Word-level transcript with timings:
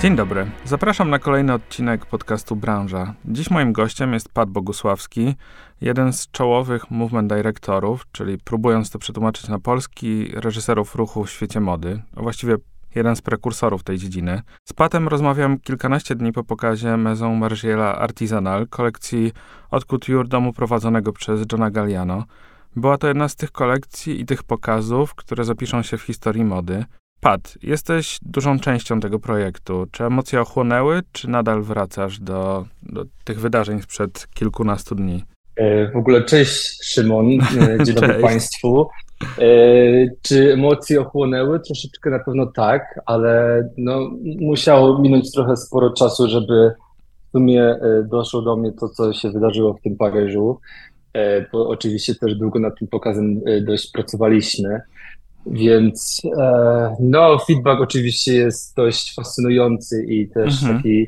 Dzień 0.00 0.16
dobry. 0.16 0.50
Zapraszam 0.64 1.10
na 1.10 1.18
kolejny 1.18 1.52
odcinek 1.52 2.06
podcastu 2.06 2.56
Branża. 2.56 3.14
Dziś 3.24 3.50
moim 3.50 3.72
gościem 3.72 4.12
jest 4.12 4.28
Pat 4.28 4.50
Bogusławski, 4.50 5.34
jeden 5.80 6.12
z 6.12 6.30
czołowych 6.30 6.90
movement 6.90 7.32
directorów, 7.32 8.06
czyli 8.12 8.38
próbując 8.38 8.90
to 8.90 8.98
przetłumaczyć 8.98 9.48
na 9.48 9.58
polski, 9.58 10.30
reżyserów 10.34 10.94
ruchu 10.94 11.24
w 11.24 11.30
świecie 11.30 11.60
mody, 11.60 12.02
a 12.16 12.22
właściwie 12.22 12.56
jeden 12.94 13.16
z 13.16 13.22
prekursorów 13.22 13.82
tej 13.82 13.98
dziedziny. 13.98 14.42
Z 14.64 14.72
Patem 14.72 15.08
rozmawiam 15.08 15.58
kilkanaście 15.58 16.14
dni 16.14 16.32
po 16.32 16.44
pokazie 16.44 16.96
Maison 16.96 17.38
Margiela 17.38 17.98
Artisanal, 17.98 18.66
kolekcji 18.68 19.32
od 19.70 19.84
couture 19.84 20.28
domu 20.28 20.52
prowadzonego 20.52 21.12
przez 21.12 21.40
Johna 21.52 21.70
Galliano. 21.70 22.24
Była 22.76 22.98
to 22.98 23.08
jedna 23.08 23.28
z 23.28 23.36
tych 23.36 23.52
kolekcji 23.52 24.20
i 24.20 24.26
tych 24.26 24.42
pokazów, 24.42 25.14
które 25.14 25.44
zapiszą 25.44 25.82
się 25.82 25.96
w 25.96 26.02
historii 26.02 26.44
mody. 26.44 26.84
Pat, 27.20 27.58
jesteś 27.62 28.18
dużą 28.22 28.58
częścią 28.58 29.00
tego 29.00 29.18
projektu. 29.18 29.86
Czy 29.92 30.04
emocje 30.04 30.40
ochłonęły, 30.40 31.00
czy 31.12 31.30
nadal 31.30 31.62
wracasz 31.62 32.20
do, 32.20 32.66
do 32.82 33.04
tych 33.24 33.40
wydarzeń 33.40 33.82
sprzed 33.82 34.26
kilkunastu 34.34 34.94
dni? 34.94 35.24
E, 35.56 35.90
w 35.92 35.96
ogóle 35.96 36.24
cześć 36.24 36.84
Szymon, 36.84 37.26
e, 37.30 37.38
dzień 37.84 37.94
dobry 37.94 38.14
Państwu. 38.14 38.88
E, 39.38 39.50
czy 40.22 40.52
emocje 40.52 41.00
ochłonęły? 41.00 41.60
Troszeczkę 41.60 42.10
na 42.10 42.18
pewno 42.18 42.46
tak, 42.46 43.00
ale 43.06 43.62
no, 43.76 44.10
musiało 44.40 44.98
minąć 44.98 45.32
trochę 45.32 45.56
sporo 45.56 45.92
czasu, 45.92 46.28
żeby 46.28 46.72
w 47.28 47.30
sumie 47.30 47.76
doszło 48.04 48.42
do 48.42 48.56
mnie 48.56 48.72
to, 48.72 48.88
co 48.88 49.12
się 49.12 49.30
wydarzyło 49.30 49.74
w 49.74 49.82
tym 49.82 49.96
Paryżu, 49.96 50.60
bo 51.52 51.68
oczywiście 51.68 52.14
też 52.14 52.34
długo 52.34 52.58
nad 52.58 52.78
tym 52.78 52.88
pokazem 52.88 53.40
dość 53.62 53.90
pracowaliśmy. 53.92 54.80
Więc 55.50 56.20
e, 56.38 56.96
no, 57.00 57.38
feedback 57.38 57.80
oczywiście 57.80 58.32
jest 58.32 58.76
dość 58.76 59.14
fascynujący 59.14 60.04
i 60.08 60.28
też 60.28 60.62
mhm. 60.62 60.76
taki 60.76 61.06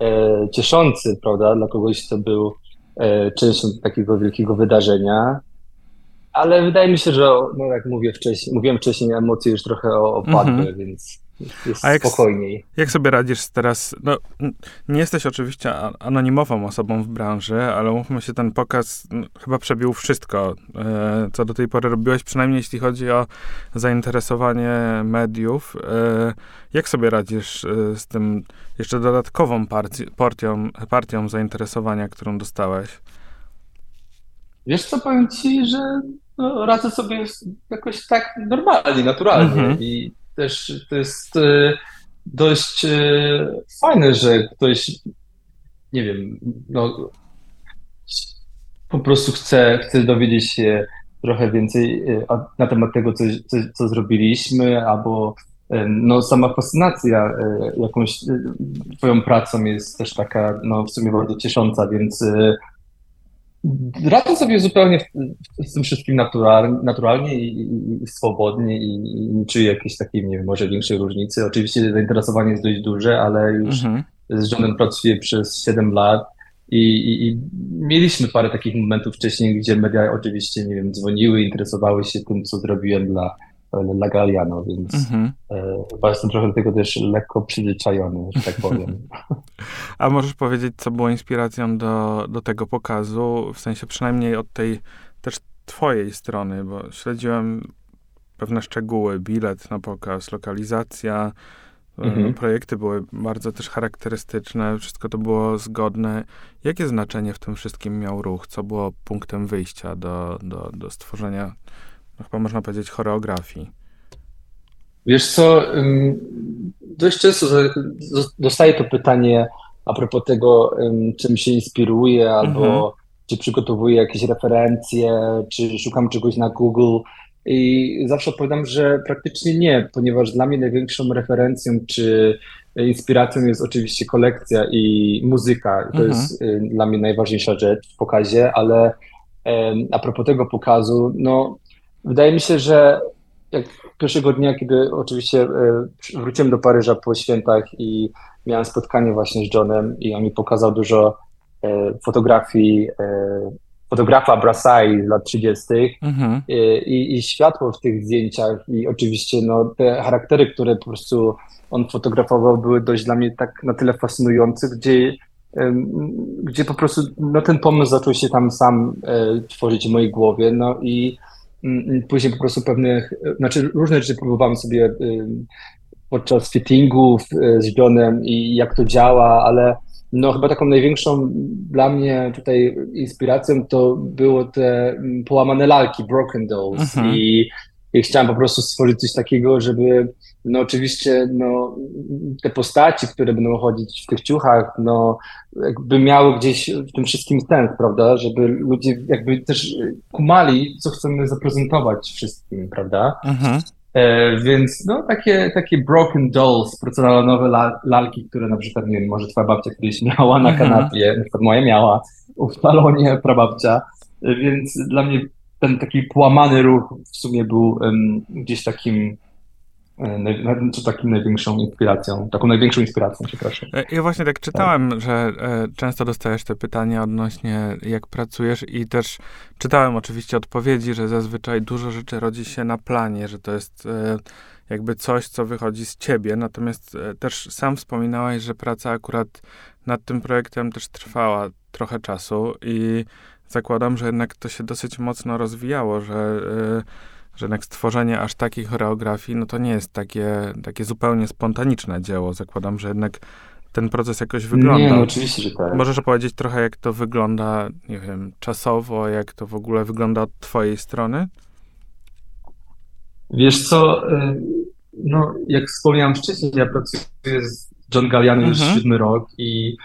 e, 0.00 0.48
cieszący, 0.52 1.18
prawda, 1.22 1.54
dla 1.54 1.68
kogoś, 1.68 2.06
kto 2.06 2.18
był 2.18 2.54
e, 2.96 3.30
częścią 3.30 3.68
takiego 3.82 4.18
wielkiego 4.18 4.54
wydarzenia. 4.54 5.40
Ale 6.32 6.62
wydaje 6.62 6.88
mi 6.88 6.98
się, 6.98 7.12
że, 7.12 7.28
no, 7.58 7.64
jak 7.64 7.86
mówię 7.86 8.12
wcześniej, 8.12 8.54
mówiłem 8.54 8.78
wcześniej, 8.78 9.12
emocje 9.12 9.52
już 9.52 9.62
trochę 9.62 9.88
opadły, 9.94 10.52
mhm. 10.52 10.76
więc 10.76 11.22
jest 11.66 11.84
A 11.84 11.92
jak, 11.92 12.02
spokojniej. 12.02 12.64
Jak 12.76 12.90
sobie 12.90 13.10
radzisz 13.10 13.48
teraz? 13.48 13.94
No, 14.02 14.16
nie 14.88 15.00
jesteś 15.00 15.26
oczywiście 15.26 15.74
anonimową 16.00 16.66
osobą 16.66 17.02
w 17.02 17.08
branży, 17.08 17.62
ale 17.62 17.90
mówmy 17.90 18.20
się, 18.22 18.34
ten 18.34 18.52
pokaz 18.52 19.06
no, 19.10 19.26
chyba 19.44 19.58
przebił 19.58 19.92
wszystko, 19.92 20.54
e, 20.74 21.28
co 21.32 21.44
do 21.44 21.54
tej 21.54 21.68
pory 21.68 21.88
robiłeś, 21.88 22.22
przynajmniej 22.22 22.56
jeśli 22.56 22.78
chodzi 22.78 23.10
o 23.10 23.26
zainteresowanie 23.74 24.70
mediów. 25.04 25.76
E, 25.76 26.34
jak 26.72 26.88
sobie 26.88 27.10
radzisz 27.10 27.64
e, 27.64 27.96
z 27.96 28.06
tym 28.06 28.42
jeszcze 28.78 29.00
dodatkową 29.00 29.66
partią, 30.16 30.70
partią 30.88 31.28
zainteresowania, 31.28 32.08
którą 32.08 32.38
dostałeś? 32.38 33.00
Wiesz 34.66 34.84
co, 34.84 35.00
powiem 35.00 35.28
ci, 35.28 35.66
że 35.66 36.00
no, 36.38 36.66
radzę 36.66 36.90
sobie 36.90 37.24
jakoś 37.70 38.06
tak 38.06 38.34
normalnie, 38.48 39.04
naturalnie 39.04 39.60
mhm. 39.60 39.80
i 39.80 40.12
też 40.36 40.72
to 40.90 40.96
jest 40.96 41.36
e, 41.36 41.72
dość 42.26 42.84
e, 42.84 42.90
fajne, 43.80 44.14
że 44.14 44.48
ktoś, 44.48 44.90
nie 45.92 46.04
wiem, 46.04 46.38
no, 46.68 47.10
po 48.88 48.98
prostu 48.98 49.32
chce, 49.32 49.78
chce 49.82 50.04
dowiedzieć 50.04 50.52
się 50.52 50.86
trochę 51.22 51.50
więcej 51.50 52.02
e, 52.08 52.26
na 52.58 52.66
temat 52.66 52.92
tego, 52.94 53.12
co, 53.12 53.24
co, 53.46 53.56
co 53.74 53.88
zrobiliśmy, 53.88 54.86
albo 54.88 55.34
no, 55.88 56.22
sama 56.22 56.54
fascynacja 56.54 57.32
jakąś 57.76 58.20
twoją 58.98 59.22
pracą 59.22 59.64
jest 59.64 59.98
też 59.98 60.14
taka, 60.14 60.60
no, 60.62 60.84
w 60.84 60.90
sumie 60.90 61.12
bardzo 61.12 61.36
ciesząca, 61.36 61.88
więc 61.88 62.24
Radzę 64.04 64.36
sobie 64.36 64.60
zupełnie 64.60 64.98
z 65.64 65.72
tym 65.72 65.82
wszystkim 65.82 66.16
naturalnie, 66.16 66.78
naturalnie 66.82 67.34
i, 67.34 67.60
i, 67.60 68.02
i 68.02 68.06
swobodnie 68.06 68.78
i, 68.78 68.94
i 68.94 69.28
nie 69.34 69.46
czuję 69.46 69.72
jakiejś 69.72 69.96
takiej, 69.96 70.26
nie 70.26 70.36
wiem, 70.36 70.46
może 70.46 70.68
większej 70.68 70.98
różnicy. 70.98 71.44
Oczywiście 71.44 71.92
zainteresowanie 71.92 72.50
jest 72.50 72.62
dość 72.62 72.80
duże, 72.80 73.20
ale 73.20 73.52
już 73.52 73.84
mhm. 73.84 74.04
z 74.30 74.52
Johnem 74.52 74.76
pracuję 74.76 75.16
przez 75.16 75.64
7 75.64 75.92
lat 75.92 76.24
i, 76.68 76.78
i, 77.26 77.38
mieliśmy 77.70 78.28
parę 78.28 78.50
takich 78.50 78.74
momentów 78.74 79.14
wcześniej, 79.14 79.58
gdzie 79.58 79.76
media 79.76 80.12
oczywiście, 80.12 80.64
nie 80.64 80.74
wiem, 80.74 80.92
dzwoniły, 80.92 81.42
interesowały 81.42 82.04
się 82.04 82.20
tym, 82.20 82.44
co 82.44 82.58
zrobiłem 82.58 83.06
dla, 83.06 83.36
dla 83.94 84.08
Galiano, 84.08 84.64
więc 84.64 84.94
mhm. 84.94 85.32
e, 85.50 85.84
chyba 85.90 86.08
jestem 86.08 86.30
trochę 86.30 86.48
do 86.48 86.54
tego 86.54 86.72
też 86.72 86.96
lekko 86.96 87.42
przyzwyczajony, 87.42 88.28
że 88.36 88.42
tak 88.42 88.54
powiem. 88.54 89.08
A 89.98 90.10
możesz 90.10 90.34
powiedzieć, 90.34 90.74
co 90.76 90.90
było 90.90 91.08
inspiracją 91.08 91.78
do, 91.78 92.26
do 92.28 92.40
tego 92.40 92.66
pokazu, 92.66 93.52
w 93.54 93.60
sensie 93.60 93.86
przynajmniej 93.86 94.36
od 94.36 94.52
tej 94.52 94.80
też 95.20 95.36
twojej 95.66 96.12
strony, 96.12 96.64
bo 96.64 96.90
śledziłem 96.90 97.72
pewne 98.36 98.62
szczegóły, 98.62 99.20
bilet 99.20 99.70
na 99.70 99.78
pokaz, 99.78 100.32
lokalizacja, 100.32 101.32
e, 101.98 102.02
mhm. 102.02 102.34
projekty 102.34 102.76
były 102.76 103.02
bardzo 103.12 103.52
też 103.52 103.70
charakterystyczne, 103.70 104.78
wszystko 104.78 105.08
to 105.08 105.18
było 105.18 105.58
zgodne. 105.58 106.24
Jakie 106.64 106.88
znaczenie 106.88 107.32
w 107.32 107.38
tym 107.38 107.54
wszystkim 107.54 108.00
miał 108.00 108.22
ruch? 108.22 108.46
Co 108.46 108.62
było 108.62 108.92
punktem 109.04 109.46
wyjścia 109.46 109.96
do, 109.96 110.38
do, 110.42 110.70
do 110.74 110.90
stworzenia 110.90 111.52
chyba 112.22 112.38
można 112.38 112.62
powiedzieć, 112.62 112.90
choreografii? 112.90 113.70
Wiesz 115.06 115.30
co, 115.30 115.62
dość 116.80 117.18
często 117.18 117.46
dostaję 118.38 118.74
to 118.74 118.84
pytanie 118.84 119.48
a 119.84 119.94
propos 119.94 120.24
tego, 120.24 120.76
czym 121.18 121.36
się 121.36 121.50
inspiruję, 121.50 122.30
albo 122.30 122.66
mhm. 122.66 122.92
czy 123.26 123.36
przygotowuję 123.36 123.96
jakieś 123.96 124.22
referencje, 124.22 125.10
czy 125.52 125.78
szukam 125.78 126.08
czegoś 126.08 126.36
na 126.36 126.48
Google. 126.48 126.98
I 127.44 128.04
zawsze 128.08 128.30
odpowiadam, 128.30 128.66
że 128.66 129.02
praktycznie 129.06 129.58
nie, 129.58 129.88
ponieważ 129.92 130.32
dla 130.32 130.46
mnie 130.46 130.58
największą 130.58 131.12
referencją 131.12 131.72
czy 131.88 132.38
inspiracją 132.76 133.44
jest 133.44 133.62
oczywiście 133.62 134.04
kolekcja 134.04 134.64
i 134.72 135.20
muzyka. 135.24 135.88
To 135.92 135.98
mhm. 135.98 136.08
jest 136.08 136.42
y, 136.42 136.60
dla 136.70 136.86
mnie 136.86 136.98
najważniejsza 136.98 137.58
rzecz 137.58 137.94
w 137.94 137.96
pokazie, 137.96 138.52
ale 138.52 138.92
a 139.90 139.98
propos 139.98 140.26
tego 140.26 140.46
pokazu, 140.46 141.12
no 141.16 141.58
Wydaje 142.04 142.32
mi 142.32 142.40
się, 142.40 142.58
że 142.58 143.00
jak 143.52 143.64
pierwszego 143.98 144.32
dnia, 144.32 144.54
kiedy 144.54 144.90
oczywiście 144.92 145.42
e, 145.42 145.48
wróciłem 146.14 146.50
do 146.50 146.58
Paryża 146.58 146.94
po 146.94 147.14
świętach 147.14 147.64
i 147.78 148.10
miałem 148.46 148.64
spotkanie 148.64 149.12
właśnie 149.12 149.46
z 149.46 149.54
Johnem 149.54 150.00
i 150.00 150.14
on 150.14 150.22
mi 150.22 150.30
pokazał 150.30 150.72
dużo 150.72 151.18
e, 151.64 151.68
fotografii 152.04 152.88
e, 152.88 153.50
fotografa 153.90 154.36
Brassai 154.36 155.02
z 155.04 155.08
lat 155.08 155.24
30. 155.24 155.64
Mhm. 156.02 156.42
I, 156.48 157.16
i, 157.16 157.22
światło 157.22 157.72
w 157.72 157.80
tych 157.80 158.04
zdjęciach 158.04 158.68
i 158.68 158.86
oczywiście 158.86 159.38
no, 159.42 159.64
te 159.64 160.02
charaktery, 160.02 160.52
które 160.52 160.76
po 160.76 160.84
prostu 160.84 161.36
on 161.70 161.88
fotografował 161.88 162.58
były 162.58 162.80
dość 162.80 163.04
dla 163.04 163.14
mnie 163.14 163.34
tak 163.38 163.62
na 163.62 163.74
tyle 163.74 163.94
fascynujące, 163.94 164.68
gdzie, 164.76 165.12
gdzie 166.42 166.64
po 166.64 166.74
prostu 166.74 167.00
no, 167.18 167.42
ten 167.42 167.58
pomysł 167.58 167.90
zaczął 167.90 168.14
się 168.14 168.28
tam 168.28 168.50
sam 168.50 168.94
tworzyć 169.48 169.88
w 169.88 169.90
mojej 169.90 170.10
głowie 170.10 170.52
no 170.52 170.78
i 170.82 171.18
później 172.08 172.32
po 172.32 172.38
prostu 172.38 172.62
pewnych, 172.62 173.12
znaczy 173.36 173.62
różne 173.74 174.02
rzeczy 174.02 174.14
próbowałem 174.14 174.56
sobie 174.56 174.94
podczas 176.12 176.52
fittingów 176.52 177.22
y, 177.32 177.62
z 177.62 177.78
Johnem 177.78 178.24
i 178.24 178.54
jak 178.54 178.76
to 178.76 178.84
działa, 178.84 179.44
ale 179.44 179.76
no 180.12 180.32
chyba 180.32 180.48
taką 180.48 180.64
największą 180.64 181.30
dla 181.70 181.88
mnie 181.88 182.32
tutaj 182.34 182.76
inspiracją 182.94 183.66
to 183.66 183.96
było 183.96 184.44
te 184.44 184.90
mm, 184.90 185.24
połamane 185.24 185.66
lalki, 185.66 186.04
broken 186.04 186.46
dolls 186.46 186.80
mhm. 186.80 187.14
i, 187.14 187.48
i 187.92 188.02
chciałem 188.02 188.28
po 188.28 188.34
prostu 188.34 188.62
stworzyć 188.62 189.00
coś 189.00 189.12
takiego, 189.12 189.60
żeby 189.60 190.12
no 190.44 190.60
oczywiście 190.60 191.28
no, 191.32 191.76
te 192.42 192.50
postaci, 192.50 193.06
które 193.06 193.32
będą 193.32 193.58
chodzić 193.58 194.04
w 194.04 194.06
tych 194.06 194.20
ciuchach, 194.20 194.72
no 194.78 195.18
jakby 195.64 195.98
miały 195.98 196.36
gdzieś 196.36 196.70
w 196.70 196.92
tym 196.92 197.04
wszystkim 197.04 197.40
sens, 197.40 197.70
prawda? 197.78 198.16
Żeby 198.16 198.48
ludzie 198.48 198.98
jakby 199.08 199.40
też 199.40 199.74
kumali, 200.12 200.76
co 200.80 200.90
chcemy 200.90 201.28
zaprezentować 201.28 202.08
wszystkim, 202.08 202.68
prawda? 202.68 203.16
Mhm. 203.24 203.60
E, 203.94 204.36
więc 204.40 204.86
no 204.86 205.02
takie, 205.02 205.50
takie 205.54 205.78
broken 205.78 206.30
dolls, 206.30 206.76
porcelanowe 206.76 207.46
la, 207.46 207.80
lalki, 207.84 208.24
które 208.24 208.48
na 208.48 208.56
przykład, 208.56 208.86
nie 208.86 209.00
wiem, 209.00 209.08
może 209.08 209.26
twoja 209.26 209.46
babcia 209.46 209.70
kiedyś 209.70 210.02
miała 210.02 210.38
na 210.38 210.50
mhm. 210.50 210.70
kanapie, 210.70 211.14
na 211.16 211.22
przykład 211.22 211.42
moja 211.42 211.64
miała 211.64 212.02
w 212.36 212.60
salonie 212.60 213.18
prababcia, 213.22 213.82
e, 214.22 214.34
więc 214.34 214.78
dla 214.88 215.02
mnie 215.02 215.20
ten 215.60 215.78
taki 215.78 216.02
połamany 216.02 216.62
ruch 216.62 216.94
w 217.12 217.16
sumie 217.16 217.44
był 217.44 217.78
um, 217.80 218.20
gdzieś 218.28 218.64
takim 218.64 219.16
czy 220.74 220.84
takim 220.84 221.10
największą 221.10 221.58
inspiracją, 221.58 222.28
taką 222.32 222.46
największą 222.46 222.80
inspiracją, 222.80 223.26
przepraszam. 223.26 223.68
E, 223.74 223.84
ja 223.92 224.02
właśnie 224.02 224.24
tak 224.24 224.40
czytałem, 224.40 224.90
tak. 224.90 225.00
że 225.00 225.12
e, 225.12 225.66
często 225.76 226.04
dostajesz 226.04 226.44
te 226.44 226.54
pytania 226.54 227.02
odnośnie 227.02 227.76
jak 227.82 228.06
pracujesz 228.06 228.64
i 228.68 228.86
też 228.86 229.18
czytałem 229.58 229.96
oczywiście 229.96 230.36
odpowiedzi, 230.36 230.94
że 230.94 231.08
zazwyczaj 231.08 231.62
dużo 231.62 231.90
rzeczy 231.90 232.20
rodzi 232.20 232.44
się 232.44 232.64
na 232.64 232.78
planie, 232.78 233.28
że 233.28 233.38
to 233.38 233.52
jest 233.52 233.86
e, 233.86 234.16
jakby 234.70 234.94
coś, 234.94 235.28
co 235.28 235.46
wychodzi 235.46 235.86
z 235.86 235.96
ciebie, 235.96 236.36
natomiast 236.36 236.96
też 237.18 237.48
sam 237.50 237.76
wspominałeś, 237.76 238.42
że 238.42 238.54
praca 238.54 238.90
akurat 238.90 239.42
nad 239.86 240.04
tym 240.04 240.20
projektem 240.20 240.72
też 240.72 240.88
trwała 240.88 241.48
trochę 241.70 242.00
czasu 242.00 242.54
i 242.62 243.04
zakładam, 243.48 243.96
że 243.96 244.06
jednak 244.06 244.34
to 244.34 244.48
się 244.48 244.64
dosyć 244.64 244.98
mocno 244.98 245.38
rozwijało, 245.38 246.00
że 246.00 246.40
że 247.42 247.46
jednak 247.46 247.64
stworzenie 247.64 248.20
aż 248.20 248.34
takich 248.34 248.68
choreografii, 248.68 249.38
no 249.38 249.46
to 249.46 249.58
nie 249.58 249.70
jest 249.70 249.92
takie, 249.92 250.52
takie 250.62 250.84
zupełnie 250.84 251.28
spontaniczne 251.28 252.02
dzieło. 252.02 252.34
Zakładam, 252.34 252.78
że 252.78 252.88
jednak 252.88 253.18
ten 253.72 253.88
proces 253.88 254.20
jakoś 254.20 254.46
wygląda. 254.46 254.84
Nie, 254.84 254.90
no 254.90 255.02
oczywiście, 255.02 255.42
że 255.42 255.50
tak. 255.50 255.74
Możesz 255.74 255.98
opowiedzieć 255.98 256.34
trochę, 256.34 256.62
jak 256.62 256.76
to 256.76 256.92
wygląda, 256.92 257.68
nie 257.88 257.98
wiem, 257.98 258.32
czasowo, 258.40 259.08
jak 259.08 259.32
to 259.32 259.46
w 259.46 259.54
ogóle 259.54 259.84
wygląda 259.84 260.22
od 260.22 260.30
twojej 260.40 260.76
strony? 260.76 261.28
Wiesz 263.30 263.68
co, 263.68 264.10
y, 264.12 264.42
no 265.04 265.34
jak 265.48 265.68
wspomniałem 265.68 266.14
wcześniej, 266.14 266.52
ja 266.54 266.66
pracuję 266.66 267.48
z 267.48 267.70
John 267.94 268.08
Galliano 268.08 268.48
już 268.48 268.60
mhm. 268.60 268.78
siódmy 268.78 268.98
rok 268.98 269.28
i 269.38 269.76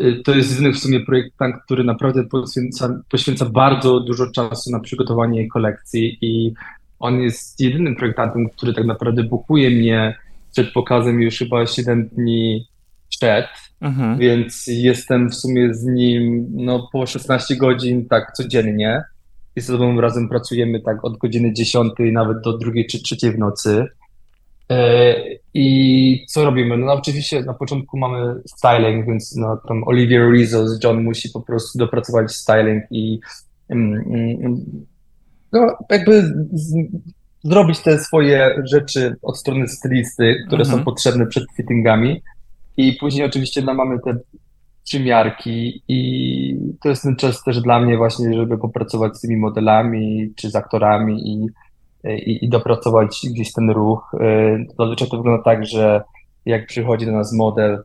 y, 0.00 0.22
to 0.24 0.34
jest 0.34 0.50
jedyny 0.50 0.72
w 0.72 0.78
sumie 0.78 1.00
projekt, 1.00 1.36
który 1.64 1.84
naprawdę 1.84 2.24
poświęca, 2.24 3.00
poświęca 3.10 3.46
bardzo 3.50 4.00
dużo 4.00 4.30
czasu 4.30 4.70
na 4.70 4.80
przygotowanie 4.80 5.48
kolekcji 5.48 6.18
i 6.20 6.54
on 7.02 7.20
jest 7.20 7.60
jedynym 7.60 7.96
projektantem, 7.96 8.48
który 8.48 8.74
tak 8.74 8.86
naprawdę 8.86 9.22
bukuje 9.22 9.70
mnie 9.70 10.14
przed 10.52 10.72
pokazem 10.72 11.22
już 11.22 11.38
chyba 11.38 11.66
7 11.66 12.08
dni 12.08 12.68
przed, 13.10 13.46
mhm. 13.80 14.18
więc 14.18 14.64
jestem 14.66 15.30
w 15.30 15.34
sumie 15.34 15.74
z 15.74 15.84
nim 15.84 16.46
no, 16.50 16.88
po 16.92 17.06
16 17.06 17.56
godzin 17.56 18.08
tak 18.08 18.32
codziennie 18.32 19.02
i 19.56 19.60
z 19.60 19.66
sobą 19.66 20.00
razem 20.00 20.28
pracujemy 20.28 20.80
tak 20.80 21.04
od 21.04 21.18
godziny 21.18 21.52
10 21.52 21.92
nawet 22.12 22.40
do 22.40 22.58
drugiej 22.58 22.86
czy 22.86 23.02
trzeciej 23.02 23.32
w 23.32 23.38
nocy. 23.38 23.86
E, 24.70 25.14
I 25.54 26.26
co 26.28 26.44
robimy? 26.44 26.76
No, 26.76 26.92
oczywiście 26.92 27.42
na 27.42 27.54
początku 27.54 27.98
mamy 27.98 28.34
styling, 28.46 29.06
więc 29.06 29.36
no, 29.36 29.60
tam 29.68 29.84
Olivia 29.84 30.30
Rizzo 30.30 30.68
z 30.68 30.84
John 30.84 31.02
musi 31.02 31.30
po 31.30 31.40
prostu 31.40 31.78
dopracować 31.78 32.32
styling 32.32 32.84
i 32.90 33.20
mm, 33.68 34.04
mm, 34.06 34.86
no, 35.52 35.76
jakby 35.90 36.22
z, 36.52 36.74
zrobić 37.44 37.80
te 37.80 37.98
swoje 37.98 38.62
rzeczy 38.64 39.16
od 39.22 39.38
strony 39.38 39.68
stylisty, 39.68 40.44
które 40.46 40.62
mhm. 40.62 40.78
są 40.78 40.84
potrzebne 40.84 41.26
przed 41.26 41.44
fittingami. 41.56 42.22
I 42.76 42.92
później 42.92 43.26
oczywiście 43.26 43.62
no, 43.62 43.74
mamy 43.74 43.98
te 44.04 44.16
przymiarki 44.84 45.82
i 45.88 46.56
to 46.82 46.88
jest 46.88 47.02
ten 47.02 47.16
czas 47.16 47.44
też 47.44 47.60
dla 47.60 47.80
mnie 47.80 47.96
właśnie, 47.96 48.34
żeby 48.34 48.58
popracować 48.58 49.16
z 49.16 49.20
tymi 49.20 49.36
modelami 49.36 50.32
czy 50.36 50.50
z 50.50 50.56
aktorami 50.56 51.28
i, 51.28 51.46
i, 52.08 52.44
i 52.44 52.48
dopracować 52.48 53.20
gdzieś 53.30 53.52
ten 53.52 53.70
ruch. 53.70 54.14
Y, 54.14 54.66
zazwyczaj 54.78 55.08
to 55.08 55.16
wygląda 55.16 55.42
tak, 55.42 55.66
że 55.66 56.02
jak 56.46 56.66
przychodzi 56.66 57.06
do 57.06 57.12
nas 57.12 57.32
model 57.32 57.82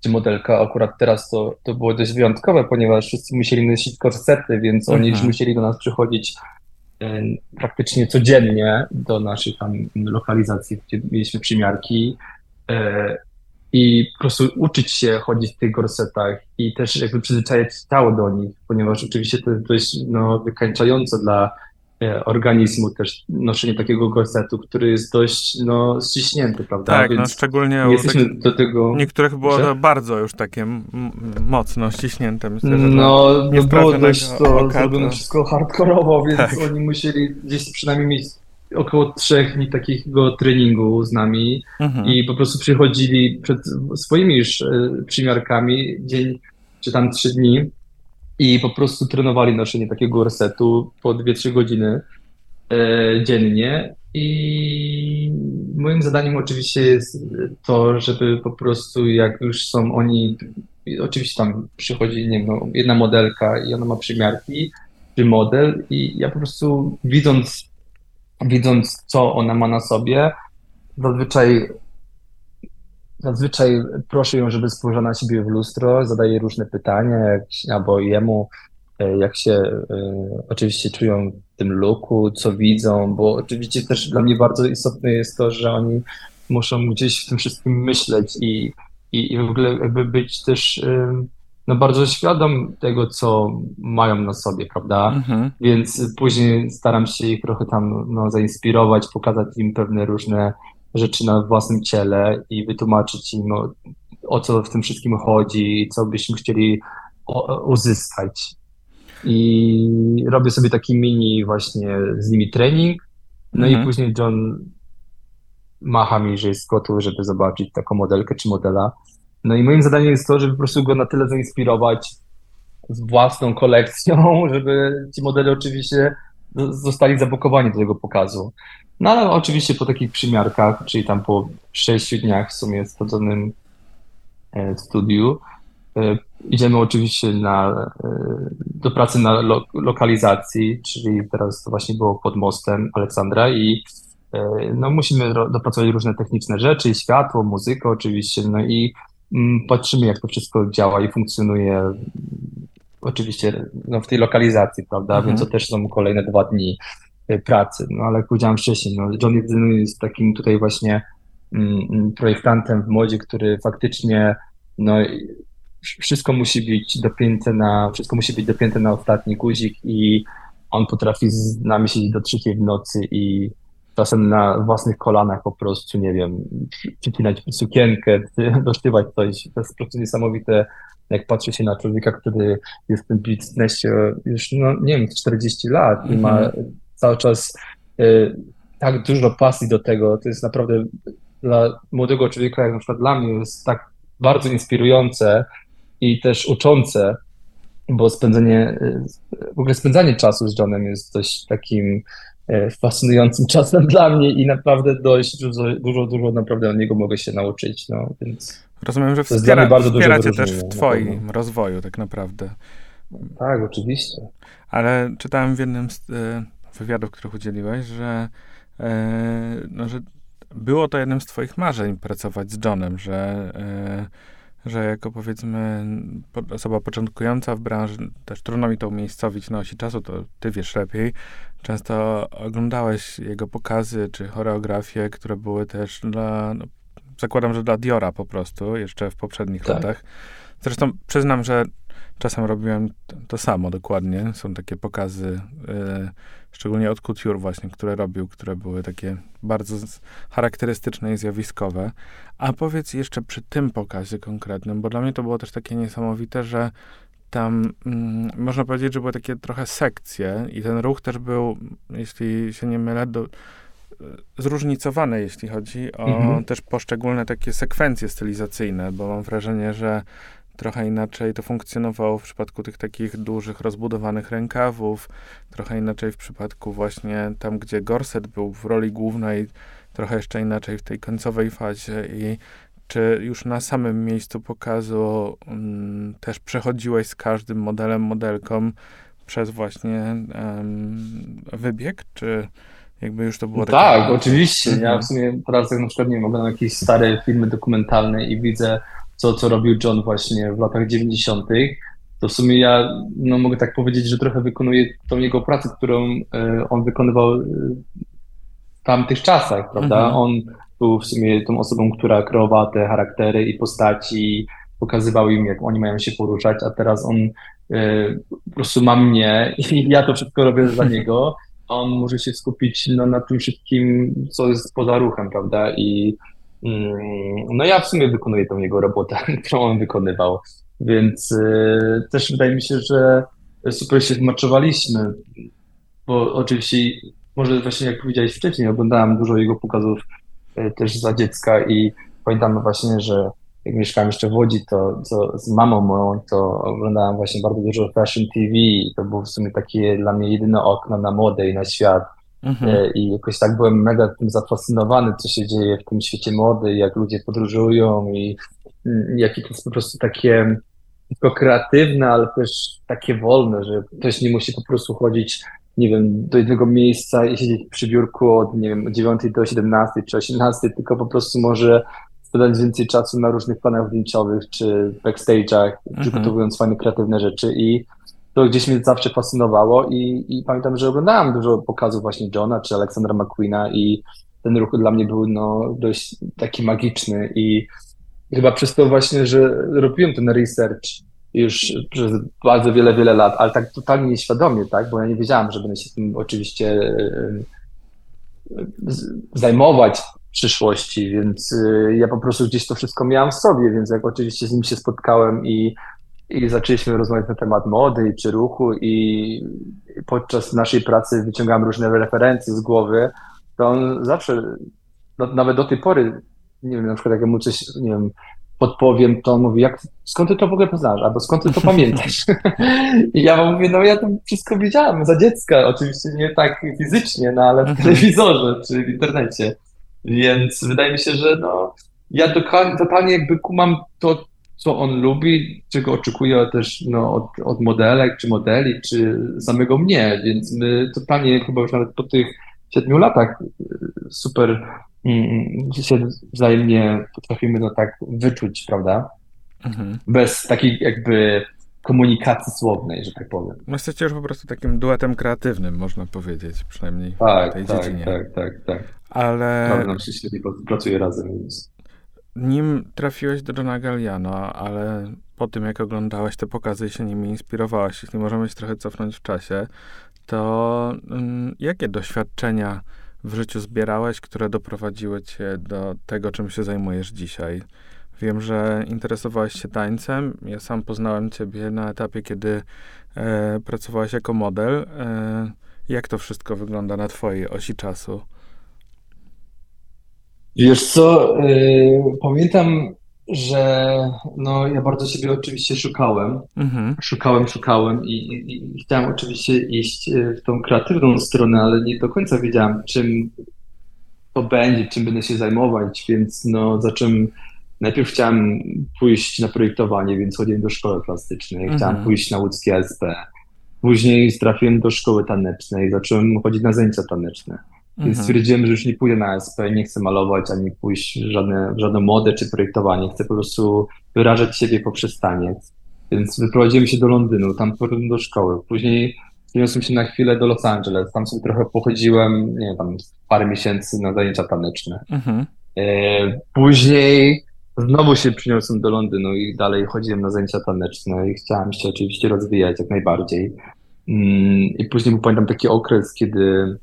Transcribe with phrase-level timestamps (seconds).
[0.00, 4.88] czy modelka, akurat teraz to, to było dość wyjątkowe, ponieważ wszyscy musieli nosić korsety, więc
[4.88, 5.26] oni już mhm.
[5.26, 6.34] musieli do nas przychodzić
[7.56, 12.16] praktycznie codziennie do naszych tam lokalizacji, gdzie mieliśmy przymiarki
[12.70, 12.74] y,
[13.72, 18.30] i po prostu uczyć się chodzić w tych gorsetach i też jakby przyzwyczajać ciało do
[18.30, 21.50] nich, ponieważ oczywiście to jest dość no, wykańczające dla e,
[22.24, 26.92] organizmu też noszenie takiego gorsetu, który jest dość no, ściśnięty, prawda?
[26.92, 28.94] Tak, no, Więc no szczególnie jesteśmy tak, do tego...
[28.96, 30.66] Niektórych było to bardzo już takie
[31.46, 32.50] mocno ściśnięte.
[32.50, 36.54] Myślę, że no, no było dość to zrobione wszystko hardkorowo, więc tak.
[36.70, 38.26] oni musieli gdzieś przynajmniej mieć
[38.74, 42.06] około trzech dni takiego treningu z nami mhm.
[42.06, 43.58] i po prostu przychodzili przed
[43.94, 46.38] swoimi już e, przymiarkami dzień
[46.80, 47.70] czy tam trzy dni
[48.38, 52.00] i po prostu trenowali noszenie takiego resetu po 2-3 godziny
[52.70, 53.94] e, dziennie.
[54.14, 55.32] I
[55.76, 57.18] moim zadaniem oczywiście jest
[57.66, 60.36] to, żeby po prostu jak już są oni,
[61.00, 64.70] oczywiście tam przychodzi nie wiem, no, jedna modelka i ona ma przymiarki,
[65.16, 67.74] czy model i ja po prostu widząc
[68.40, 70.32] widząc, co ona ma na sobie,
[70.98, 71.68] zazwyczaj,
[73.24, 77.18] zazwyczaj proszę ją, żeby spojrzała na siebie w lustro, zadaję różne pytania,
[77.72, 78.48] albo jemu,
[78.98, 79.84] e, jak się y,
[80.48, 85.36] oczywiście czują w tym looku, co widzą, bo oczywiście też dla mnie bardzo istotne jest
[85.36, 86.00] to, że oni
[86.48, 88.72] muszą gdzieś w tym wszystkim myśleć i,
[89.12, 90.80] i, i w ogóle jakby być też
[91.66, 95.12] no bardzo świadom tego, co mają na sobie, prawda?
[95.16, 95.50] Mhm.
[95.60, 100.52] Więc później staram się ich trochę tam no, zainspirować, pokazać im pewne różne
[100.94, 103.72] rzeczy na własnym ciele i wytłumaczyć im, o,
[104.28, 106.80] o co w tym wszystkim chodzi i co byśmy chcieli
[107.64, 108.54] uzyskać.
[109.24, 113.08] I robię sobie taki mini właśnie z nimi trening,
[113.52, 113.82] no mhm.
[113.82, 114.64] i później John
[115.80, 118.92] macha mi, że jest gotów, żeby zobaczyć taką modelkę czy modela.
[119.44, 122.14] No i moim zadaniem jest to, żeby po prostu go na tyle zainspirować
[122.88, 124.16] z własną kolekcją,
[124.52, 126.14] żeby ci modele oczywiście
[126.70, 128.52] zostali zabukowani do tego pokazu.
[129.00, 133.52] No ale oczywiście po takich przymiarkach, czyli tam po sześciu dniach w sumie spędzonym
[134.52, 135.38] e, w studiu,
[135.96, 136.18] e,
[136.50, 138.08] idziemy oczywiście na, e,
[138.74, 143.84] do pracy na lo, lokalizacji, czyli teraz to właśnie było pod mostem Aleksandra i
[144.74, 148.94] no, musimy dopracować różne techniczne rzeczy, światło, muzykę oczywiście, no i
[149.34, 151.92] Mm, patrzymy, jak to wszystko działa i funkcjonuje.
[153.00, 155.16] Oczywiście no, w tej lokalizacji, prawda?
[155.16, 155.28] Mhm.
[155.28, 156.78] Więc to też są kolejne dwa dni
[157.44, 157.86] pracy.
[157.90, 159.34] No ale jak powiedziałem wcześniej, no, John
[159.78, 161.02] jest takim tutaj właśnie
[161.52, 164.36] mm, mm, projektantem w modzie, który faktycznie
[164.78, 164.96] no,
[166.00, 170.24] wszystko musi być dopięte na, wszystko musi być dopięte na ostatni guzik i
[170.70, 173.50] on potrafi z nami siedzieć do trzeciej w nocy i
[173.96, 176.36] czasem na własnych kolanach po prostu, nie wiem,
[177.00, 178.20] przycinać sukienkę,
[178.64, 179.48] dosztywać coś.
[179.54, 180.66] To jest po prostu niesamowite,
[181.10, 185.68] jak patrzy się na człowieka, który jest w tym biznesie już, no nie wiem, 40
[185.68, 186.74] lat i ma mhm.
[187.04, 187.58] Cały czas
[188.00, 188.36] y,
[188.78, 190.18] tak dużo pasji do tego.
[190.18, 190.84] To jest naprawdę
[191.42, 195.44] dla młodego człowieka, jak na przykład dla mnie, jest tak bardzo inspirujące
[196.00, 197.16] i też uczące,
[197.88, 198.78] bo spędzenie,
[199.56, 202.02] w ogóle spędzanie czasu z Johnem jest dość takim
[202.48, 207.18] e, fascynującym czasem dla mnie i naprawdę dość dużo, dużo, dużo naprawdę od niego mogę
[207.18, 208.64] się nauczyć, no, więc...
[208.82, 212.50] Rozumiem, że wspiera, bardzo wspiera cię też w twoim rozwoju tak naprawdę.
[213.38, 214.22] Tak, oczywiście.
[214.70, 216.00] Ale czytałem w jednym z
[216.78, 218.28] wywiadów, których udzieliłeś, że,
[218.80, 220.00] e, no, że
[220.54, 223.52] było to jednym z twoich marzeń pracować z Johnem, że
[224.66, 225.86] że jako powiedzmy
[226.50, 230.76] osoba początkująca w branży, też trudno mi to umiejscowić na osi czasu, to ty wiesz
[230.76, 231.12] lepiej.
[231.62, 236.64] Często oglądałeś jego pokazy czy choreografie, które były też dla, no,
[237.20, 239.76] zakładam, że dla Diora po prostu, jeszcze w poprzednich tak.
[239.76, 240.04] latach.
[240.60, 241.64] Zresztą przyznam, że
[242.18, 242.88] czasem robiłem
[243.28, 244.32] to samo dokładnie.
[244.34, 246.10] Są takie pokazy, y,
[246.54, 249.76] szczególnie od Couture właśnie, które robił, które były takie bardzo
[250.30, 251.92] charakterystyczne i zjawiskowe.
[252.38, 256.44] A powiedz jeszcze przy tym pokazie konkretnym, bo dla mnie to było też takie niesamowite,
[256.44, 256.70] że
[257.30, 261.58] tam mm, można powiedzieć, że były takie trochę sekcje i ten ruch też był,
[261.90, 263.26] jeśli się nie mylę, do,
[264.38, 266.44] zróżnicowane, jeśli chodzi o mhm.
[266.44, 270.02] też poszczególne takie sekwencje stylizacyjne, bo mam wrażenie, że
[270.56, 275.08] trochę inaczej to funkcjonowało w przypadku tych takich dużych, rozbudowanych rękawów,
[275.50, 279.46] trochę inaczej w przypadku właśnie tam, gdzie gorset był w roli głównej,
[279.92, 282.38] trochę jeszcze inaczej w tej końcowej fazie i
[282.86, 288.72] czy już na samym miejscu pokazu um, też przechodziłeś z każdym modelem, modelką
[289.26, 292.48] przez właśnie um, wybieg, czy
[293.00, 293.78] jakby już to było takie...
[293.78, 294.70] Tak, oczywiście.
[294.70, 295.02] Ja mhm.
[295.02, 298.80] w sumie teraz jak na przykład nie wiem, oglądam jakieś stare filmy dokumentalne i widzę
[299.24, 301.46] to, co robił John właśnie w latach 90.,
[302.20, 306.10] to w sumie ja no, mogę tak powiedzieć, że trochę wykonuję tą jego pracę, którą
[306.10, 306.22] y,
[306.70, 307.46] on wykonywał y,
[308.80, 309.96] w tamtych czasach, prawda?
[309.96, 310.16] Mhm.
[310.16, 310.40] On
[310.78, 314.46] był w sumie tą osobą, która kreowała te charaktery i postaci,
[314.80, 319.54] pokazywał im, jak oni mają się poruszać, a teraz on y, po prostu ma mnie
[319.70, 321.36] i ja to wszystko robię za niego.
[321.68, 325.74] On może się skupić no, na tym wszystkim, co jest poza ruchem, prawda?
[325.76, 326.16] I
[327.50, 330.38] no ja w sumie wykonuję tą jego robotę, którą on wykonywał,
[330.80, 333.24] więc y, też wydaje mi się, że
[333.70, 335.14] super się zmaczowaliśmy,
[336.06, 336.76] bo oczywiście,
[337.36, 340.00] może właśnie jak powiedziałeś wcześniej, oglądałem dużo jego pokazów
[340.58, 341.92] y, też za dziecka i
[342.24, 343.30] pamiętam właśnie, że
[343.64, 347.92] jak mieszkałem jeszcze w Łodzi, to, to z mamą moją, to oglądałem właśnie bardzo dużo
[347.92, 351.54] Fashion TV i to było w sumie takie dla mnie jedyne okno na modę i
[351.54, 352.02] na świat.
[352.44, 352.76] Mhm.
[352.76, 356.74] E, I jakoś tak byłem mega tym zafascynowany, co się dzieje w tym świecie mody,
[356.74, 358.36] jak ludzie podróżują i
[358.86, 360.56] mm, jakie to jest po prostu takie
[361.08, 362.50] tylko kreatywne, ale też
[362.86, 365.44] takie wolne, że ktoś nie musi po prostu chodzić,
[365.76, 370.02] nie wiem, do jednego miejsca i siedzieć przy biurku od, nie wiem, 9 do 17
[370.06, 371.82] czy 18, tylko po prostu może
[372.22, 376.00] spędzać więcej czasu na różnych planach zdjęciowych czy backstage'ach, mhm.
[376.00, 377.84] przygotowując fajne, kreatywne rzeczy i
[378.34, 382.74] to gdzieś mnie zawsze fascynowało i, i pamiętam, że oglądałem dużo pokazów właśnie Johna czy
[382.74, 384.02] Aleksandra McQueena i
[384.42, 387.66] ten ruch dla mnie był no, dość taki magiczny i
[388.34, 390.88] chyba przez to właśnie, że robiłem ten research
[391.34, 392.12] już przez
[392.44, 395.76] bardzo wiele, wiele lat, ale tak totalnie nieświadomie, tak, bo ja nie wiedziałem, że będę
[395.76, 396.94] się tym oczywiście
[399.34, 400.02] zajmować
[400.34, 404.46] przyszłości, więc y, ja po prostu gdzieś to wszystko miałem w sobie, więc jak oczywiście
[404.46, 405.74] z nim się spotkałem i,
[406.34, 409.46] i zaczęliśmy rozmawiać na temat mody czy ruchu i
[410.06, 413.10] podczas naszej pracy wyciągałem różne referencje z głowy,
[413.56, 414.42] to on zawsze,
[415.18, 416.22] no, nawet do tej pory,
[416.62, 418.10] nie wiem, na przykład jak mu coś, nie wiem,
[418.58, 421.60] podpowiem, to on mówi, jak, skąd ty to w ogóle poznasz, albo skąd ty to
[421.70, 422.24] pamiętasz?
[423.14, 427.32] I ja mu mówię, no ja to wszystko widziałem za dziecka, oczywiście nie tak fizycznie,
[427.32, 427.88] no ale w mhm.
[427.88, 429.56] telewizorze czy w internecie.
[430.04, 431.74] Więc wydaje mi się, że no,
[432.10, 432.34] ja
[432.78, 434.24] totalnie jakby kumam to,
[434.56, 440.20] co on lubi, czego oczekuje też no, od, od modelek, czy modeli, czy samego mnie,
[440.24, 442.26] więc my totalnie chyba już nawet po tych
[442.70, 443.38] siedmiu latach
[444.10, 444.68] super
[445.04, 449.08] mm, się wzajemnie potrafimy no tak wyczuć, prawda?
[449.64, 449.98] Mhm.
[450.06, 451.44] Bez takiej jakby
[451.82, 453.56] komunikacji słownej, że tak powiem.
[453.66, 457.82] No jesteście już po prostu takim duetem kreatywnym, można powiedzieć, przynajmniej tak, w tej tak,
[457.82, 458.04] dziedzinie.
[458.04, 458.94] Tak, tak, tak.
[459.10, 459.62] Ale...
[459.62, 461.73] Naprawdę nam się świetnie pracuje razem, więc...
[462.36, 467.28] Nim trafiłeś do Johna Galliano, ale po tym, jak oglądałeś te pokazy i się nimi
[467.28, 469.66] inspirowałaś, jeśli możemy się trochę cofnąć w czasie,
[470.26, 472.80] to um, jakie doświadczenia
[473.24, 477.62] w życiu zbierałeś, które doprowadziły cię do tego, czym się zajmujesz dzisiaj?
[478.20, 480.38] Wiem, że interesowałeś się tańcem.
[480.42, 482.62] Ja sam poznałem ciebie na etapie, kiedy
[483.16, 484.86] e, pracowałeś jako model.
[484.98, 485.52] E,
[485.88, 488.20] jak to wszystko wygląda na twojej osi czasu?
[490.56, 492.94] Wiesz co, yy, pamiętam,
[493.28, 493.96] że
[494.36, 496.40] no, ja bardzo siebie oczywiście szukałem.
[496.56, 496.96] Mhm.
[497.02, 501.98] Szukałem, szukałem i, i, i, chciałem oczywiście iść y, w tą kreatywną stronę, ale nie
[501.98, 503.30] do końca wiedziałem, czym
[504.32, 507.28] to będzie, czym będę się zajmować, więc no, zacząłem
[507.80, 508.62] najpierw chciałem
[509.00, 511.78] pójść na projektowanie, więc chodziłem do szkoły plastycznej, mhm.
[511.78, 513.02] chciałem pójść na łódzkie SP.
[513.80, 517.58] Później trafiłem do szkoły tanecznej, zacząłem chodzić na zajęcia taneczne.
[517.98, 518.24] Więc mhm.
[518.24, 521.80] stwierdziłem, że już nie pójdę na SP, nie chcę malować, ani pójść w żadne, w
[521.80, 523.08] żadne modę czy projektowanie.
[523.14, 525.72] Chcę po prostu wyrażać siebie poprzez taniec.
[526.10, 528.62] Więc wyprowadziłem się do Londynu, tam poszedłem do szkoły.
[528.68, 531.12] Później przeniosłem się na chwilę do Los Angeles.
[531.12, 532.96] Tam sobie trochę pochodziłem, nie wiem, tam
[533.28, 535.04] parę miesięcy na zajęcia taneczne.
[535.10, 535.46] Mhm.
[535.78, 537.44] E, później
[537.76, 542.28] znowu się przyniosłem do Londynu i dalej chodziłem na zajęcia taneczne i chciałem się oczywiście
[542.28, 543.52] rozwijać jak najbardziej.
[544.08, 546.76] Mm, I później pamiętam taki okres, kiedy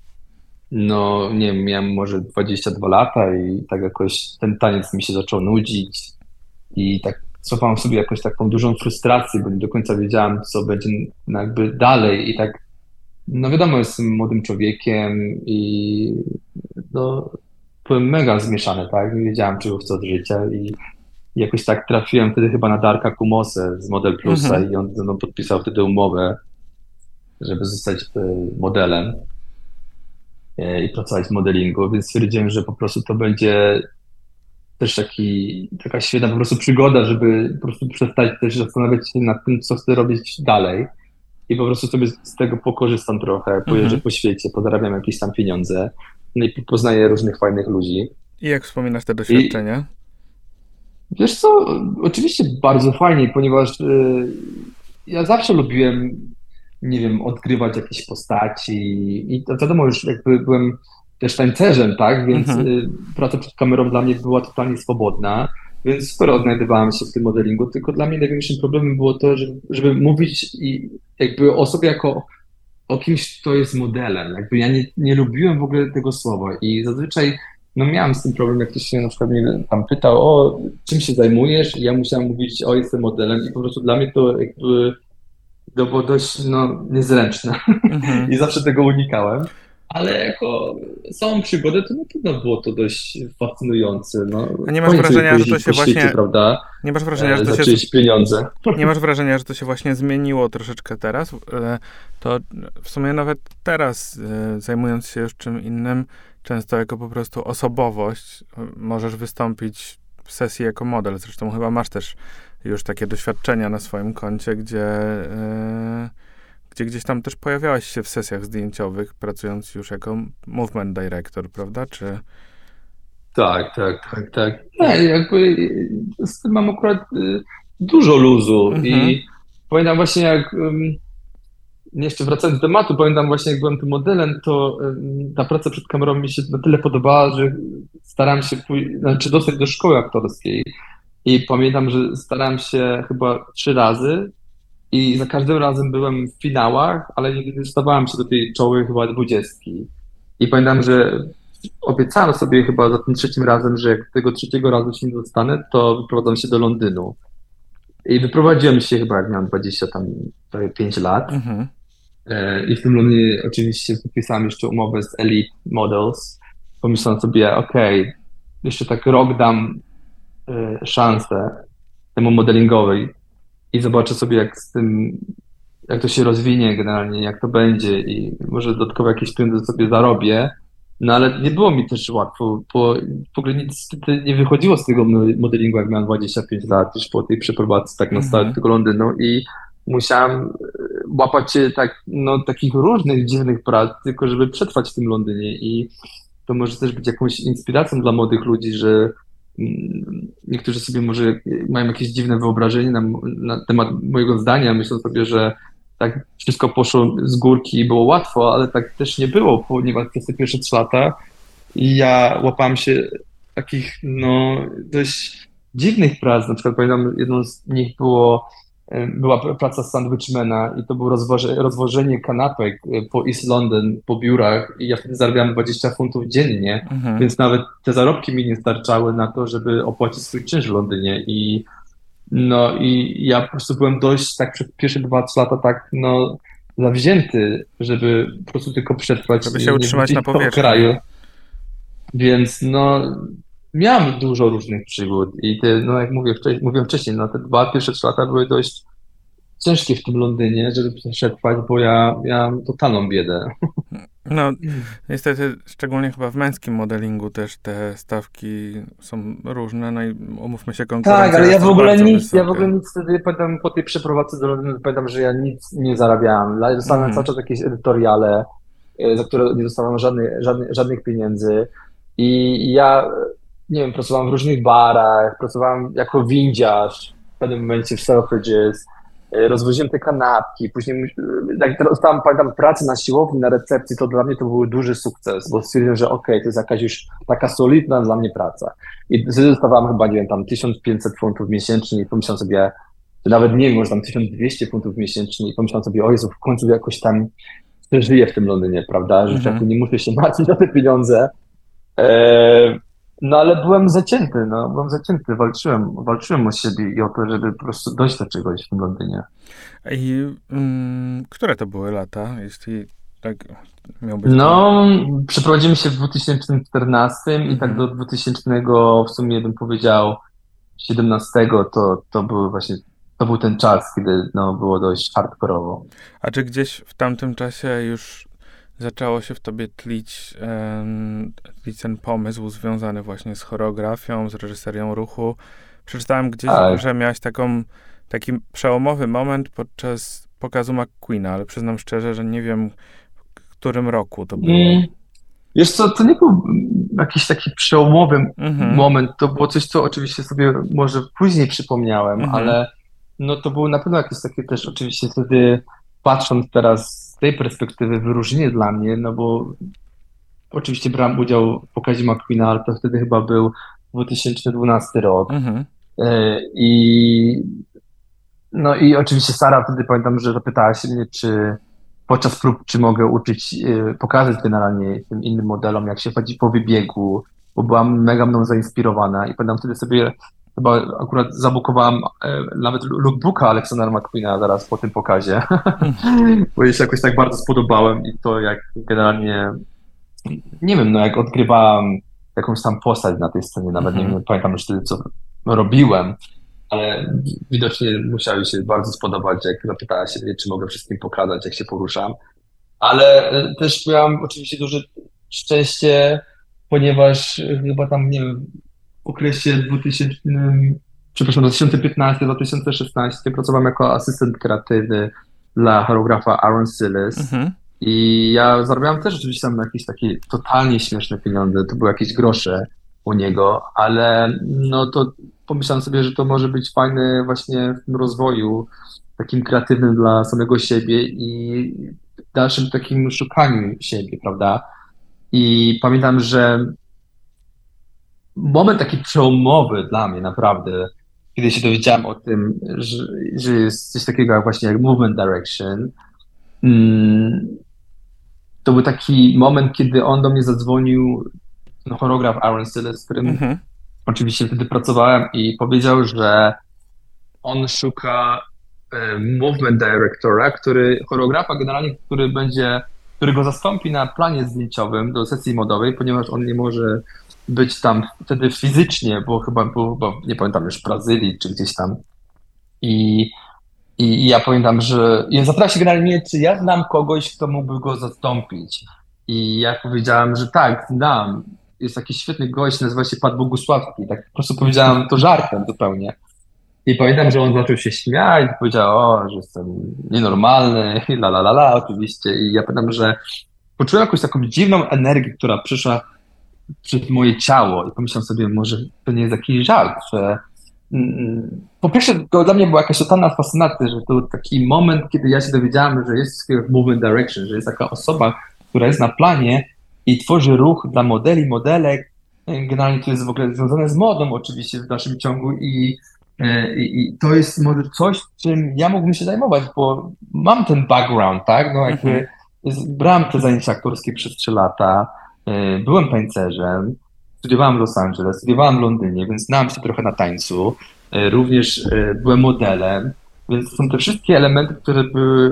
[0.71, 5.41] no nie wiem, miałem może 22 lata i tak jakoś ten taniec mi się zaczął
[5.41, 6.11] nudzić
[6.75, 10.89] i tak cofałem sobie jakoś taką dużą frustrację, bo nie do końca wiedziałem, co będzie
[11.27, 12.63] jakby dalej i tak,
[13.27, 16.13] no wiadomo, jestem młodym człowiekiem i
[16.93, 17.29] no,
[17.87, 20.73] byłem mega zmieszany, tak, nie wiedziałem, czego chcę od życia i
[21.35, 24.71] jakoś tak trafiłem wtedy chyba na Darka Kumosę z Model Plusa mhm.
[24.71, 26.37] i on ze mną podpisał wtedy umowę,
[27.41, 28.19] żeby zostać e,
[28.59, 29.13] modelem.
[30.61, 33.81] E, i pracować w modelingu, więc stwierdziłem, że po prostu to będzie
[34.77, 39.45] też taki, taka świetna po prostu przygoda, żeby po prostu przestać też zastanawiać się nad
[39.45, 40.87] tym, co chcę robić dalej
[41.49, 44.01] i po prostu sobie z tego pokorzystam trochę, pojeżdżę mhm.
[44.01, 45.89] po świecie, pozarabiam jakieś tam pieniądze
[46.35, 48.07] no i poznaję różnych fajnych ludzi.
[48.41, 49.85] I jak wspominasz te doświadczenia?
[51.11, 51.65] I, wiesz co,
[52.01, 54.27] oczywiście bardzo fajnie, ponieważ y,
[55.07, 56.30] ja zawsze lubiłem
[56.81, 58.75] nie wiem, odgrywać jakieś postaci.
[59.35, 60.77] I to wiadomo, już jakby byłem
[61.19, 62.67] też tańcerzem, tak, więc mhm.
[62.67, 65.47] Y, praca przed kamerą dla mnie była totalnie swobodna,
[65.85, 69.61] więc sporo odnajdywałem się w tym modelingu, tylko dla mnie największym problemem było to, żeby,
[69.69, 72.25] żeby mówić i jakby o sobie jako
[72.88, 76.57] o kimś, kto jest modelem, jakby ja nie, nie lubiłem w ogóle tego słowa.
[76.61, 77.38] I zazwyczaj
[77.75, 81.00] no miałem z tym problem, jak ktoś się na przykład mnie tam pytał, o czym
[81.00, 81.77] się zajmujesz?
[81.77, 83.39] I ja musiałem mówić, o jestem modelem.
[83.50, 84.96] I po prostu dla mnie to jakby
[85.75, 88.31] to było dość no, niezręczne mhm.
[88.31, 89.46] i zawsze tego unikałem.
[89.94, 90.75] Ale jako
[91.12, 94.25] samą przygodę, to na pewno było to dość fascynujące.
[94.29, 95.94] No, A nie masz wrażenia, że to się właśnie.
[95.94, 96.62] Świecie, prawda?
[96.84, 97.88] Nie masz wrażenia, że to się.
[97.92, 98.46] pieniądze.
[98.77, 101.34] Nie masz wrażenia, że to się właśnie zmieniło troszeczkę teraz?
[101.53, 101.79] E,
[102.20, 102.40] to
[102.84, 104.20] w sumie nawet teraz,
[104.55, 106.05] e, zajmując się już czym innym,
[106.44, 111.18] często jako po prostu osobowość, e, możesz wystąpić w sesji jako model.
[111.18, 112.16] Zresztą chyba masz też
[112.63, 114.87] już takie doświadczenia na swoim koncie, gdzie,
[116.03, 116.09] yy,
[116.69, 121.85] gdzie gdzieś tam też pojawiałeś się w sesjach zdjęciowych, pracując już jako movement director, prawda?
[121.85, 122.19] Czy...
[123.35, 124.63] Tak, tak, tak, tak.
[124.79, 125.55] Nie, jakby
[126.19, 127.43] z tym mam akurat y,
[127.79, 128.85] dużo luzu mhm.
[128.85, 129.25] i
[129.69, 130.55] pamiętam właśnie jak
[131.93, 134.77] jeszcze wracając do tematu, pamiętam właśnie jak byłem tym modelem, to
[135.35, 137.55] ta praca przed kamerą mi się na tyle podobała, że
[138.03, 140.63] starałem się pójść, znaczy dostać do szkoły aktorskiej
[141.25, 144.31] i pamiętam, że starałem się chyba trzy razy
[144.92, 148.88] i za każdym razem byłem w finałach, ale nigdy nie dostawałem się do tej czoły
[148.88, 149.88] chyba dwudziestki.
[150.40, 151.24] I pamiętam, że
[151.81, 155.64] obiecałem sobie chyba za tym trzecim razem, że jak tego trzeciego razu się nie dostanę,
[155.72, 157.16] to wyprowadzam się do Londynu.
[158.05, 160.05] I wyprowadziłem się chyba, jak miałem 20 tam
[160.51, 161.34] prawie 5 lat.
[161.34, 161.68] Mhm.
[162.25, 166.40] E, I w tym Londynie oczywiście podpisałem jeszcze umowę z Elite Models.
[166.81, 168.14] Pomyślałem sobie, okej, okay,
[168.64, 169.79] jeszcze tak rok dam
[170.85, 171.50] szansę
[172.16, 173.09] temu modelingowej
[173.74, 175.18] i zobaczę sobie, jak z tym,
[175.90, 180.50] jak to się rozwinie generalnie, jak to będzie i może dodatkowo jakieś pieniądze sobie zarobię.
[181.00, 182.96] No ale nie było mi też łatwo, bo
[183.35, 183.90] w ogóle nic
[184.25, 185.05] nie wychodziło z tego
[185.40, 189.14] modelingu, jak miałem 25 lat, już po tej przeprowadzce tak na stałe do tego Londynu
[189.20, 189.44] i
[189.87, 190.50] musiałem y,
[191.09, 195.90] łapać się tak, no, takich różnych dziwnych prac, tylko żeby przetrwać w tym Londynie i
[196.46, 199.09] to może też być jakąś inspiracją dla młodych ludzi, że
[200.47, 205.55] niektórzy sobie może mają jakieś dziwne wyobrażenie na, na temat mojego zdania, myślą sobie, że
[205.97, 210.25] tak wszystko poszło z górki i było łatwo, ale tak też nie było, ponieważ przez
[210.25, 211.13] te pierwsze trzy lata
[211.75, 213.09] ja łapałem się
[213.53, 218.50] takich no dość dziwnych prac, na przykład pamiętam jedną z nich było
[219.07, 224.75] była praca sandwichmana i to było rozwoże, rozwożenie kanapek e, po East London, po biurach
[224.79, 227.19] i ja wtedy zarabiałem 20 funtów dziennie, mhm.
[227.19, 231.23] więc nawet te zarobki mi nie starczały na to, żeby opłacić swój czynsz w Londynie
[231.27, 231.65] i
[232.31, 236.37] no i ja po prostu byłem dość tak przez pierwsze 2-3 lata tak no
[236.77, 239.45] zawzięty, żeby po prostu tylko przetrwać.
[239.45, 240.61] Żeby się utrzymać na powierzchni.
[240.61, 240.95] Kraju.
[242.13, 243.01] Więc no
[243.74, 247.72] miałem dużo różnych przygód i te, no jak mówię, wcześniej, mówiłem wcześniej, no te dwa
[247.72, 248.84] pierwsze trzy lata były dość
[249.60, 253.46] ciężkie w tym Londynie, żeby przetrwać, bo ja miałem totalną biedę.
[254.25, 254.51] No,
[255.10, 260.86] niestety, szczególnie chyba w męskim modelingu też te stawki są różne, no i umówmy się,
[260.86, 262.38] konkurencja Tak, ale ja w ogóle nic, wysoka.
[262.38, 265.72] ja w ogóle nic wtedy, pamiętam, po tej przeprowadzce do Londynu, pamiętam, że ja nic
[265.74, 266.60] nie zarabiałem.
[266.60, 267.14] Dostałem Mhm.
[267.14, 268.46] cały czas jakieś edytoriale,
[269.00, 271.68] e, za które nie dostałem żadnych, żadnych, żadnych pieniędzy
[272.18, 273.10] i ja,
[273.72, 278.86] nie wiem, pracowałem w różnych barach, pracowałem jako windziarz w pewnym momencie w Selfridges,
[279.31, 284.07] e, rozwoziłem te kanapki, później e, jak dostałem, pamiętam, pracę na siłowni, na recepcji, to
[284.07, 287.48] dla mnie to był duży sukces, bo stwierdziłem, że okej, to jest jakaś już taka
[287.48, 288.74] solidna dla mnie praca.
[289.10, 292.72] I wtedy dostawałem chyba, nie wiem, tam 1500 funtów miesięcznie i pomyślałem sobie,
[293.24, 296.40] czy nawet nie wiem, może tam 1200 funtów miesięcznie i pomyślałem sobie, o Jezu, w
[296.40, 297.27] końcu jakoś tam
[297.92, 299.68] żyję w tym Londynie, prawda, że Mhm.
[299.68, 301.29] nie muszę się martwić o te pieniądze.
[302.00, 302.79] E,
[303.22, 307.53] no ale byłem zacięty, no, byłem zacięty, walczyłem, walczyłem o siebie i o to, żeby
[307.53, 309.24] po prostu dojść do czegoś w tym Londynie.
[309.92, 312.86] I mm, które to były lata, jeśli
[313.22, 313.38] tak
[314.01, 314.31] miał być?
[314.36, 314.86] No,
[315.27, 317.90] przeprowadzimy się w 2014 i tak Mhm.
[317.90, 318.64] do 2000
[319.07, 320.16] w sumie bym powiedział
[320.77, 322.75] 17 to, to był właśnie,
[323.18, 325.86] to był ten czas, kiedy no, było dość hardkorowo.
[326.22, 328.30] A czy gdzieś w tamtym czasie już
[328.81, 330.33] zaczęło się w tobie tlić,
[331.63, 335.35] tlić ten pomysł związany właśnie z choreografią, z reżyserią ruchu?
[335.85, 336.79] Przeczytałem gdzieś, Tak.
[336.79, 337.63] że miałeś taką,
[338.09, 342.70] taki przełomowy moment podczas pokazu McQueena, ale przyznam szczerze, że nie wiem,
[343.39, 344.51] w którym roku to było.
[344.57, 344.83] Mm.
[345.55, 346.44] Wiesz co, to nie był
[346.98, 348.75] jakiś taki przełomowy Mhm.
[348.75, 352.35] moment, to było coś, co oczywiście sobie może później przypomniałem, Mhm.
[352.35, 352.72] ale
[353.20, 355.63] no to było na pewno jakieś takie też oczywiście wtedy,
[356.03, 359.53] patrząc teraz tej perspektywy, wyróżnienie dla mnie, no bo
[360.51, 363.51] oczywiście brałem udział w pokazie McQueena, ale to wtedy chyba był
[363.94, 365.31] 2012 rok.
[365.31, 365.66] Mhm.
[366.00, 367.44] E, I
[368.53, 371.57] no i oczywiście Sara wtedy pamiętam, że zapytała się mnie, czy
[372.07, 376.50] podczas prób, czy mogę uczyć, e, pokazać generalnie tym innym modelom, jak się chodzi po
[376.50, 377.24] wybiegu,
[377.55, 380.12] bo byłam mega mną zainspirowana i pamiętam wtedy sobie
[380.55, 385.42] chyba akurat zabukowałam e, nawet lookbooka Aleksandra McQueena zaraz po tym pokazie,
[386.55, 389.51] bo jej się jakoś tak bardzo spodobałem i to jak generalnie,
[390.61, 391.98] nie wiem, no jak odgrywałam
[392.37, 394.24] jakąś tam postać na tej scenie, nawet nie Mhm.
[394.24, 395.03] pamiętam już wtedy, co
[395.46, 396.16] robiłem,
[396.70, 397.14] ale
[397.51, 402.14] widocznie musiały się bardzo spodobać, jak zapytała się czy mogę wszystkim pokazać, jak się poruszam.
[402.79, 404.81] Ale e, też miałam oczywiście duże
[405.29, 406.22] szczęście,
[406.70, 408.46] ponieważ chyba tam, nie wiem,
[409.05, 410.16] okresie 2000,
[411.14, 415.11] przepraszam, 2015-2016 pracowałem jako asystent kreatywny
[415.55, 417.18] dla choreografa Aaron Sillis.
[417.18, 417.51] Mhm.
[417.81, 422.66] I ja zarabiałem też oczywiście tam jakieś takie totalnie śmieszne pieniądze, to były jakieś grosze
[423.05, 425.14] u niego, ale no to
[425.48, 428.68] pomyślałem sobie, że to może być fajne właśnie w tym rozwoju
[429.18, 431.74] takim kreatywnym dla samego siebie i
[432.18, 434.64] w dalszym takim szukaniu siebie, prawda?
[435.31, 436.66] I pamiętam, że
[438.35, 440.87] moment taki przełomowy dla mnie naprawdę,
[441.35, 442.98] kiedy się dowiedziałem o tym, że,
[443.35, 445.91] że jest coś takiego jak właśnie jak movement direction,
[446.63, 447.48] mm,
[448.63, 451.31] to był taki moment, kiedy on do mnie zadzwonił,
[451.85, 453.57] no, choreograf Aaron Sillis, z którym Mhm.
[454.05, 456.53] oczywiście wtedy pracowałem i powiedział, że
[457.44, 458.41] on szuka
[458.94, 462.81] e, movement directora, który, choreografa generalnie, który będzie,
[463.17, 467.01] który go zastąpi na planie zdjęciowym do sesji modowej, ponieważ on nie może
[467.51, 471.74] być tam wtedy fizycznie, bo chyba był, chyba, nie pamiętam już w Brazylii czy gdzieś
[471.74, 471.96] tam.
[472.81, 473.22] I,
[473.98, 477.79] i, i ja pamiętam, że ja zapytał się generalnie, czy ja znam kogoś, kto mógłby
[477.79, 478.85] go zastąpić.
[479.27, 481.44] I ja powiedziałem, że tak, znam.
[481.79, 484.07] Jest taki świetny gość, nazywa się Pat Bogusławski.
[484.07, 486.16] Tak po prostu powiedziałem to żartem zupełnie.
[486.85, 489.66] I pamiętam, że on zaczął się śmiać, powiedział, o, że jestem
[490.11, 492.29] nienormalny, la la la la, oczywiście.
[492.35, 493.16] I ja pamiętam, że
[493.77, 496.01] poczułem jakąś taką dziwną energię, która przyszła
[496.81, 500.38] przez moje ciało i pomyślałem sobie, może to nie jest jakiś żart, że
[500.94, 505.01] mm, po pierwsze, to dla mnie była jakaś totalna fascynacja, że to był taki moment,
[505.10, 509.10] kiedy ja się dowiedziałem, że jest movement direction, że jest taka osoba, która jest na
[509.10, 509.70] planie
[510.05, 512.12] i tworzy ruch dla modeli, modelek.
[512.48, 515.98] Generalnie to jest w ogóle związane z modą oczywiście w dalszym ciągu i,
[516.40, 520.88] e, i, i to jest może coś, czym ja mógłbym się zajmować, bo mam ten
[520.88, 521.74] background, tak?
[521.74, 522.98] No jakby Mhm.
[522.98, 525.21] brałem te zajęcia aktorskie przez trzy lata, e,
[525.85, 526.95] byłem tańcerzem,
[527.41, 530.75] studiowałem w Los Angeles, studiowałem w Londynie, więc znałem się trochę na tańcu,
[531.11, 533.11] e, również e, byłem modelem,
[533.49, 535.03] więc są te wszystkie elementy, które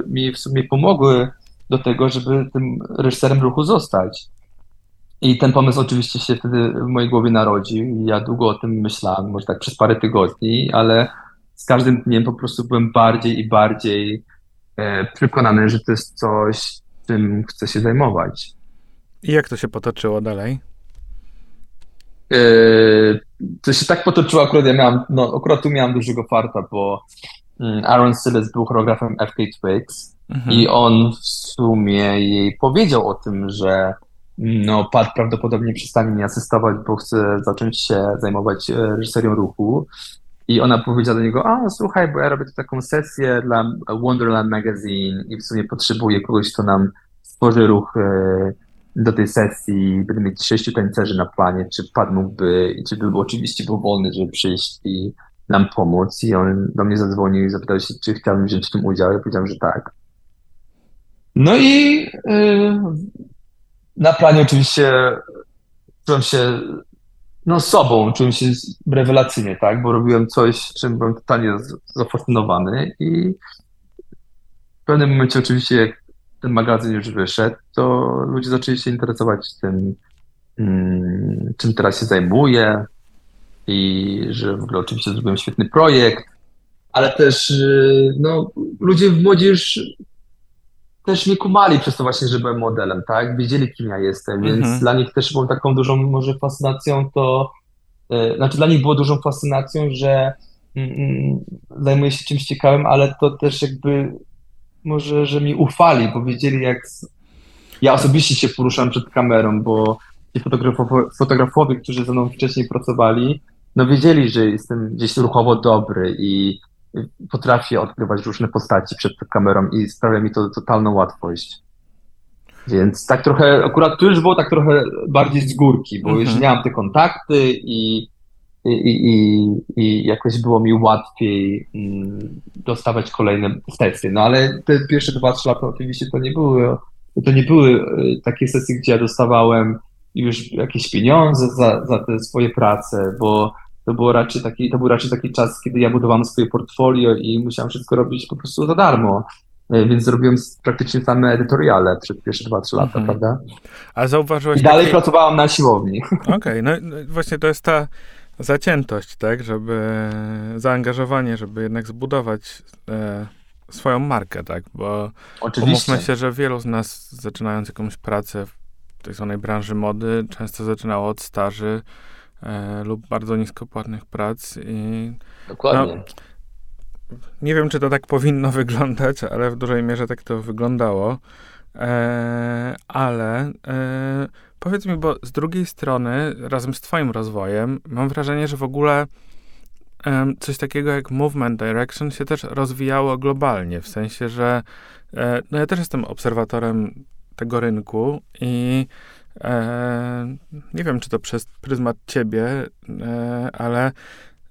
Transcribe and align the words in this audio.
mi 0.08 0.32
w 0.32 0.38
sumie 0.38 0.63
pomogły 0.63 1.30
do 1.69 1.78
tego, 1.78 2.10
żeby 2.10 2.49
tym 2.54 2.80
reżyserem 2.97 3.41
ruchu 3.41 3.63
zostać. 3.63 4.28
I 5.21 5.38
ten 5.38 5.54
pomysł 5.54 5.80
oczywiście 5.80 6.19
się 6.19 6.36
wtedy 6.36 6.73
w 6.73 6.88
mojej 6.88 7.10
głowie 7.10 7.32
narodził. 7.32 8.06
Ja 8.06 8.19
długo 8.19 8.47
o 8.47 8.54
tym 8.54 8.71
myślałem, 8.71 9.32
może 9.32 9.45
tak 9.45 9.60
przez 9.60 9.75
parę 9.75 9.95
tygodni, 9.95 10.71
ale 10.73 11.08
z 11.56 11.65
każdym 11.65 12.02
dniem 12.02 12.23
po 12.23 12.34
prostu 12.34 12.67
byłem 12.67 12.91
bardziej 12.91 13.39
i 13.39 13.47
bardziej 13.47 14.23
e, 14.78 15.06
przekonany, 15.06 15.69
że 15.69 15.80
to 15.80 15.91
jest 15.91 16.19
coś, 16.19 16.80
czym 17.08 17.43
chcę 17.43 17.67
się 17.67 17.80
zajmować. 17.80 18.59
I 19.24 19.32
jak 19.32 19.50
to 19.50 19.58
się 19.58 19.68
potoczyło 19.68 20.22
dalej? 20.22 20.60
E, 22.34 22.38
to 23.62 23.74
się 23.74 23.86
tak 23.86 24.04
potoczyło, 24.04 24.44
akurat 24.44 24.66
ja 24.66 24.74
miałem, 24.74 25.02
no 25.10 25.34
akurat 25.38 25.62
tu 25.64 25.70
miałem 25.70 25.94
dużego 25.94 26.24
farta, 26.24 26.64
bo 26.72 27.04
mm, 27.60 27.86
Aaron 27.86 28.14
Silles 28.16 28.52
był 28.52 28.66
choreografem 28.66 29.16
FK 29.28 29.36
Twigs 29.36 30.16
mhm. 30.30 30.52
i 30.52 30.68
on 30.68 31.12
w 31.12 31.26
sumie 31.26 32.30
jej 32.30 32.58
powiedział 32.62 33.08
o 33.08 33.14
tym, 33.14 33.50
że 33.50 33.94
no, 34.38 34.90
Pat 34.92 35.14
prawdopodobnie 35.16 35.74
przestanie 35.74 36.12
mi 36.12 36.24
asystować, 36.24 36.76
bo 36.88 36.96
chce 36.96 37.40
zacząć 37.42 37.82
się 37.82 38.06
zajmować 38.18 38.70
e, 38.70 38.96
reżyserią 38.96 39.36
ruchu. 39.36 39.88
I 40.48 40.62
ona 40.62 40.78
powiedziała 40.78 41.18
do 41.18 41.24
niego, 41.24 41.48
a 41.48 41.70
słuchaj, 41.70 42.14
bo 42.14 42.20
ja 42.20 42.30
robię 42.30 42.46
tu 42.46 42.52
taką 42.52 42.82
sesję 42.82 43.42
dla 43.44 43.72
Wonderland 44.02 44.50
Magazine 44.50 45.24
i 45.30 45.38
w 45.38 45.44
sumie 45.44 45.64
potrzebuję 45.64 46.22
kogoś, 46.22 46.54
kto 46.54 46.64
nam 46.64 46.92
stworzy 47.22 47.68
ruch 47.68 47.98
e, 47.98 48.52
do 49.00 49.14
tej 49.14 49.28
sesji. 49.28 50.04
Będę 50.08 50.22
mieć 50.22 50.46
sześciu 50.46 50.72
tańcerzy 50.72 51.18
na 51.18 51.26
planie, 51.26 51.66
czy 51.74 51.84
Pat 51.94 52.14
mógłby, 52.14 52.76
czy 52.90 52.98
był 52.98 53.20
oczywiście 53.20 53.64
był 53.64 53.82
wolny, 53.82 54.14
żeby 54.14 54.32
przyjść 54.32 54.80
i 54.84 55.14
nam 55.50 55.70
pomóc. 55.76 56.24
I 56.24 56.36
on 56.36 56.72
do 56.76 56.84
mnie 56.84 56.98
zadzwonił 56.98 57.46
i 57.46 57.50
zapytał 57.50 57.80
się, 57.80 57.94
czy 58.04 58.14
chciałbym 58.14 58.46
wziąć 58.46 58.68
w 58.68 58.72
tym 58.72 58.86
udział. 58.86 59.14
Ja 59.14 59.20
powiedziałem, 59.20 59.48
że 59.48 59.56
tak. 59.56 59.92
No 61.36 61.58
i 61.58 62.02
yy, 62.26 62.82
na 63.98 64.14
planie 64.14 64.42
oczywiście 64.42 64.94
czułem 66.06 66.22
się 66.22 66.62
no 67.46 67.60
sobą, 67.60 68.14
czułem 68.14 68.32
się 68.32 68.46
rewelacyjnie, 68.92 69.58
tak, 69.62 69.82
bo 69.82 69.92
robiłem 69.92 70.28
coś, 70.28 70.74
czym 70.74 70.98
byłem 70.98 71.16
totalnie 71.16 71.58
zafascynowany 71.86 72.96
i 73.00 73.34
w 74.82 74.86
pewnym 74.86 75.10
momencie 75.10 75.40
oczywiście 75.40 75.76
jak 75.76 76.04
ten 76.41 76.52
magazyn 76.52 76.93
już 76.93 77.10
wyszedł, 77.10 77.56
to 77.75 78.08
ludzie 78.28 78.49
zaczęli 78.49 78.78
się 78.78 78.91
interesować 78.91 79.56
tym, 79.62 79.95
mm, 80.58 81.54
czym 81.58 81.73
teraz 81.73 81.99
się 81.99 82.06
zajmuję 82.06 82.86
i 83.67 84.25
że 84.30 84.58
w 84.58 84.63
ogóle 84.63 84.80
oczywiście 84.80 85.12
zrobiłem 85.12 85.38
świetny 85.38 85.69
projekt, 85.69 86.25
ale 86.91 87.10
też 87.10 87.49
y, 87.49 88.15
no, 88.19 88.52
ludzie 88.80 89.10
w 89.10 89.23
młodzież 89.23 89.80
też 91.06 91.28
mnie 91.28 91.38
kumali 91.38 91.80
przez 91.80 91.95
to 91.95 92.04
właśnie, 92.04 92.28
że 92.28 92.39
byłem 92.39 92.60
modelem, 92.60 93.02
tak? 93.08 93.38
Wiedzieli, 93.38 93.73
kim 93.73 93.89
ja 93.89 93.97
jestem, 93.97 94.41
więc 94.41 94.58
mhm. 94.58 94.80
dla 94.80 94.93
nich 94.93 95.13
też 95.13 95.32
było 95.32 95.47
taką 95.47 95.75
dużą 95.75 95.95
może 95.95 96.38
fascynacją 96.38 97.10
to, 97.12 97.52
yy, 98.10 98.36
znaczy 98.36 98.58
dla 98.58 98.67
nich 98.67 98.82
było 98.82 98.95
dużą 98.95 99.21
fascynacją, 99.21 99.89
że 99.91 100.34
yy, 100.75 100.86
zajmuję 101.78 102.12
się 102.12 102.25
czymś 102.25 102.45
ciekawym, 102.45 102.86
ale 102.86 103.15
to 103.19 103.32
też 103.32 103.62
jakby 103.62 104.13
może, 104.89 105.25
że 105.25 105.41
mi 105.41 105.56
ufali, 105.56 106.08
bo 106.13 106.23
wiedzieli 106.23 106.62
jak 106.62 106.78
ja 107.82 107.93
osobiście 107.93 108.36
się 108.36 108.49
poruszam 108.49 108.89
przed 108.89 109.10
kamerą, 109.10 109.63
bo 109.63 109.97
ci 110.38 110.43
fotografowie, 110.43 111.04
fotografowie, 111.17 111.75
którzy 111.75 112.06
ze 112.06 112.12
mną 112.12 112.30
wcześniej 112.30 112.67
pracowali, 112.67 113.41
no 113.75 113.88
wiedzieli, 113.88 114.30
że 114.30 114.45
jestem 114.45 114.95
gdzieś 114.95 115.17
ruchowo 115.17 115.56
dobry 115.56 116.15
i 116.19 116.60
potrafię 117.32 117.82
odgrywać 117.82 118.25
różne 118.25 118.47
postaci 118.47 118.95
przed 118.95 119.13
kamerą 119.30 119.69
i 119.69 119.89
sprawia 119.89 120.19
mi 120.19 120.32
to 120.32 120.49
totalną 120.49 120.93
łatwość. 120.93 121.62
Więc 122.67 123.06
tak 123.06 123.23
trochę, 123.23 123.65
akurat 123.65 123.99
tu 123.99 124.06
już 124.06 124.21
było 124.21 124.36
tak 124.36 124.49
trochę 124.49 124.84
bardziej 125.08 125.41
z 125.41 125.56
górki, 125.56 126.02
bo 126.02 126.10
już 126.10 126.21
mhm. 126.21 126.41
miałem 126.41 126.63
te 126.63 126.69
kontakty 126.69 127.52
i, 127.54 128.08
i, 128.65 128.72
i, 128.86 129.45
i 129.76 130.08
jakoś 130.08 130.41
było 130.41 130.60
mi 130.60 130.74
łatwiej 130.74 131.69
mm, 131.76 132.41
dostawać 132.56 133.12
kolejne 133.12 133.56
sesje. 133.78 134.12
No 134.12 134.22
ale 134.22 134.62
te 134.65 134.80
pierwsze 134.89 135.12
dwa, 135.12 135.34
trzy 135.34 135.50
lata 135.50 135.67
oczywiście 135.67 136.06
to 136.12 136.19
nie 136.19 136.32
były, 136.32 136.78
to 137.26 137.32
nie 137.32 137.43
były 137.43 137.69
y, 137.69 138.22
takie 138.24 138.48
sesje, 138.48 138.76
gdzie 138.76 138.91
ja 138.91 138.98
dostawałem 138.98 139.80
już 140.15 140.52
jakieś 140.52 140.91
pieniądze 140.91 141.48
za, 141.48 141.86
za 141.86 142.00
te 142.00 142.19
swoje 142.19 142.50
prace, 142.50 143.15
bo 143.19 143.54
to, 143.86 143.93
było 143.93 144.12
raczej 144.12 144.41
taki, 144.41 144.69
to 144.69 144.78
był 144.78 144.88
raczej 144.88 145.10
taki 145.10 145.32
czas, 145.32 145.62
kiedy 145.62 145.80
ja 145.80 145.89
budowałem 145.89 146.26
swoje 146.26 146.48
portfolio 146.48 147.15
i 147.15 147.39
musiałem 147.39 147.69
wszystko 147.69 147.95
robić 147.95 148.28
po 148.28 148.36
prostu 148.36 148.67
za 148.67 148.76
darmo. 148.76 149.24
E, 149.69 149.86
więc 149.86 150.04
zrobiłem 150.04 150.36
praktycznie 150.63 151.02
same 151.02 151.34
edytoriale 151.34 151.98
przez 152.02 152.22
pierwsze 152.22 152.50
2-3 152.50 152.78
lata, 152.78 153.00
mhm. 153.00 153.06
prawda? 153.06 153.39
A 153.95 154.08
zauważyłeś. 154.08 154.60
I 154.60 154.63
dalej 154.63 154.86
taki... 154.86 154.91
pracowałam 154.91 155.36
na 155.36 155.48
siłowni. 155.48 156.02
Okej, 156.22 156.36
okay, 156.36 156.62
no, 156.62 156.72
no 156.82 156.95
właśnie 157.08 157.39
to 157.39 157.48
jest 157.48 157.63
ta 157.63 157.88
zaciętość, 158.39 159.15
tak, 159.15 159.43
żeby 159.43 160.10
zaangażowanie, 160.56 161.38
żeby 161.38 161.62
jednak 161.63 161.88
zbudować 161.88 162.63
e, 162.89 163.28
swoją 163.71 163.99
markę, 163.99 164.43
tak, 164.43 164.63
bo 164.73 165.12
Oczywiście. 165.41 165.91
umówmy 165.91 166.06
się, 166.06 166.15
że 166.15 166.32
wielu 166.32 166.60
z 166.60 166.65
nas 166.65 167.12
zaczynając 167.12 167.67
jakąś 167.67 167.97
pracę 167.97 168.45
w 168.45 169.04
tej 169.04 169.13
zwanej 169.13 169.38
branży 169.38 169.75
mody, 169.75 170.25
często 170.30 170.63
zaczynało 170.63 171.10
od 171.10 171.21
staży, 171.21 171.82
e, 172.43 172.84
lub 172.84 173.08
bardzo 173.08 173.36
niskopłatnych 173.36 174.06
prac 174.06 174.58
i 174.65 175.12
Dokładnie. 175.47 175.95
No, 175.95 177.17
nie 177.41 177.56
wiem, 177.56 177.69
czy 177.69 177.80
to 177.80 177.89
tak 177.89 178.08
powinno 178.08 178.52
wyglądać, 178.62 179.23
ale 179.23 179.52
w 179.52 179.56
dużej 179.56 179.84
mierze 179.84 180.08
tak 180.08 180.23
to 180.23 180.41
wyglądało. 180.41 181.17
E, 181.80 182.76
ale 182.88 183.52
e, 183.68 184.28
powiedz 184.60 184.86
mi, 184.86 184.98
bo 184.98 185.15
z 185.24 185.32
drugiej 185.32 185.65
strony, 185.65 186.36
razem 186.39 186.74
z 186.74 186.82
Twoim 186.82 187.12
rozwojem, 187.12 187.80
mam 187.88 188.10
wrażenie, 188.10 188.48
że 188.48 188.58
w 188.58 188.63
ogóle 188.63 189.06
e, 190.06 190.34
coś 190.39 190.58
takiego 190.58 190.92
jak 190.92 191.12
movement 191.12 191.60
direction 191.60 192.12
się 192.12 192.26
też 192.26 192.44
rozwijało 192.44 193.18
globalnie. 193.18 193.82
W 193.82 193.88
sensie, 193.88 194.30
że 194.30 194.63
e, 195.13 195.42
no 195.52 195.58
ja 195.58 195.65
też 195.65 195.80
jestem 195.80 196.06
obserwatorem 196.06 197.06
tego 197.36 197.60
rynku 197.60 198.22
i 198.42 198.88
E, 199.42 200.38
nie 200.74 200.84
wiem, 200.84 201.00
czy 201.00 201.10
to 201.10 201.20
przez 201.20 201.46
pryzmat 201.62 201.98
ciebie, 202.08 202.46
e, 202.46 203.50
ale 203.54 203.92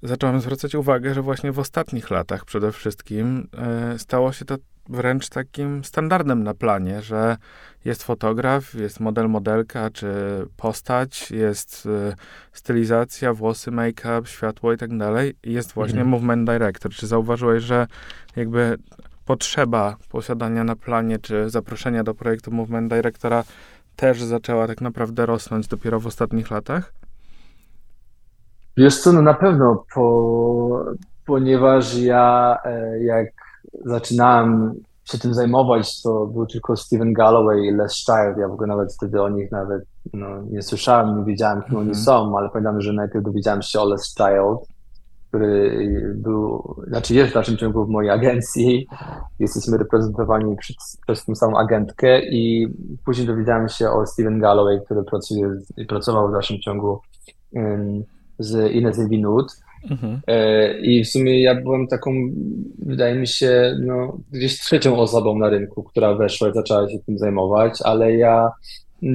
zacząłem 0.03 0.41
zwracać 0.41 0.75
uwagę, 0.75 1.14
że 1.14 1.23
właśnie 1.23 1.53
w 1.53 1.59
ostatnich 1.59 2.11
latach 2.11 2.45
przede 2.45 2.73
wszystkim 2.73 3.49
stało 3.97 4.33
się 4.33 4.45
to 4.45 4.57
wręcz 4.88 5.29
takim 5.29 5.85
standardem 5.85 6.42
na 6.42 6.55
planie, 6.55 7.03
że 7.03 7.37
jest 7.85 8.03
fotograf, 8.03 8.74
jest 8.74 9.01
model, 9.01 9.29
modelka, 9.29 9.90
czy 9.90 10.09
postać, 10.57 11.31
jest 11.31 11.88
stylizacja, 12.53 13.35
włosy, 13.35 13.70
make-up, 13.70 14.22
światło 14.24 14.72
i 14.72 14.77
tak 14.77 14.98
dalej. 14.98 15.35
I 15.44 15.53
jest 15.53 15.72
właśnie 15.72 16.01
mhm. 16.01 16.09
movement 16.09 16.51
director. 16.51 16.92
Czy 16.92 17.07
zauważyłeś, 17.07 17.62
że 17.62 17.87
jakby 18.37 18.79
potrzeba 19.24 19.96
posiadania 20.09 20.64
na 20.64 20.77
planie, 20.77 21.18
czy 21.18 21.51
zaproszenia 21.51 22.05
do 22.05 22.14
projektu 22.14 22.51
movement 22.51 22.92
directora 22.92 23.44
też 23.96 24.22
zaczęła 24.22 24.66
tak 24.66 24.81
naprawdę 24.81 25.27
rosnąć 25.27 25.68
dopiero 25.68 26.01
w 26.01 26.07
ostatnich 26.07 26.51
latach? 26.51 26.92
Wiesz 28.77 29.01
co, 29.01 29.12
no 29.12 29.22
na 29.22 29.35
pewno, 29.35 29.85
po, 29.94 30.85
ponieważ 31.27 31.94
ja 31.94 32.57
e, 32.64 33.05
jak 33.05 33.29
zaczynałem 33.85 34.75
się 35.05 35.19
tym 35.19 35.35
zajmować, 35.35 36.03
to 36.03 36.27
był 36.27 36.47
tylko 36.47 36.77
Stephen 36.77 37.13
Galloway 37.13 37.67
i 37.67 37.71
Les 37.71 37.95
Child. 37.95 38.39
Ja 38.39 38.49
w 38.49 38.53
ogóle 38.53 38.67
nawet 38.67 38.95
wtedy 38.95 39.23
o 39.23 39.29
nich 39.29 39.53
nawet 39.53 39.83
no, 40.13 40.43
nie 40.43 40.63
słyszałem, 40.63 41.19
nie 41.19 41.25
wiedziałem, 41.25 41.63
kim 41.63 41.71
mm 41.71 41.77
-hmm. 41.77 41.81
oni 41.81 41.89
mhm. 41.89 42.05
są, 42.05 42.39
ale 42.39 42.49
pamiętam, 42.49 42.81
że 42.81 42.93
najpierw 42.93 43.25
dowiedziałem 43.25 43.63
się 43.63 43.81
o 43.81 43.89
Les 43.89 44.15
Child 44.15 44.79
który 45.29 46.15
był, 46.15 46.75
znaczy 46.87 47.15
jest 47.15 47.31
w 47.31 47.35
dalszym 47.35 47.57
ciągu 47.57 47.85
w 47.85 47.89
mojej 47.89 48.11
agencji. 48.11 48.87
Jesteśmy 49.39 49.79
reprezentowani 49.79 50.57
przez, 50.57 50.99
przez 51.07 51.25
tą 51.25 51.35
samą 51.35 51.59
agentkę 51.59 52.21
i 52.21 52.69
później 53.05 53.27
dowiedziałem 53.27 53.69
się 53.69 53.91
o 53.91 54.07
Steven 54.07 54.39
Galloway, 54.39 54.81
który 54.85 55.03
pracuje, 55.03 55.51
pracował 55.89 56.29
w 56.29 56.33
dalszym 56.33 56.59
ciągu 56.59 57.01
um, 57.53 58.03
z 58.39 58.73
Ines 58.73 59.09
Winut. 59.09 59.57
Mhm. 59.91 60.21
E, 60.27 60.79
I 60.79 61.05
w 61.05 61.09
sumie 61.09 61.43
ja 61.43 61.55
byłem 61.55 61.87
taką, 61.87 62.11
wydaje 62.79 63.14
mi 63.14 63.27
się, 63.27 63.77
no, 63.81 64.19
gdzieś 64.33 64.61
trzecią 64.61 64.99
osobą 64.99 65.38
na 65.38 65.49
rynku, 65.49 65.83
która 65.83 66.14
weszła 66.14 66.49
i 66.49 66.55
zaczęła 66.55 66.88
się 66.88 66.99
tym 66.99 67.19
zajmować, 67.19 67.79
ale 67.85 68.17
ja 68.17 68.51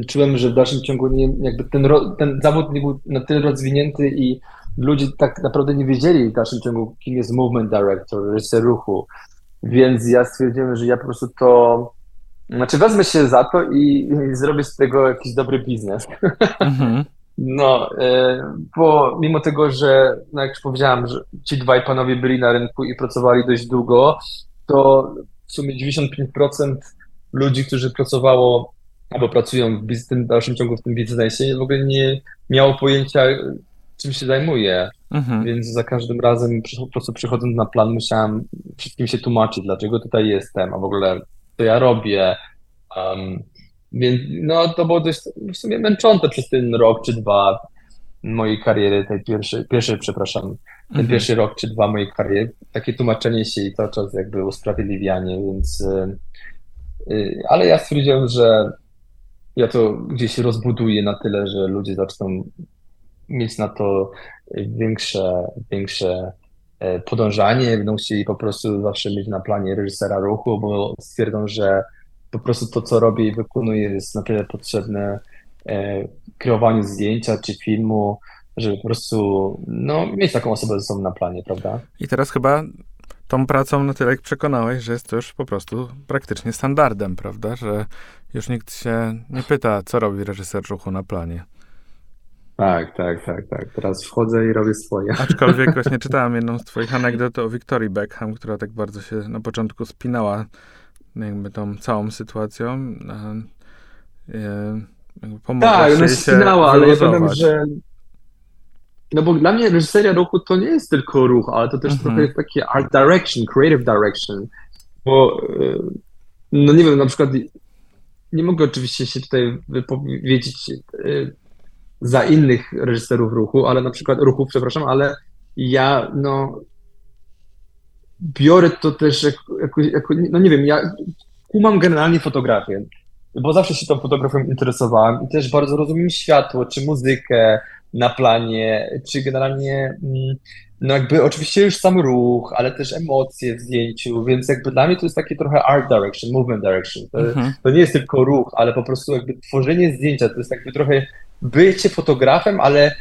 czułem, 0.08 0.38
że 0.38 0.50
w 0.50 0.54
dalszym 0.54 0.82
ciągu 0.82 1.08
nie, 1.08 1.30
jakby 1.42 1.64
ten, 1.64 1.88
ten 2.18 2.40
zawód 2.44 2.74
nie 2.74 2.82
był 2.82 3.00
na 3.06 3.22
tyle 3.22 3.40
rozwinięty 3.40 4.10
i 4.10 4.40
ludzie 4.78 5.08
tak 5.18 5.44
naprawdę 5.44 5.76
nie 5.76 5.86
wiedzieli 5.86 6.30
w 6.30 6.34
dalszym 6.34 6.60
ciągu, 6.62 6.96
kim 7.00 7.18
jest 7.18 7.34
movement 7.34 7.70
director, 7.70 8.34
reżyser 8.34 8.64
ruchu. 8.64 9.08
Więc 9.64 10.08
ja 10.08 10.26
stwierdziłem, 10.26 10.76
że 10.76 10.86
ja 10.86 10.98
po 10.98 11.04
prostu 11.04 11.28
to, 11.40 11.94
znaczy 12.50 12.78
wezmę 12.78 13.04
się 13.04 13.28
za 13.28 13.44
to 13.44 13.64
i, 13.72 14.10
i 14.32 14.36
zrobię 14.36 14.64
z 14.64 14.76
tego 14.76 15.08
jakiś 15.08 15.34
dobry 15.34 15.60
biznes. 15.60 16.08
Mhm. 16.60 17.06
No, 17.38 17.90
e, 18.00 18.40
bo 18.78 19.18
mimo 19.22 19.40
tego, 19.40 19.72
że, 19.72 20.18
no 20.34 20.42
jak 20.42 20.50
już 20.50 20.60
powiedziałem, 20.60 21.08
że 21.08 21.20
ci 21.44 21.58
dwaj 21.58 21.86
panowie 21.86 22.16
byli 22.16 22.40
na 22.40 22.52
rynku 22.52 22.84
i 22.84 22.96
pracowali 22.96 23.44
dość 23.48 23.68
długo, 23.68 24.18
to 24.68 25.12
w 25.48 25.52
sumie 25.52 25.76
95% 25.76 26.76
ludzi, 27.34 27.66
którzy 27.66 27.92
pracowało 27.92 28.74
albo 29.10 29.30
pracują 29.30 29.82
w, 29.88 30.08
tym 30.10 30.28
dalszym 30.28 30.56
ciągu 30.56 30.78
w 30.78 30.82
tym 30.82 30.96
biznesie, 30.96 31.56
w 31.58 31.62
ogóle 31.62 31.86
nie 31.86 32.22
miało 32.50 32.74
pojęcia, 32.74 33.22
czym 33.98 34.14
się 34.14 34.26
zajmuje. 34.26 34.90
Mhm. 35.12 35.44
Więc 35.44 35.68
za 35.68 35.84
każdym 35.84 36.20
razem 36.20 36.62
po 36.80 36.88
prostu 36.88 37.14
przychodząc 37.14 37.56
na 37.56 37.66
plan 37.66 37.94
musiałem 37.94 38.44
wszystkim 38.78 39.08
się 39.08 39.18
tłumaczyć, 39.18 39.64
dlaczego 39.64 40.00
tutaj 40.00 40.28
jestem, 40.28 40.74
a 40.74 40.78
w 40.78 40.84
ogóle 40.84 41.20
co 41.58 41.64
ja 41.64 41.80
robię. 41.80 42.36
Um, 42.96 43.44
więc 43.94 44.22
no 44.42 44.68
to 44.68 44.86
było 44.86 45.00
dość 45.00 45.22
w 45.54 45.58
sumie 45.58 45.80
męczące 45.80 46.30
przez 46.30 46.50
ten 46.50 46.76
rok 46.76 47.06
czy 47.06 47.14
dwa 47.14 47.60
mojej 48.24 48.60
kariery, 48.60 49.06
tej 49.08 49.24
pierwszej, 49.24 49.66
pierwszej, 49.66 49.98
przepraszam, 49.98 50.42
ten 50.42 51.00
Mhm. 51.00 51.08
pierwszy 51.08 51.36
rok 51.36 51.56
czy 51.56 51.68
dwa 51.68 51.88
mojej 51.88 52.12
kariery, 52.12 52.54
takie 52.72 52.94
tłumaczenie 52.94 53.46
się 53.46 53.62
i 53.62 53.74
cały 53.74 53.92
czas 53.92 54.14
jakby 54.14 54.46
usprawiedliwianie, 54.46 55.38
więc 55.38 55.82
y, 55.82 56.18
y, 57.12 57.42
ale 57.50 57.66
ja 57.66 57.78
stwierdziłem, 57.78 58.28
że 58.28 58.72
ja 59.56 59.68
to 59.68 59.94
gdzieś 59.94 60.38
rozbuduję 60.38 61.04
na 61.04 61.20
tyle, 61.20 61.48
że 61.48 61.68
ludzie 61.68 61.96
zaczną 61.96 62.44
mieć 63.30 63.58
na 63.58 63.68
to 63.68 64.12
większe, 64.68 65.48
większe 65.72 66.32
e, 66.80 67.00
podążanie, 67.00 67.78
będą 67.78 67.96
chcieli 67.96 68.26
po 68.26 68.36
prostu 68.36 68.82
zawsze 68.82 69.10
mieć 69.10 69.28
na 69.28 69.40
planie 69.40 69.76
reżysera 69.76 70.20
ruchu, 70.20 70.60
bo 70.60 70.96
stwierdzą, 71.00 71.48
że 71.48 71.84
po 72.34 72.40
prostu 72.40 72.68
to, 72.68 72.82
co 72.82 73.00
robię 73.00 73.28
i 73.28 73.36
wykonuję, 73.36 73.90
jest 73.90 74.16
na 74.16 74.22
tyle 74.22 74.46
potrzebne 74.46 75.20
e, 75.66 76.08
kreowaniu 76.38 76.84
zdjęcia 76.84 77.38
czy 77.38 77.54
filmu, 77.54 78.20
żeby 78.58 78.78
po 78.78 78.84
prostu 78.84 79.60
no, 79.68 80.08
mieć 80.08 80.32
taką 80.32 80.52
osobę 80.52 80.80
ze 80.80 80.86
sobą 80.86 81.02
na 81.02 81.12
planie, 81.12 81.44
prawda? 81.44 81.80
I 82.00 82.08
teraz 82.08 82.32
chyba 82.32 82.64
tą 83.28 83.48
pracą 83.48 83.84
na 83.84 83.94
tyle 83.94 84.12
jak 84.12 84.22
przekonałeś, 84.22 84.84
że 84.84 84.94
jest 84.94 85.10
to 85.10 85.16
już 85.16 85.34
po 85.34 85.46
prostu 85.46 85.88
praktycznie 86.08 86.54
standardem, 86.54 87.16
prawda? 87.16 87.56
Że 87.56 87.86
już 88.34 88.50
nikt 88.50 88.74
się 88.74 89.14
nie 89.30 89.44
pyta, 89.44 89.82
co 89.86 90.00
robi 90.00 90.24
reżyser 90.24 90.64
ruchu 90.70 90.92
na 90.92 91.04
planie. 91.04 91.44
Tak, 92.58 92.98
tak, 92.98 93.26
tak, 93.26 93.48
tak. 93.48 93.66
Teraz 93.76 94.04
wchodzę 94.06 94.46
i 94.46 94.54
robię 94.54 94.74
swoje. 94.74 95.14
Aczkolwiek 95.20 95.74
właśnie 95.80 96.00
czytałem 96.00 96.36
jedną 96.36 96.60
z 96.60 96.64
twoich 96.64 96.96
anegdot 96.96 97.40
o 97.40 97.50
Victorii 97.50 97.90
Beckham, 97.90 98.34
która 98.34 98.58
tak 98.58 98.72
bardzo 98.72 99.02
się 99.02 99.16
na 99.16 99.40
początku 99.40 99.86
spinała 99.86 100.46
jakby 101.16 101.50
tą 101.52 101.78
całą 101.78 102.12
sytuacją. 102.12 102.70
e, 103.10 103.42
e, 104.38 104.82
jakby 105.22 105.40
pomogłaś 105.40 105.72
Tak, 105.72 105.98
ona 105.98 106.08
się 106.08 106.32
ale 106.72 106.88
ja 106.88 106.96
powiem, 106.96 107.30
że 107.34 107.66
no 109.14 109.22
bo 109.22 109.34
dla 109.34 109.54
mnie 109.54 109.70
reżyseria 109.70 110.14
ruchu 110.14 110.40
to 110.40 110.56
nie 110.56 110.68
jest 110.68 110.90
tylko 110.90 111.28
ruch, 111.28 111.50
ale 111.54 111.70
to 111.70 111.78
też 111.78 111.92
Mhm. 111.92 112.02
trochę 112.04 112.22
jest 112.22 112.36
takie 112.36 112.66
art 112.68 112.92
direction, 112.92 113.46
creative 113.46 113.86
direction, 113.86 114.48
bo 115.06 115.42
y, 115.60 115.80
no 116.52 116.74
nie 116.74 116.84
wiem, 116.84 116.98
na 116.98 117.06
przykład 117.06 117.30
nie 118.34 118.44
mogę 118.44 118.66
oczywiście 118.66 119.06
się 119.06 119.22
tutaj 119.22 119.58
wypowiedzieć 119.70 120.72
y, 120.94 121.36
za 122.02 122.24
innych 122.24 122.74
reżyserów 122.74 123.34
ruchu, 123.34 123.68
ale 123.68 123.82
na 123.82 123.90
przykład 123.90 124.20
ruchu, 124.20 124.46
przepraszam, 124.46 124.84
ale 124.84 125.16
ja 125.58 126.12
no 126.16 126.60
biorę 128.22 128.70
to 128.70 128.92
też 128.92 129.24
jako, 129.24 129.60
jako, 129.60 129.82
jako 129.82 130.14
no 130.32 130.40
nie 130.40 130.50
wiem, 130.50 130.66
ja 130.66 130.92
kumam 131.48 131.80
generalnie 131.80 132.20
fotografię, 132.20 132.82
bo 133.42 133.54
zawsze 133.54 133.74
się 133.74 133.86
tą 133.86 134.00
fotografią 134.00 134.40
interesowałem 134.40 135.20
i 135.24 135.32
też 135.32 135.52
bardzo 135.52 135.78
rozumiem 135.78 136.10
światło, 136.10 136.66
czy 136.66 136.86
muzykę 136.86 137.60
na 137.94 138.10
planie, 138.10 138.90
czy 139.12 139.22
generalnie 139.22 139.98
mm, 140.04 140.36
no 140.82 140.94
jakby 140.94 141.24
oczywiście 141.24 141.62
już 141.62 141.78
sam 141.78 142.00
ruch, 142.00 142.54
ale 142.58 142.72
też 142.72 142.94
emocje 142.94 143.56
w 143.56 143.60
zdjęciu, 143.62 144.24
więc 144.24 144.50
jakby 144.50 144.72
dla 144.72 144.88
mnie 144.88 144.96
to 144.98 145.06
jest 145.06 145.16
takie 145.16 145.36
trochę 145.36 145.64
art 145.64 145.90
direction, 145.90 146.32
movement 146.32 146.64
direction. 146.64 147.04
To, 147.12 147.20
Mhm. 147.20 147.54
to 147.64 147.70
nie 147.70 147.80
jest 147.80 147.94
tylko 147.94 148.24
ruch, 148.24 148.52
ale 148.56 148.74
po 148.74 148.84
prostu 148.84 149.14
jakby 149.14 149.34
tworzenie 149.34 149.94
zdjęcia, 149.96 150.30
to 150.30 150.38
jest 150.38 150.52
jakby 150.52 150.72
trochę 150.72 151.08
bycie 151.42 151.90
fotografem, 151.90 152.60
ale 152.60 152.96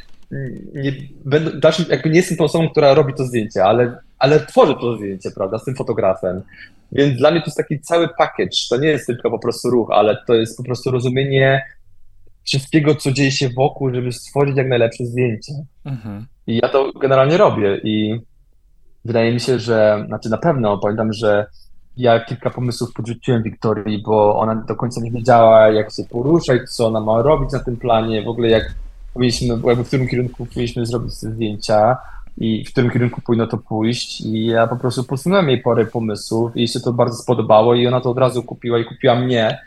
nie, 0.75 0.93
będę, 1.25 1.61
dalszym, 1.61 1.87
jakby 1.89 2.11
nie 2.11 2.17
jestem 2.17 2.37
tą 2.37 2.45
osobą, 2.45 2.69
która 2.69 2.95
robi 2.95 3.15
to 3.15 3.25
zdjęcie, 3.25 3.65
ale, 3.65 3.99
ale 4.19 4.47
tworzę 4.47 4.75
to 4.75 4.97
zdjęcie, 4.97 5.31
prawda, 5.31 5.59
z 5.59 5.65
tym 5.65 5.75
fotografem. 5.75 6.43
Więc 6.93 7.19
dla 7.19 7.31
mnie 7.31 7.41
to 7.41 7.47
jest 7.47 7.57
taki 7.57 7.81
cały 7.81 8.09
package. 8.09 8.57
To 8.71 8.77
nie 8.77 8.89
jest 8.89 9.07
tylko 9.07 9.31
po 9.31 9.39
prostu 9.39 9.71
ruch, 9.71 9.91
ale 9.91 10.19
to 10.27 10.35
jest 10.35 10.57
po 10.57 10.63
prostu 10.63 10.91
rozumienie 10.91 11.63
wszystkiego, 12.45 12.95
co 12.95 13.13
dzieje 13.13 13.31
się 13.31 13.49
wokół, 13.49 13.95
żeby 13.95 14.13
stworzyć 14.13 14.57
jak 14.57 14.69
najlepsze 14.69 15.07
zdjęcie. 15.07 15.53
Mhm. 15.85 16.27
I 16.47 16.57
ja 16.63 16.69
to 16.69 16.93
generalnie 16.93 17.37
robię 17.37 17.81
i 17.85 18.21
wydaje 19.05 19.33
mi 19.33 19.41
się, 19.41 19.59
że, 19.59 20.05
znaczy 20.07 20.31
na 20.31 20.39
pewno 20.39 20.79
pamiętam, 20.79 21.13
że 21.13 21.47
ja 21.97 22.21
kilka 22.21 22.51
pomysłów 22.51 22.93
podrzuciłem 22.93 23.43
Wiktorii, 23.43 24.03
bo 24.03 24.39
ona 24.39 24.55
do 24.55 24.77
końca 24.77 25.01
nie 25.01 25.11
wiedziała, 25.11 25.69
jak 25.69 25.93
się 25.93 26.05
poruszać, 26.05 26.71
co 26.71 26.87
ona 26.87 27.01
ma 27.01 27.23
robić 27.23 27.53
na 27.53 27.59
tym 27.59 27.77
planie, 27.77 28.23
w 28.23 28.29
ogóle 28.29 28.49
jak 28.49 28.75
powinniśmy, 29.15 29.49
jakby 29.49 29.85
w 29.85 29.87
którym 29.87 30.09
kierunku 30.09 30.47
powinniśmy 30.47 30.87
zrobić 30.87 31.21
te 31.21 31.31
zdjęcia 31.31 31.97
i 32.39 32.65
w 32.65 32.73
którym 32.73 32.91
kierunku 32.91 33.21
powinno 33.21 33.47
to 33.47 33.59
pójść. 33.59 34.21
I 34.21 34.47
ja 34.47 34.67
po 34.67 34.77
prostu 34.77 35.05
posunąłem 35.05 35.49
jej 35.49 35.63
parę 35.63 35.87
pomysłów 35.87 36.57
i 36.57 36.59
jej 36.59 36.69
się 36.69 36.81
to 36.81 36.93
bardzo 36.93 37.17
spodobało 37.17 37.75
i 37.75 37.87
ona 37.87 38.01
to 38.01 38.11
od 38.11 38.19
razu 38.19 38.43
kupiła 38.43 38.79
i 38.79 38.85
kupiła 38.85 39.15
mnie. 39.15 39.59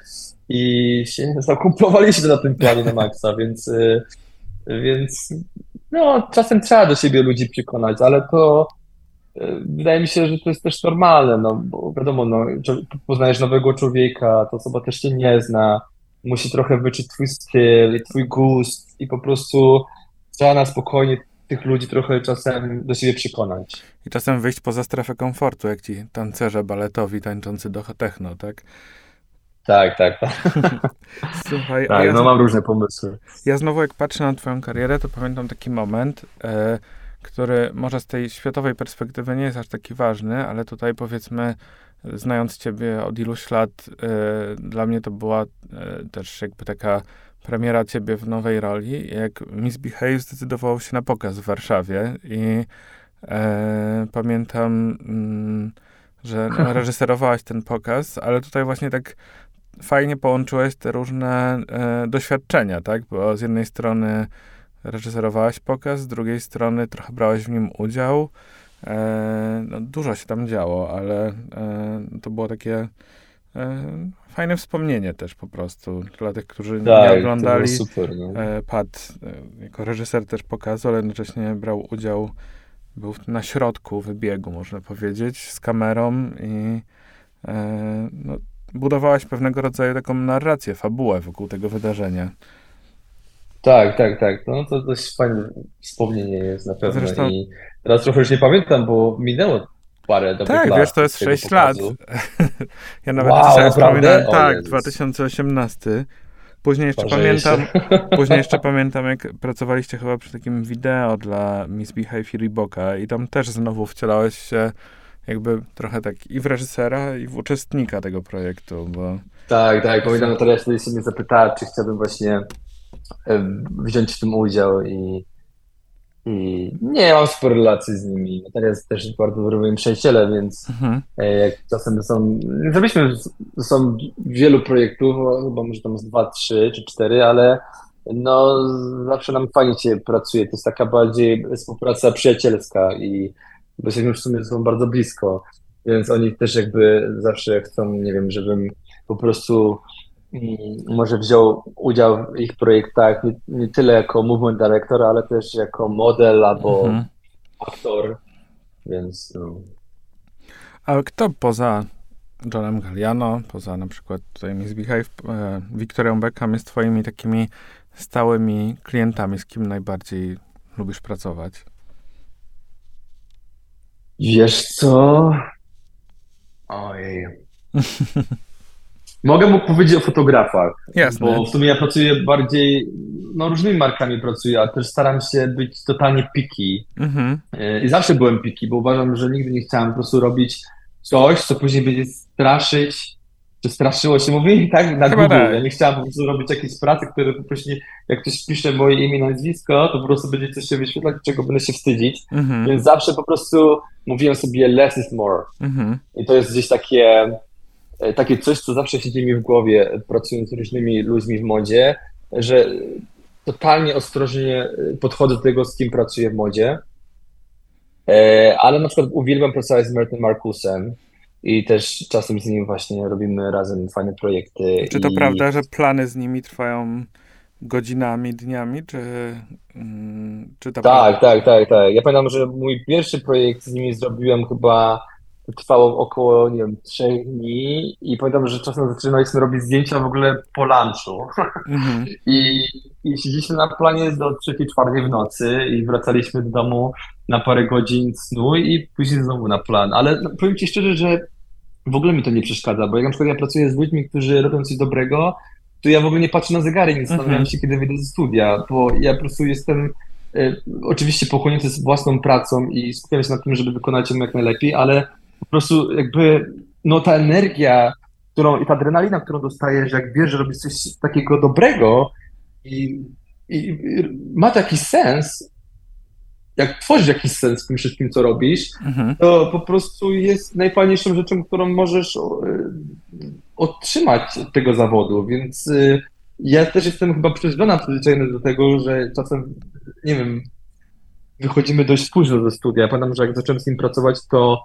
I 0.50 1.04
się 1.08 1.34
zakumplowaliśmy 1.40 2.28
na 2.28 2.38
tym 2.38 2.56
planie 2.56 2.84
na 2.84 2.94
maksa, 2.94 3.36
więc, 3.36 3.68
y, 3.68 4.04
więc 4.68 5.34
no, 5.92 6.28
czasem 6.34 6.62
trzeba 6.62 6.86
do 6.86 6.96
siebie 6.96 7.24
ludzi 7.24 7.50
przekonać, 7.50 7.98
ale 8.02 8.28
to 8.32 8.68
y, 9.38 9.42
wydaje 9.66 10.00
mi 10.00 10.08
się, 10.08 10.28
że 10.28 10.38
to 10.38 10.50
jest 10.50 10.64
też 10.64 10.84
normalne, 10.84 11.38
no, 11.38 11.62
bo 11.66 11.94
wiadomo, 11.98 12.26
no, 12.26 12.46
poznajesz 13.08 13.40
nowego 13.40 13.74
człowieka, 13.74 14.48
ta 14.52 14.58
osoba 14.58 14.82
też 14.82 15.00
cię 15.00 15.14
nie 15.14 15.42
zna, 15.42 15.82
musi 16.26 16.52
trochę 16.52 16.78
wyczuć 16.78 17.08
twój 17.08 17.28
styl 17.28 17.96
i 17.96 18.04
twój 18.04 18.28
gust 18.28 18.96
i 19.00 19.08
po 19.08 19.20
prostu 19.20 19.86
trzeba 20.38 20.54
na 20.54 20.66
spokojnie 20.66 21.18
tych 21.48 21.66
ludzi 21.66 21.88
trochę 21.88 22.22
czasem 22.22 22.88
do 22.88 22.94
siebie 22.94 23.14
przekonać. 23.14 23.82
I 24.06 24.10
czasem 24.10 24.42
wyjść 24.42 24.60
poza 24.60 24.84
strefę 24.84 25.16
komfortu, 25.16 25.68
jak 25.68 25.82
ci 25.82 26.06
tancerze 26.12 26.64
baletowi 26.64 27.22
tańczący 27.22 27.70
do 27.70 27.84
techno, 27.98 28.36
tak? 28.36 28.62
Tak, 29.66 29.98
tak, 29.98 30.20
tak. 30.20 30.32
Słuchaj, 31.50 31.88
Tak, 31.88 32.06
ja, 32.06 32.14
no 32.14 32.24
mam 32.24 32.38
różne 32.38 32.62
pomysły. 32.62 33.18
ja 33.46 33.58
znowu 33.58 33.82
jak 33.82 33.94
patrzę 33.94 34.24
na 34.24 34.34
twoją 34.34 34.62
karierę, 34.62 35.00
to 35.00 35.10
pamiętam 35.10 35.48
taki 35.48 35.70
moment, 35.70 36.26
e, 36.44 36.80
który 37.26 37.72
może 37.74 38.00
z 38.00 38.06
tej 38.06 38.30
światowej 38.30 38.76
perspektywy 38.76 39.36
nie 39.36 39.44
jest 39.44 39.58
aż 39.58 39.68
taki 39.68 39.94
ważny, 39.94 40.48
ale 40.48 40.66
tutaj 40.66 40.96
powiedzmy, 40.96 41.56
znając 42.04 42.58
ciebie 42.58 43.04
od 43.04 43.20
iluś 43.20 43.52
lat, 43.52 43.70
e, 43.90 44.56
dla 44.56 44.86
mnie 44.86 45.02
to 45.02 45.12
była 45.12 45.42
e, 45.42 45.46
też 46.12 46.42
jakby 46.42 46.66
taka 46.66 47.02
premiera 47.44 47.86
ciebie 47.86 48.18
w 48.18 48.28
nowej 48.28 48.60
roli, 48.60 49.16
jak 49.16 49.52
Miss 49.52 49.78
Behave 49.78 50.20
zdecydowało 50.20 50.80
się 50.80 50.90
na 50.94 51.02
pokaz 51.02 51.40
w 51.40 51.44
Warszawie 51.44 52.14
i 52.24 52.66
e, 53.28 54.08
pamiętam, 54.12 54.98
mm, 55.02 55.72
że 56.24 56.50
no, 56.60 56.74
reżyserowałaś 56.80 57.44
ten 57.44 57.62
pokaz, 57.62 58.18
ale 58.18 58.42
tutaj 58.42 58.64
właśnie 58.64 58.90
tak 58.90 59.16
fajnie 59.84 60.18
połączyłeś 60.18 60.76
te 60.76 60.92
różne 60.92 61.58
e, 61.70 62.08
doświadczenia, 62.08 62.82
tak? 62.82 63.06
Bo 63.06 63.38
z 63.38 63.42
jednej 63.42 63.66
strony 63.66 64.28
reżyserowałaś 64.86 65.60
pokaz, 65.60 66.00
z 66.00 66.08
drugiej 66.08 66.42
strony 66.42 66.88
trochę 66.88 67.14
brałeś 67.14 67.44
w 67.44 67.50
nim 67.50 67.70
udział. 67.78 68.30
E, 68.88 69.66
no, 69.68 69.82
dużo 69.82 70.16
się 70.16 70.26
tam 70.26 70.48
działo, 70.48 70.90
ale 70.98 71.28
e, 71.28 71.34
to 72.22 72.30
było 72.30 72.48
takie 72.48 72.88
e, 73.56 73.86
fajne 74.30 74.58
wspomnienie 74.58 75.14
też 75.14 75.36
po 75.36 75.48
prostu 75.48 76.04
dla 76.20 76.34
tych, 76.34 76.48
którzy 76.48 76.80
nie 76.80 76.86
Tak, 76.86 77.10
to 77.12 77.18
oglądali. 77.18 77.68
super, 77.68 78.16
no. 78.16 78.42
E, 78.42 78.62
Pat 78.62 79.14
e, 79.60 79.64
jako 79.64 79.86
reżyser 79.86 80.26
też 80.26 80.44
pokazał, 80.44 80.90
ale 80.90 80.98
jednocześnie 81.00 81.56
brał 81.56 81.88
udział, 81.92 82.30
był 82.98 83.16
na 83.28 83.44
środku 83.44 84.02
wybiegu, 84.02 84.52
można 84.52 84.82
powiedzieć, 84.82 85.52
z 85.52 85.60
kamerą 85.60 86.30
i 86.44 86.82
e, 87.48 88.10
no, 88.14 88.38
budowałaś 88.74 89.26
pewnego 89.26 89.62
rodzaju 89.62 89.94
taką 89.94 90.14
narrację, 90.14 90.76
fabułę 90.76 91.20
wokół 91.22 91.48
tego 91.48 91.70
wydarzenia. 91.70 92.32
Tak, 93.66 93.98
tak, 93.98 94.20
tak. 94.20 94.48
No 94.48 94.66
to 94.66 94.82
dość 94.82 95.16
fajne 95.16 95.50
wspomnienie 95.82 96.38
jest 96.38 96.68
na 96.68 96.74
pewno. 96.76 97.00
Zresztą- 97.00 97.30
I 97.30 97.50
teraz 97.84 98.04
trochę 98.04 98.20
już 98.20 98.30
nie 98.30 98.38
pamiętam, 98.38 98.86
bo 98.86 99.18
minęło 99.20 99.68
parę 100.08 100.36
dobrych 100.36 100.48
Tak, 100.58 100.70
lat 100.70 100.80
wiesz, 100.80 100.92
to 100.92 101.02
jest 101.02 101.20
tego 101.20 101.32
6 101.32 101.52
lat. 101.52 101.78
ja 103.06 103.14
nawet 103.14 103.34
Wow, 103.34 103.50
dzisiaj 103.50 103.72
wspominałem, 103.72 104.26
tak, 104.32 104.56
Jezus. 104.56 104.70
2018. 104.70 106.06
Później 106.62 106.88
jeszcze 106.88 107.06
pamiętam, 107.10 107.68
później 108.18 108.38
jeszcze 108.38 108.60
pamiętam, 108.60 109.06
jak 109.06 109.28
pracowaliście 109.42 109.98
chyba 109.98 110.18
przy 110.18 110.32
takim 110.32 110.64
wideo 110.64 111.18
dla 111.18 111.66
Miss 111.70 111.92
Behave 111.92 112.34
i 112.34 112.38
Reeboka 112.38 112.98
i 112.98 113.08
tam 113.08 113.28
też 113.28 113.50
znowu 113.50 113.86
wcielałeś 113.86 114.38
się 114.38 114.72
jakby 115.28 115.62
trochę 115.76 116.02
tak 116.02 116.28
i 116.28 116.40
w 116.40 116.46
reżysera, 116.46 117.18
i 117.18 117.28
w 117.28 117.38
uczestnika 117.38 118.02
tego 118.02 118.22
projektu, 118.22 118.88
bo 118.90 119.20
Tak, 119.48 119.84
tak. 119.84 120.04
Pamiętam, 120.04 120.38
się 120.80 120.92
mnie 120.92 121.02
zapytała, 121.02 121.56
czy 121.56 121.66
chciałbym 121.66 121.98
właśnie 121.98 122.40
wziąć 123.86 124.14
w 124.14 124.20
tym 124.20 124.34
udział 124.34 124.82
i 124.82 125.26
I 126.28 126.72
nie 126.82 127.14
mam 127.14 127.28
super 127.28 127.52
relacji 127.52 127.98
z 127.98 128.06
nimi. 128.06 128.44
Teraz 128.54 128.88
też 128.88 129.16
bardzo 129.18 129.42
dobrymi 129.42 129.78
przyjaciele, 129.78 130.32
więc 130.32 130.70
mhm. 130.70 131.02
E, 131.18 131.34
jak 131.34 131.54
czasem 131.70 132.04
są. 132.04 132.40
Zrobiliśmy 132.72 133.14
są 133.60 133.98
wielu 134.26 134.60
projektów, 134.60 135.16
chyba 135.44 135.64
może 135.64 135.82
tam 135.82 135.98
z 135.98 136.04
dwa, 136.04 136.32
trzy 136.32 136.72
czy 136.76 136.86
cztery, 136.86 137.24
ale 137.24 137.60
no 138.14 138.68
zawsze 139.06 139.32
nam 139.32 139.48
fajnie 139.54 139.80
się 139.80 139.98
pracuje. 139.98 140.46
To 140.46 140.52
jest 140.52 140.66
taka 140.66 140.86
bardziej 140.86 141.46
współpraca 141.56 142.12
przyjacielska 142.12 142.94
i 142.94 143.34
bo 143.80 143.88
jesteśmy 143.88 144.14
w 144.14 144.20
sumie 144.20 144.46
są 144.46 144.64
bardzo 144.64 144.88
blisko, 144.88 145.44
więc 145.86 146.10
oni 146.10 146.36
też 146.36 146.56
jakby 146.56 147.14
zawsze 147.20 147.62
chcą, 147.62 147.94
nie 147.94 148.14
wiem, 148.14 148.32
żebym 148.32 148.68
po 149.08 149.16
prostu 149.16 149.78
może 150.88 151.18
wziął 151.18 151.64
udział 151.76 152.26
w 152.34 152.40
ich 152.40 152.56
projektach 152.58 153.24
nie, 153.24 153.36
nie 153.48 153.68
tyle 153.68 153.94
jako 153.94 154.24
movement 154.24 154.58
director, 154.60 155.04
ale 155.04 155.24
też 155.28 155.54
jako 155.54 155.90
model 155.90 156.46
albo 156.46 156.86
mhm. 156.86 157.06
aktor, 157.68 158.18
więc 158.86 159.34
no. 159.36 159.56
A 160.86 161.04
kto 161.04 161.30
poza 161.40 161.84
Johnem 162.54 162.80
Galliano, 162.82 163.42
poza 163.48 163.78
na 163.78 163.88
przykład 163.88 164.22
tutaj 164.34 164.56
Miss 164.56 164.74
Behave, 164.74 165.10
e, 165.30 165.62
Victorią 165.72 166.20
Beckham 166.20 166.54
jest 166.54 166.68
twoimi 166.68 167.04
takimi 167.04 167.50
stałymi 167.94 168.76
klientami, 168.84 169.40
z 169.40 169.46
kim 169.46 169.66
najbardziej 169.66 170.38
lubisz 170.78 171.02
pracować? 171.02 171.66
Wiesz 174.20 174.68
co? 174.68 175.32
Ojej. 176.68 177.26
Mogę 179.26 179.48
mu 179.48 179.60
powiedzieć 179.60 179.96
o 179.96 180.00
fotografach. 180.00 180.74
Jasne. 180.96 181.26
Bo 181.26 181.46
w 181.46 181.50
sumie 181.50 181.68
ja 181.68 181.76
pracuję 181.76 182.16
bardziej, 182.16 182.88
no 183.36 183.50
różnymi 183.50 183.78
markami 183.78 184.22
pracuję, 184.22 184.62
a 184.62 184.68
też 184.68 184.88
staram 184.88 185.22
się 185.22 185.48
być 185.48 185.84
totalnie 185.84 186.28
piki. 186.36 186.88
Mhm. 187.00 187.40
E, 187.54 187.84
I 187.84 187.90
zawsze 187.90 188.16
byłem 188.16 188.40
piki, 188.40 188.68
bo 188.68 188.78
uważam, 188.78 189.16
że 189.16 189.30
nigdy 189.30 189.52
nie 189.52 189.62
chciałem 189.62 189.90
po 189.90 189.96
prostu 189.96 190.20
robić 190.20 190.62
coś, 191.02 191.42
co 191.42 191.56
później 191.56 191.84
będzie 191.84 192.06
straszyć, 192.06 193.18
czy 193.64 193.70
straszyło 193.70 194.20
się, 194.20 194.32
mówi 194.32 194.70
tak 194.70 194.98
na 194.98 195.10
Chyba 195.10 195.22
Google. 195.22 195.30
Tak. 195.30 195.54
Ja 195.54 195.60
nie 195.60 195.70
chciałem 195.70 195.96
po 195.96 196.02
prostu 196.02 196.26
robić 196.26 196.50
jakiejś 196.50 196.80
pracy, 196.80 197.06
które 197.12 197.34
po 197.34 197.44
prostu, 197.44 197.70
jak 198.10 198.22
ktoś 198.22 198.46
pisze 198.46 198.72
moje 198.72 199.06
imię, 199.06 199.20
nazwisko, 199.20 199.90
to 199.94 200.00
po 200.00 200.08
prostu 200.08 200.32
będzie 200.32 200.54
coś 200.54 200.66
się 200.66 200.78
wyświetlać, 200.78 201.16
czego 201.26 201.44
będę 201.44 201.60
się 201.60 201.74
wstydzić. 201.74 202.24
Mhm. 202.32 202.66
Więc 202.66 202.84
zawsze 202.84 203.14
po 203.14 203.24
prostu 203.24 203.80
mówiłem 204.06 204.36
sobie 204.36 204.68
less 204.68 204.98
is 204.98 205.12
more. 205.12 205.44
Mhm. 205.62 206.00
I 206.16 206.26
to 206.26 206.36
jest 206.36 206.52
gdzieś 206.52 206.68
takie 206.68 207.32
takie 208.16 208.38
coś, 208.38 208.60
co 208.60 208.74
zawsze 208.74 209.00
siedzi 209.00 209.26
mi 209.26 209.36
w 209.36 209.42
głowie, 209.42 210.02
pracując 210.08 210.50
z 210.50 210.54
różnymi 210.54 211.04
ludźmi 211.04 211.40
w 211.40 211.44
modzie, 211.44 211.96
że 212.32 212.66
totalnie 213.46 213.96
ostrożnie 213.96 214.64
e, 214.64 214.98
podchodzę 214.98 215.36
do 215.36 215.42
tego, 215.42 215.66
z 215.66 215.78
kim 215.78 215.92
pracuję 215.92 216.30
w 216.30 216.34
modzie. 216.34 216.78
E, 218.08 218.58
ale 218.60 218.80
na 218.80 218.88
przykład 218.88 219.10
uwielbiam 219.12 219.54
pracować 219.54 219.86
z 219.86 219.94
Mertem 219.94 220.20
Markusem 220.20 220.96
i 221.44 221.66
też 221.66 222.06
czasem 222.10 222.40
z 222.40 222.46
nim 222.46 222.66
właśnie 222.66 223.08
robimy 223.08 223.52
razem 223.52 223.90
fajne 223.90 224.14
projekty. 224.14 224.86
Czy 224.92 225.00
to 225.00 225.08
i... 225.08 225.16
prawda, 225.16 225.52
że 225.52 225.62
plany 225.72 226.08
z 226.08 226.16
nimi 226.16 226.42
trwają 226.42 227.04
godzinami, 227.62 228.34
dniami, 228.34 228.84
czy, 228.84 228.98
mm, 229.76 230.56
czy 230.60 230.72
to 230.72 230.82
Tak, 230.82 231.20
prawda? 231.20 231.20
tak, 231.20 231.46
tak, 231.46 231.70
tak. 231.70 231.94
Ja 231.94 232.02
pamiętam, 232.02 232.30
że 232.30 232.46
mój 232.46 232.86
pierwszy 232.88 233.22
projekt 233.22 233.64
z 233.64 233.74
nimi 233.74 233.94
zrobiłem 233.94 234.46
chyba 234.46 235.02
trwało 235.54 235.98
około, 235.98 236.50
nie 236.50 236.58
wiem, 236.58 236.78
trzech 236.84 237.26
dni 237.26 237.98
i 238.02 238.18
pamiętam, 238.18 238.48
że 238.48 238.60
czasem 238.60 238.90
zaczynaliśmy 238.90 239.40
robić 239.40 239.62
zdjęcia 239.62 240.00
w 240.00 240.06
ogóle 240.06 240.42
po 240.56 240.66
lunchu 240.66 241.28
mm-hmm. 241.70 242.06
I, 242.26 242.66
i 243.04 243.18
siedzieliśmy 243.18 243.56
na 243.56 243.68
planie 243.68 244.12
do 244.12 244.36
trzeciej, 244.36 244.68
czwartej 244.68 245.06
w 245.06 245.10
nocy 245.10 245.66
i 245.70 245.86
wracaliśmy 245.86 246.44
do 246.44 246.50
domu 246.50 246.94
na 247.30 247.40
parę 247.40 247.68
godzin 247.68 248.14
snu 248.16 248.56
i 248.56 248.88
później 248.96 249.24
znowu 249.24 249.48
na 249.48 249.58
plan, 249.58 249.94
ale 249.94 250.22
no, 250.22 250.30
powiem 250.40 250.56
Ci 250.56 250.68
szczerze, 250.68 250.94
że 250.96 251.28
w 251.88 251.96
ogóle 251.96 252.14
mi 252.14 252.24
to 252.24 252.32
nie 252.32 252.42
przeszkadza, 252.42 252.88
bo 252.88 252.98
jak 252.98 253.04
na 253.04 253.10
przykład 253.10 253.30
ja 253.30 253.36
pracuję 253.36 253.72
z 253.72 253.76
ludźmi, 253.76 254.10
którzy 254.10 254.42
robią 254.42 254.64
coś 254.64 254.78
dobrego, 254.78 255.36
to 255.82 255.90
ja 255.90 256.02
w 256.02 256.06
ogóle 256.06 256.22
nie 256.22 256.30
patrzę 256.30 256.54
na 256.54 256.62
zegary, 256.62 256.96
nie 256.96 257.08
zastanawiam 257.08 257.44
mm-hmm. 257.44 257.50
się, 257.50 257.58
kiedy 257.58 257.78
wyjdę 257.78 257.98
ze 257.98 258.06
studia, 258.06 258.64
bo 258.70 258.88
ja 259.00 259.14
po 259.14 259.20
prostu 259.20 259.46
jestem 259.46 259.90
e, 260.36 260.56
oczywiście 260.84 261.26
pochłonięty 261.26 261.70
z 261.70 261.84
własną 261.84 262.20
pracą 262.20 262.68
i 262.68 262.94
skupiam 262.94 263.24
się 263.24 263.30
na 263.30 263.42
tym, 263.42 263.56
żeby 263.56 263.72
wykonać 263.72 264.12
ją 264.12 264.18
jak 264.18 264.34
najlepiej, 264.34 264.74
ale 264.74 265.08
po 265.40 265.46
prostu 265.46 265.92
jakby 265.92 266.54
no 266.86 267.00
ta 267.00 267.14
energia, 267.14 267.94
którą 268.34 268.62
i 268.62 268.66
ta 268.66 268.74
adrenalina, 268.74 269.22
którą 269.22 269.42
dostajesz, 269.42 269.92
jak 269.92 270.14
wiesz, 270.14 270.32
że 270.32 270.38
robisz 270.38 270.58
coś 270.58 270.74
takiego 271.02 271.42
dobrego 271.42 272.12
i, 272.64 273.02
i, 273.50 273.58
i 273.58 274.10
ma 274.36 274.52
to 274.52 274.60
jakiś 274.60 274.80
sens, 274.80 275.52
jak 276.58 276.80
tworzysz 276.80 277.08
jakiś 277.08 277.32
sens 277.32 277.64
w 277.64 277.68
tym 277.68 277.78
wszystkim, 277.78 278.10
co 278.10 278.22
robisz, 278.22 278.70
mhm. 278.86 279.16
to 279.16 279.50
po 279.52 279.60
prostu 279.60 280.14
jest 280.14 280.56
najfajniejszą 280.56 281.16
rzeczą, 281.16 281.44
którą 281.44 281.70
możesz 281.70 282.18
otrzymać 283.56 284.38
od 284.38 284.54
tego 284.54 284.74
zawodu, 284.74 285.26
więc 285.26 285.68
y, 285.68 286.02
ja 286.40 286.66
też 286.66 286.86
jestem 286.86 287.14
chyba 287.14 287.34
przyzwyczajony 287.34 287.80
przyzwyczajony 287.80 288.32
do 288.32 288.40
tego, 288.40 288.80
że 288.80 289.12
czasem, 289.16 289.54
nie 290.04 290.16
wiem, 290.16 290.44
wychodzimy 291.40 291.86
dość 291.86 292.10
późno 292.10 292.44
ze 292.44 292.52
studia. 292.52 292.88
Pamiętam, 292.88 293.16
że 293.16 293.26
jak 293.26 293.36
zacząłem 293.36 293.60
z 293.60 293.68
nim 293.68 293.78
pracować, 293.78 294.28
to 294.32 294.62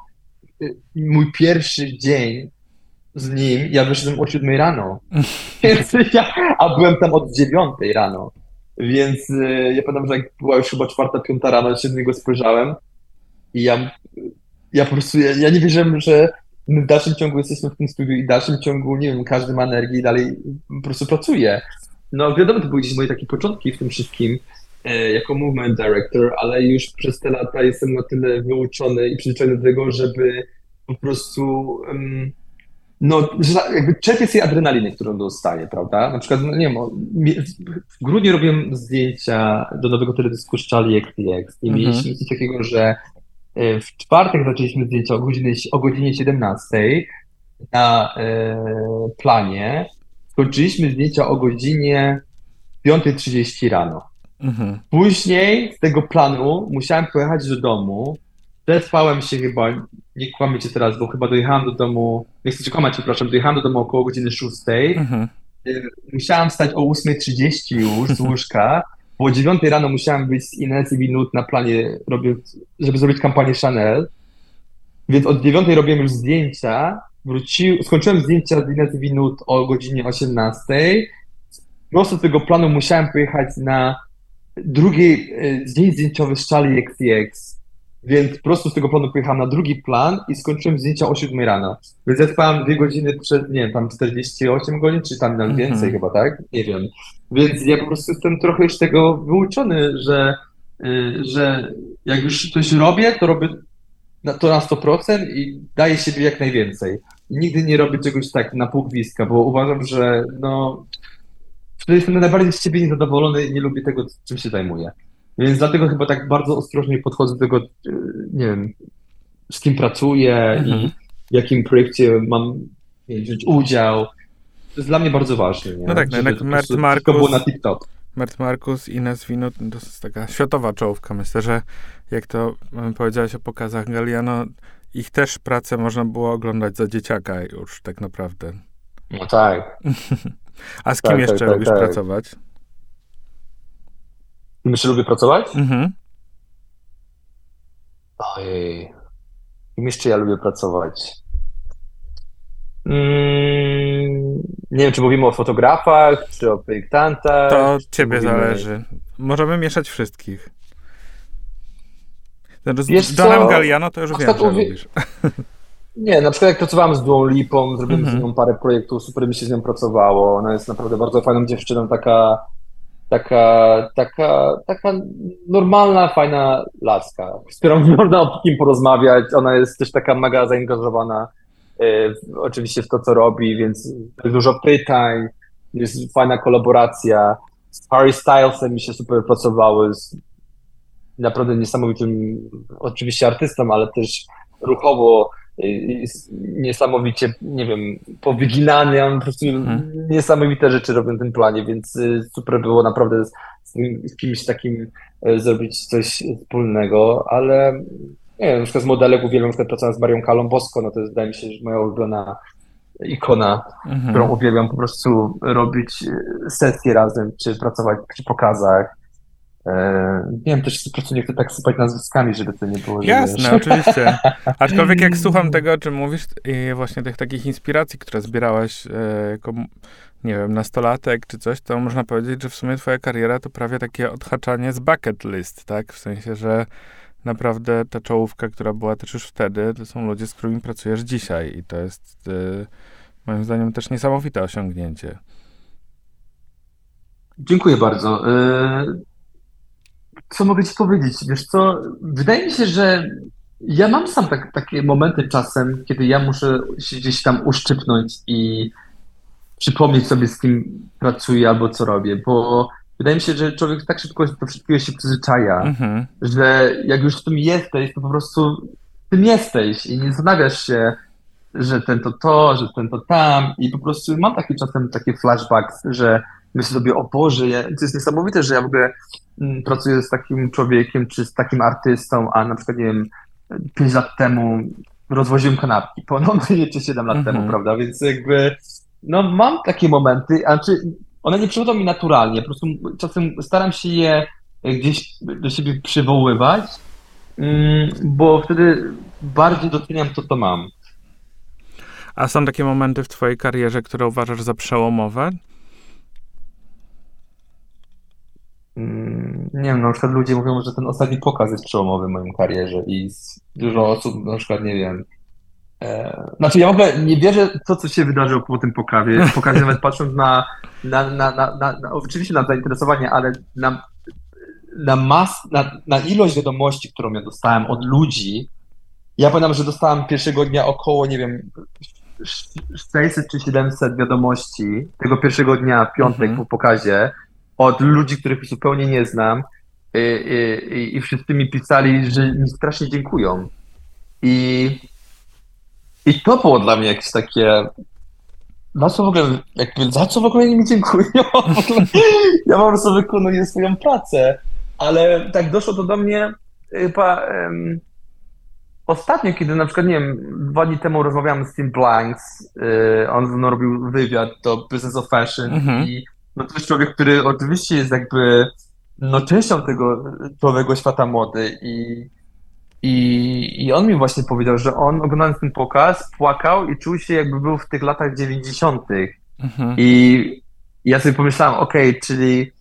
mój 0.96 1.32
pierwszy 1.32 1.98
dzień 1.98 2.50
z 3.14 3.30
nim, 3.30 3.68
ja 3.70 3.84
wyszedłem 3.84 4.20
o 4.20 4.26
7 4.26 4.56
rano. 4.56 5.00
Więc 5.62 5.92
ja, 6.12 6.34
a 6.58 6.76
byłem 6.76 6.96
tam 6.96 7.14
od 7.14 7.34
9 7.36 7.74
rano. 7.94 8.32
Więc 8.78 9.30
y, 9.30 9.72
ja 9.74 9.82
pamiętam, 9.82 10.08
że 10.08 10.16
jak 10.16 10.32
była 10.40 10.56
już 10.56 10.66
chyba 10.66 10.86
czwarta, 10.86 11.20
piąta 11.20 11.50
rano, 11.50 11.76
się 11.76 11.88
do 11.88 11.96
niego 11.96 12.12
spojrzałem 12.12 12.74
i 13.54 13.62
ja, 13.62 13.90
ja 14.72 14.84
po 14.84 14.90
prostu, 14.90 15.20
ja, 15.20 15.30
ja 15.36 15.50
nie 15.50 15.60
wierzyłem, 15.60 16.00
że 16.00 16.28
my 16.68 16.82
w 16.82 16.86
dalszym 16.86 17.14
ciągu 17.14 17.38
jesteśmy 17.38 17.70
w 17.70 17.76
tym 17.76 17.88
studiu 17.88 18.12
i 18.12 18.24
w 18.24 18.26
dalszym 18.26 18.60
ciągu, 18.60 18.96
nie 18.96 19.08
wiem, 19.08 19.24
każdy 19.24 19.52
ma 19.52 19.64
energię 19.64 19.98
i 19.98 20.02
dalej 20.02 20.36
po 20.68 20.82
prostu 20.84 21.06
pracuje. 21.06 21.60
No 22.12 22.36
wiadomo, 22.36 22.60
to 22.60 22.68
były 22.68 22.80
gdzieś 22.80 22.96
moje 22.96 23.08
takie 23.08 23.26
początki 23.26 23.72
w 23.72 23.78
tym 23.78 23.88
wszystkim, 23.88 24.38
jako 25.14 25.34
movement 25.34 25.76
director, 25.76 26.32
ale 26.38 26.62
już 26.62 26.86
przez 26.96 27.20
te 27.20 27.30
lata 27.30 27.62
jestem 27.62 27.94
na 27.94 28.02
tyle 28.02 28.42
wyuczony 28.42 29.08
i 29.08 29.16
przyzwyczajony 29.16 29.56
do 29.56 29.62
tego, 29.62 29.92
żeby 29.92 30.46
po 30.86 30.94
prostu 30.94 31.82
no, 33.00 33.28
jakby 33.74 33.94
czerpię 33.94 34.26
z 34.26 34.32
tej 34.32 34.40
adrenaliny, 34.40 34.92
którą 34.92 35.18
dostaję, 35.18 35.68
prawda? 35.70 36.12
Na 36.12 36.18
przykład, 36.18 36.40
no, 36.42 36.56
nie 36.56 36.68
wiem, 36.68 36.76
w 37.88 38.04
grudniu 38.04 38.32
robiłem 38.32 38.76
zdjęcia 38.76 39.66
do 39.82 39.88
nowego 39.88 40.12
teledysku 40.12 40.58
z 40.58 40.68
Charlie 40.68 40.98
XTX 40.98 41.58
i 41.62 41.68
mhm. 41.68 41.74
mieliśmy 41.74 42.14
coś 42.14 42.28
takiego, 42.28 42.62
że 42.62 42.96
e, 43.54 43.80
w 43.80 43.96
czwartek 43.96 44.44
zaczęliśmy 44.44 44.86
zdjęcia 44.86 45.14
o 45.14 45.18
godzinie, 45.18 45.54
o 45.72 45.78
godzinie 45.78 46.14
17 46.14 47.04
na 47.72 48.14
e, 48.16 48.56
planie, 49.18 49.86
skończyliśmy 50.28 50.90
zdjęcia 50.90 51.28
o 51.28 51.36
godzinie 51.36 52.20
5.30 52.86 53.68
rano. 53.70 54.02
Mhm. 54.40 54.78
Później 54.90 55.72
z 55.76 55.78
tego 55.78 56.02
planu 56.02 56.68
musiałem 56.72 57.06
pojechać 57.12 57.48
do 57.48 57.60
domu. 57.60 58.18
Przespałem 58.66 59.22
się 59.22 59.38
chyba, 59.38 59.86
nie 60.16 60.30
kłamiecie 60.30 60.68
teraz, 60.68 60.98
bo 60.98 61.06
chyba 61.06 61.28
dojechałem 61.28 61.64
do 61.64 61.72
domu, 61.72 62.26
nie 62.44 62.52
chcę 62.52 62.70
kłamać, 62.70 62.92
przepraszam, 62.92 63.28
dojechałem 63.28 63.56
do 63.56 63.62
domu 63.62 63.78
około 63.78 64.04
godziny 64.04 64.30
6. 64.30 64.56
Mhm. 64.96 65.28
Y, 65.66 65.82
musiałem 66.12 66.50
wstać 66.50 66.70
o 66.74 66.80
8.30 66.80 67.76
już 67.76 68.08
z 68.10 68.20
łóżka, 68.20 68.82
bo 69.18 69.24
o 69.24 69.30
9 69.30 69.62
rano 69.62 69.88
musiałem 69.88 70.28
być 70.28 70.44
z 70.44 70.58
Ines 70.58 70.92
i 70.92 70.98
Winut 70.98 71.34
na 71.34 71.42
planie, 71.42 71.98
żeby 72.78 72.98
zrobić 72.98 73.20
kampanię 73.20 73.52
Chanel. 73.54 74.08
Więc 75.08 75.26
od 75.26 75.42
9 75.42 75.68
robiłem 75.68 76.00
już 76.00 76.10
zdjęcia, 76.10 77.00
wrócił, 77.24 77.82
skończyłem 77.82 78.20
zdjęcia 78.20 78.60
z 78.66 78.68
Ines 78.68 78.94
i 78.94 78.98
Winut 78.98 79.42
o 79.46 79.66
godzinie 79.66 80.04
18. 80.04 80.62
Prosto 81.90 82.16
z 82.16 82.20
tego 82.20 82.40
planu 82.40 82.68
musiałem 82.68 83.08
pojechać 83.12 83.48
na 83.56 83.96
drugi 84.64 85.12
e, 85.12 85.64
dzień 85.74 85.92
zdjęciowy 85.92 86.36
z 86.36 86.48
Charlie 86.48 86.84
XTX, 86.84 87.60
więc 88.04 88.36
po 88.36 88.42
prostu 88.42 88.70
z 88.70 88.74
tego 88.74 88.88
planu 88.88 89.12
pojechałem 89.12 89.38
na 89.38 89.46
drugi 89.46 89.74
plan 89.74 90.20
i 90.28 90.34
skończyłem 90.34 90.78
zdjęcia 90.78 91.08
o 91.08 91.14
7 91.14 91.40
rano. 91.40 91.76
Więc 92.06 92.20
ja 92.20 92.28
spałem 92.28 92.64
dwie 92.64 92.76
godziny 92.76 93.18
przed, 93.18 93.50
nie 93.50 93.60
wiem, 93.60 93.72
tam 93.72 93.88
48 93.88 94.80
godzin, 94.80 95.02
czy 95.02 95.18
tam 95.18 95.36
nawet 95.36 95.56
więcej 95.56 95.92
chyba, 95.92 96.10
tak? 96.10 96.42
Nie 96.52 96.64
wiem. 96.64 96.82
Więc 97.30 97.66
ja 97.66 97.78
po 97.78 97.86
prostu 97.86 98.12
jestem 98.12 98.38
trochę 98.38 98.62
już 98.62 98.78
tego 98.78 99.16
wyuczony, 99.16 100.02
że, 100.02 100.34
yy, 100.80 101.24
że 101.24 101.72
jak 102.04 102.22
już 102.22 102.50
coś 102.50 102.72
robię, 102.72 103.12
to 103.12 103.26
robię 103.26 103.48
na, 104.24 104.34
to 104.34 104.48
na 104.48 104.60
100% 104.60 105.30
i 105.34 105.60
daję 105.76 105.96
siebie 105.96 106.22
jak 106.22 106.40
najwięcej. 106.40 106.98
Nigdy 107.30 107.62
nie 107.62 107.76
robię 107.76 107.98
czegoś 107.98 108.30
tak 108.30 108.54
na 108.54 108.66
pół 108.66 108.84
gwizdka, 108.84 109.26
bo 109.26 109.38
uważam, 109.38 109.86
że 109.86 110.24
no, 110.40 110.86
wtedy 111.90 111.98
jestem 111.98 112.20
najbardziej 112.20 112.52
z 112.52 112.62
siebie 112.62 112.80
niezadowolony 112.80 113.44
i 113.44 113.52
nie 113.52 113.60
lubię 113.60 113.82
tego, 113.82 114.06
czym 114.24 114.38
się 114.38 114.48
zajmuję. 114.48 114.90
Więc 115.38 115.58
dlatego 115.58 115.88
chyba 115.88 116.06
tak 116.06 116.28
bardzo 116.28 116.56
ostrożnie 116.56 116.98
podchodzę 116.98 117.34
do 117.34 117.40
tego, 117.40 117.56
e, 117.56 117.92
nie 118.32 118.46
wiem, 118.46 118.72
z 119.52 119.60
kim 119.60 119.76
pracuję 119.76 120.36
mhm. 120.36 120.80
i 120.80 120.88
w 121.30 121.34
jakim 121.34 121.64
projekcie 121.64 122.20
mam 122.28 122.54
wziąć 123.08 123.44
udział. 123.46 124.06
To 124.74 124.76
jest 124.76 124.88
dla 124.88 124.98
mnie 124.98 125.10
bardzo 125.10 125.36
ważne. 125.36 125.76
Nie? 125.76 125.86
No 125.86 125.94
tak, 125.94 126.10
no 126.10 126.16
jednak 126.16 126.40
Mert 126.40 126.70
Markus, 126.70 127.14
było 127.14 127.28
na 127.28 127.40
TikTok. 127.40 127.88
Mert 128.16 128.38
Markus, 128.38 128.88
Ines 128.88 129.26
Winut, 129.26 129.54
to 129.58 129.78
jest 129.78 130.02
taka 130.02 130.26
światowa 130.26 130.72
czołówka. 130.72 131.14
Myślę, 131.14 131.42
że 131.42 131.62
jak 132.10 132.26
to 132.26 132.54
powiedziałeś 132.96 133.34
o 133.34 133.40
pokazach 133.40 133.90
Galliano, 133.90 134.44
ich 134.94 135.10
też 135.10 135.38
pracę 135.38 135.76
można 135.76 136.04
było 136.04 136.32
oglądać 136.32 136.76
za 136.76 136.86
dzieciaka 136.86 137.42
już 137.42 137.82
tak 137.82 138.00
naprawdę. 138.00 138.52
No 139.10 139.26
tak. 139.26 139.78
A 140.84 140.94
z 140.94 141.02
kim 141.02 141.10
tak, 141.10 141.20
jeszcze 141.20 141.38
tak, 141.38 141.48
tak 141.48 141.52
lubisz 141.52 141.68
tak, 141.68 141.78
pracować? 141.78 142.36
Kim 144.62 144.72
jeszcze 144.72 144.88
lubię 144.88 145.04
pracować? 145.04 145.56
Mhm. 145.56 145.92
Ojej. 148.18 148.92
Kim 149.74 149.86
jeszcze 149.86 150.08
ja 150.08 150.16
lubię 150.16 150.36
pracować? 150.36 151.12
Mm, 152.86 154.42
nie 154.70 154.84
wiem, 154.84 154.92
czy 154.92 155.02
mówimy 155.02 155.26
o 155.26 155.32
fotografach, 155.32 156.28
czy 156.30 156.52
o 156.52 156.58
projektantach. 156.58 157.50
To 157.50 157.72
od 157.72 157.90
ciebie 157.90 158.16
mówimy... 158.16 158.32
zależy. 158.32 158.84
Możemy 159.18 159.58
mieszać 159.58 159.88
wszystkich. 159.88 160.48
Znaczy, 162.62 162.82
z 162.82 163.18
Johnem 163.18 163.48
Galliano 163.48 163.90
to 163.90 164.00
już 164.00 164.10
wiem, 164.10 164.38
że 164.38 164.44
uwie... 164.44 164.64
lubisz. 164.64 164.88
Nie, 165.96 166.20
na 166.20 166.30
przykład 166.30 166.48
jak 166.48 166.58
pracowałem 166.58 166.94
z 166.94 167.02
Duą 167.02 167.26
Lipą, 167.26 167.76
zrobiłem 167.76 168.00
mm 168.00 168.14
-hmm. 168.14 168.18
z 168.18 168.22
nią 168.22 168.34
parę 168.34 168.54
projektów, 168.54 169.02
super 169.02 169.28
mi 169.28 169.34
się 169.34 169.46
z 169.46 169.50
nią 169.50 169.62
pracowało. 169.62 170.36
Ona 170.36 170.52
jest 170.52 170.68
naprawdę 170.68 170.96
bardzo 170.96 171.20
fajną 171.20 171.46
dziewczyną, 171.46 171.88
taka, 171.88 172.38
taka, 173.08 173.88
taka, 173.94 174.56
taka 174.66 174.92
normalna, 175.48 176.08
fajna 176.08 176.64
laska, 176.82 177.32
z 177.50 177.58
którą 177.58 177.80
można 177.96 178.20
o 178.20 178.40
kim 178.42 178.56
porozmawiać. 178.58 179.24
Ona 179.34 179.56
jest 179.56 179.78
też 179.78 179.92
taka 179.92 180.14
mega 180.14 180.46
zaangażowana 180.46 181.28
y, 181.80 182.14
oczywiście 182.36 182.82
w 182.82 182.88
to, 182.88 182.98
co 182.98 183.14
robi, 183.14 183.56
więc 183.56 183.92
dużo 184.24 184.60
pytań, 184.64 185.28
jest 185.74 186.12
fajna 186.14 186.38
kolaboracja. 186.38 187.36
Z 187.70 187.88
Harry 187.88 188.12
Stylesem 188.12 188.72
mi 188.72 188.80
się 188.80 188.92
super 188.92 189.24
pracowały, 189.26 189.94
z 189.94 190.16
naprawdę 191.18 191.56
niesamowitym 191.56 192.38
oczywiście 192.78 193.26
artystą, 193.26 193.72
ale 193.72 193.88
też 193.94 194.24
ruchowo 194.60 195.30
niesamowicie, 196.38 197.34
nie 197.42 197.66
wiem, 197.66 197.80
powyginany, 198.20 199.04
on 199.04 199.18
po 199.18 199.24
prostu 199.24 199.46
hmm. 199.46 199.92
niesamowite 200.10 200.70
rzeczy 200.70 200.92
robią 200.92 201.12
na 201.12 201.18
tym 201.18 201.32
planie, 201.32 201.64
więc 201.64 201.96
y, 201.96 202.22
super 202.34 202.60
było 202.60 202.82
naprawdę 202.82 203.24
z, 203.24 203.32
z 204.04 204.16
kimś 204.16 204.44
takim 204.44 204.86
y, 205.28 205.40
zrobić 205.40 205.86
coś 205.86 206.22
wspólnego, 206.40 207.24
ale 207.30 207.72
nie 208.38 208.46
wiem, 208.46 208.58
na 208.58 208.64
przykład 208.64 208.84
z 208.84 208.86
modelek 208.86 209.24
uwielbiam, 209.24 209.48
na 209.48 209.52
przykład 209.52 209.68
pracowałem 209.68 209.94
z 209.94 210.00
Marią 210.00 210.22
Kalą 210.22 210.48
Bosko, 210.48 210.82
no 210.82 210.90
to 210.90 211.00
jest, 211.00 211.12
wydaje 211.12 211.28
mi 211.28 211.34
się, 211.34 211.46
że 211.46 211.64
moja 211.64 211.80
ulubiona 211.80 212.36
ikona, 213.04 213.62
mhm. 213.86 214.10
którą 214.10 214.28
uwielbiam 214.28 214.68
po 214.68 214.76
prostu 214.76 215.38
robić 215.42 216.02
y, 216.46 216.50
sesje 216.50 216.94
razem, 216.94 217.32
czy 217.44 217.58
pracować 217.58 217.98
przy 218.08 218.24
pokazach, 218.24 218.96
wiem, 220.46 220.62
też 220.62 220.84
po 220.84 220.90
prostu 220.90 221.14
nie 221.14 221.22
chcę 221.22 221.34
tak 221.34 221.52
sypać 221.52 221.76
nazwiskami, 221.78 222.34
żeby 222.34 222.52
to 222.52 222.66
nie 222.66 222.78
było. 222.78 223.02
Jasne, 223.02 223.52
oczywiście. 223.52 224.18
Aczkolwiek 224.58 225.00
jak 225.00 225.16
słucham 225.16 225.50
tego, 225.50 225.72
o 225.72 225.78
czym 225.78 225.94
mówisz 225.94 226.26
i 226.44 226.74
właśnie 226.74 227.02
tych 227.02 227.16
takich 227.16 227.46
inspiracji, 227.46 227.98
które 227.98 228.20
zbierałaś 228.20 228.86
e, 228.86 229.30
jako, 229.30 229.52
nie 230.24 230.34
wiem, 230.34 230.54
nastolatek 230.54 231.26
czy 231.26 231.38
coś, 231.38 231.60
to 231.60 231.80
można 231.80 232.04
powiedzieć, 232.04 232.42
że 232.42 232.48
w 232.48 232.54
sumie 232.54 232.76
twoja 232.76 232.98
kariera 232.98 233.38
to 233.38 233.50
prawie 233.50 233.78
takie 233.78 234.10
odhaczanie 234.10 234.72
z 234.72 234.78
bucket 234.78 235.24
list, 235.24 235.64
tak? 235.64 235.92
W 235.92 235.98
sensie, 235.98 236.36
że 236.36 236.66
naprawdę 237.24 237.84
ta 237.90 238.00
czołówka, 238.00 238.48
która 238.48 238.72
była 238.72 238.96
też 238.96 239.14
już 239.14 239.26
wtedy, 239.26 239.74
to 239.74 239.86
są 239.86 240.06
ludzie, 240.06 240.26
z 240.26 240.34
którymi 240.34 240.60
pracujesz 240.60 241.00
dzisiaj 241.00 241.58
i 241.58 241.64
to 241.64 241.76
jest 241.76 242.28
e, 242.28 242.66
moim 243.26 243.44
zdaniem 243.44 243.72
też 243.72 243.90
niesamowite 243.90 244.42
osiągnięcie. 244.42 245.18
Dziękuję 247.38 247.76
bardzo 247.76 248.24
co 250.28 250.44
mogę 250.44 250.64
ci 250.64 250.74
powiedzieć? 250.74 251.16
Wiesz 251.28 251.46
co, 251.46 251.82
wydaje 252.02 252.46
mi 252.46 252.52
się, 252.52 252.66
że 252.66 253.10
ja 253.60 253.88
mam 253.88 254.08
sam 254.08 254.28
tak, 254.28 254.52
takie 254.52 254.82
momenty 254.82 255.28
czasem, 255.28 255.84
kiedy 255.84 256.06
ja 256.06 256.18
muszę 256.18 256.60
się 256.78 256.96
gdzieś 256.96 257.22
tam 257.22 257.46
uszczypnąć 257.46 258.14
i 258.26 258.70
przypomnieć 259.58 260.06
sobie, 260.06 260.26
z 260.26 260.38
kim 260.40 260.88
pracuję 260.98 261.48
albo 261.48 261.68
co 261.68 261.84
robię, 261.84 262.22
bo 262.26 262.68
wydaje 262.98 263.16
mi 263.16 263.22
się, 263.22 263.32
że 263.32 263.52
człowiek 263.52 263.84
tak 263.84 263.98
szybko 263.98 264.26
do 264.26 264.46
wszystkiego 264.46 264.78
się 264.78 264.92
przyzwyczaja, 264.92 265.60
mhm. 265.60 266.06
że 266.22 266.76
jak 266.84 267.02
już 267.02 267.20
w 267.20 267.24
tym 267.24 267.38
jesteś, 267.38 267.94
to 267.94 268.00
po 268.00 268.10
prostu 268.10 268.68
tym 269.10 269.24
jesteś 269.24 269.86
i 269.86 269.98
nie 269.98 270.08
zastanawiasz 270.08 270.66
się, 270.66 270.92
że 271.54 271.80
ten 271.80 272.00
to 272.00 272.12
to, 272.12 272.56
że 272.56 272.68
ten 272.74 272.88
to 272.88 272.98
tam 272.98 273.54
i 273.58 273.70
po 273.70 273.78
prostu 273.78 274.18
mam 274.18 274.34
takie 274.34 274.54
czasem 274.54 274.88
takie 274.88 275.16
flashbacks, 275.16 275.82
że 275.84 276.22
myślę 276.54 276.72
sobie, 276.72 276.94
o 276.94 277.08
Boże, 277.12 277.48
ja, 277.48 277.62
to 277.62 277.68
jest 277.82 277.94
niesamowite, 277.94 278.42
że 278.42 278.54
ja 278.54 278.62
w 278.62 278.64
ogóle 278.64 278.92
mm, 279.40 279.62
pracuję 279.62 280.02
z 280.02 280.08
takim 280.08 280.50
człowiekiem, 280.50 281.06
czy 281.06 281.24
z 281.24 281.34
takim 281.34 281.60
artystą, 281.60 282.30
a 282.32 282.44
na 282.44 282.54
przykład, 282.54 282.76
nie 282.76 282.84
wiem, 282.84 283.08
5 283.74 283.94
lat 283.94 284.16
temu 284.18 284.60
rozwoziłem 285.10 285.56
kanapki, 285.56 286.02
ponownie 286.02 286.66
czy 286.72 286.80
7 286.80 287.06
lat 287.06 287.24
temu, 287.24 287.38
mhm. 287.38 287.48
prawda, 287.48 287.76
więc 287.76 288.00
jakby, 288.00 288.56
no 289.02 289.22
mam 289.22 289.58
takie 289.64 289.88
momenty, 289.88 290.46
a 290.46 290.58
czy 290.58 290.76
one 291.22 291.38
nie 291.38 291.48
przychodzą 291.48 291.74
mi 291.74 291.84
naturalnie, 291.84 292.42
po 292.42 292.46
prostu 292.46 292.66
czasem 292.98 293.42
staram 293.42 293.72
się 293.72 293.88
je 293.88 294.26
gdzieś 294.64 295.14
do 295.20 295.50
siebie 295.50 295.80
przywoływać, 295.84 296.64
mm, 297.38 297.90
bo 298.04 298.42
wtedy 298.42 298.92
bardziej 299.22 299.70
doceniam 299.70 300.08
to, 300.08 300.22
co 300.22 300.36
mam. 300.36 300.68
A 302.14 302.28
są 302.28 302.44
takie 302.44 302.64
momenty 302.64 303.04
w 303.04 303.08
twojej 303.08 303.36
karierze, 303.36 303.82
które 303.82 304.06
uważasz 304.06 304.42
za 304.42 304.54
przełomowe? 304.54 305.22
Mm, 305.22 305.38
nie 308.76 309.62
wiem, 309.62 309.82
na 309.82 309.92
przykład 309.92 310.12
ludzie 310.12 310.34
mówią, 310.34 310.60
że 310.62 310.74
ten 310.74 310.86
ostatni 310.86 311.18
pokaz 311.18 311.50
jest 311.50 311.64
przełomowy 311.64 312.06
w 312.06 312.10
moim 312.10 312.32
karierze 312.32 312.82
i 312.86 313.10
dużo 313.56 313.88
osób 313.88 314.24
na 314.24 314.36
przykład, 314.36 314.62
nie 314.62 314.74
wiem, 314.74 315.04
e, 315.82 316.30
znaczy 316.36 316.58
ja 316.58 316.68
w 316.68 316.70
ogóle 316.70 316.98
nie 316.98 317.16
wierzę 317.16 317.46
w 317.46 317.66
to, 317.66 317.76
co 317.76 317.88
się 317.88 318.04
wydarzyło 318.04 318.42
po 318.42 318.58
tym 318.58 318.72
pokazie, 318.72 319.20
pokazie 319.34 319.60
nawet 319.60 319.80
patrząc 319.80 320.14
na, 320.14 320.46
na, 320.84 321.10
na, 321.10 321.30
na, 321.30 321.56
na, 321.56 321.72
na 321.72 321.92
oczywiście 321.92 322.34
na 322.34 322.46
zainteresowanie, 322.46 323.10
ale 323.10 323.32
na, 323.56 323.82
na, 324.76 324.96
mas, 324.96 325.48
na, 325.50 325.70
na 325.86 325.98
ilość 325.98 326.36
wiadomości, 326.36 326.92
którą 326.92 327.12
ja 327.12 327.22
dostałem 327.22 327.66
od 327.66 327.84
ludzi, 327.84 328.48
ja 329.18 329.30
pamiętam, 329.30 329.54
że 329.54 329.64
dostałem 329.64 330.04
pierwszego 330.04 330.44
dnia 330.44 330.66
około, 330.66 331.06
nie 331.06 331.18
wiem, 331.18 331.50
600 332.92 333.28
czy 333.30 333.40
700 333.40 333.96
wiadomości. 333.96 334.88
Tego 334.98 335.16
pierwszego 335.16 335.56
dnia, 335.56 335.86
piątek 335.86 336.30
mhm. 336.30 336.36
po 336.36 336.46
pokazie, 336.46 337.10
od 337.60 337.80
ludzi, 337.80 338.16
których 338.16 338.44
zupełnie 338.44 338.86
nie 338.86 339.06
znam 339.06 339.42
i, 339.94 339.98
i, 340.70 340.96
i 340.96 341.00
wszyscy 341.00 341.34
mi 341.34 341.50
pisali, 341.50 342.10
że 342.10 342.32
mi 342.32 342.48
strasznie 342.48 342.88
dziękują. 342.88 343.48
I, 344.22 344.78
I 346.06 346.20
to 346.20 346.36
było 346.36 346.58
dla 346.58 346.76
mnie 346.76 346.88
jakieś 346.88 347.10
takie 347.10 347.64
na 348.74 348.90
co 348.90 349.04
w 349.04 349.08
ogóle, 349.08 349.38
jakby, 349.56 349.92
za 349.92 350.06
co 350.06 350.20
w 350.20 350.24
ogóle 350.24 350.46
mi 350.46 350.64
dziękują? 350.64 351.06
ja 352.46 352.56
po 352.56 352.68
prostu 352.68 352.94
wykonuję 352.94 353.46
swoją 353.46 353.76
pracę, 353.76 354.38
ale 354.78 355.30
tak 355.30 355.50
doszło 355.50 355.74
to 355.74 355.84
do 355.84 355.96
mnie 355.96 356.32
chyba 356.70 357.26
um, 357.26 357.80
ostatnio, 358.86 359.34
kiedy 359.34 359.54
na 359.54 359.66
przykład, 359.66 359.86
nie 359.86 359.94
wiem, 360.00 360.18
dwa 360.50 360.66
dni 360.66 360.78
temu 360.78 361.02
rozmawiałem 361.02 361.44
z 361.44 361.54
Tim 361.54 361.70
Blanks, 361.70 362.52
y, 363.04 363.10
on 363.10 363.44
robił 363.44 363.90
wywiad 363.90 364.28
do 364.44 364.56
Business 364.70 364.96
of 364.96 365.08
Fashion 365.08 365.54
mm 365.54 365.60
-hmm. 365.60 365.88
i 365.88 366.04
no 366.40 366.46
to 366.46 366.54
jest 366.54 366.66
człowiek, 366.66 366.94
który 366.94 367.24
oczywiście 367.24 367.76
jest 367.76 367.90
jakby 367.90 368.46
no 368.98 369.20
częścią 369.20 369.62
tego 369.62 370.04
całego 370.40 370.76
świata 370.76 371.06
mody 371.06 371.58
i, 371.62 372.06
i, 372.82 373.66
i 373.66 373.72
on 373.72 373.86
mi 373.86 373.98
właśnie 373.98 374.22
powiedział, 374.22 374.58
że 374.58 374.74
on 374.74 375.02
oglądając 375.02 375.40
ten 375.40 375.52
pokaz 375.52 376.10
płakał 376.18 376.68
i 376.68 376.78
czuł 376.78 376.98
się 376.98 377.14
jakby 377.14 377.40
był 377.40 377.58
w 377.58 377.68
tych 377.68 377.82
latach 377.82 378.16
90. 378.16 378.82
Mhm. 379.38 379.74
I 379.78 380.42
ja 380.84 381.00
sobie 381.00 381.14
pomyślałem, 381.14 381.60
okej, 381.60 381.88
okay, 381.88 382.00
czyli 382.00 382.52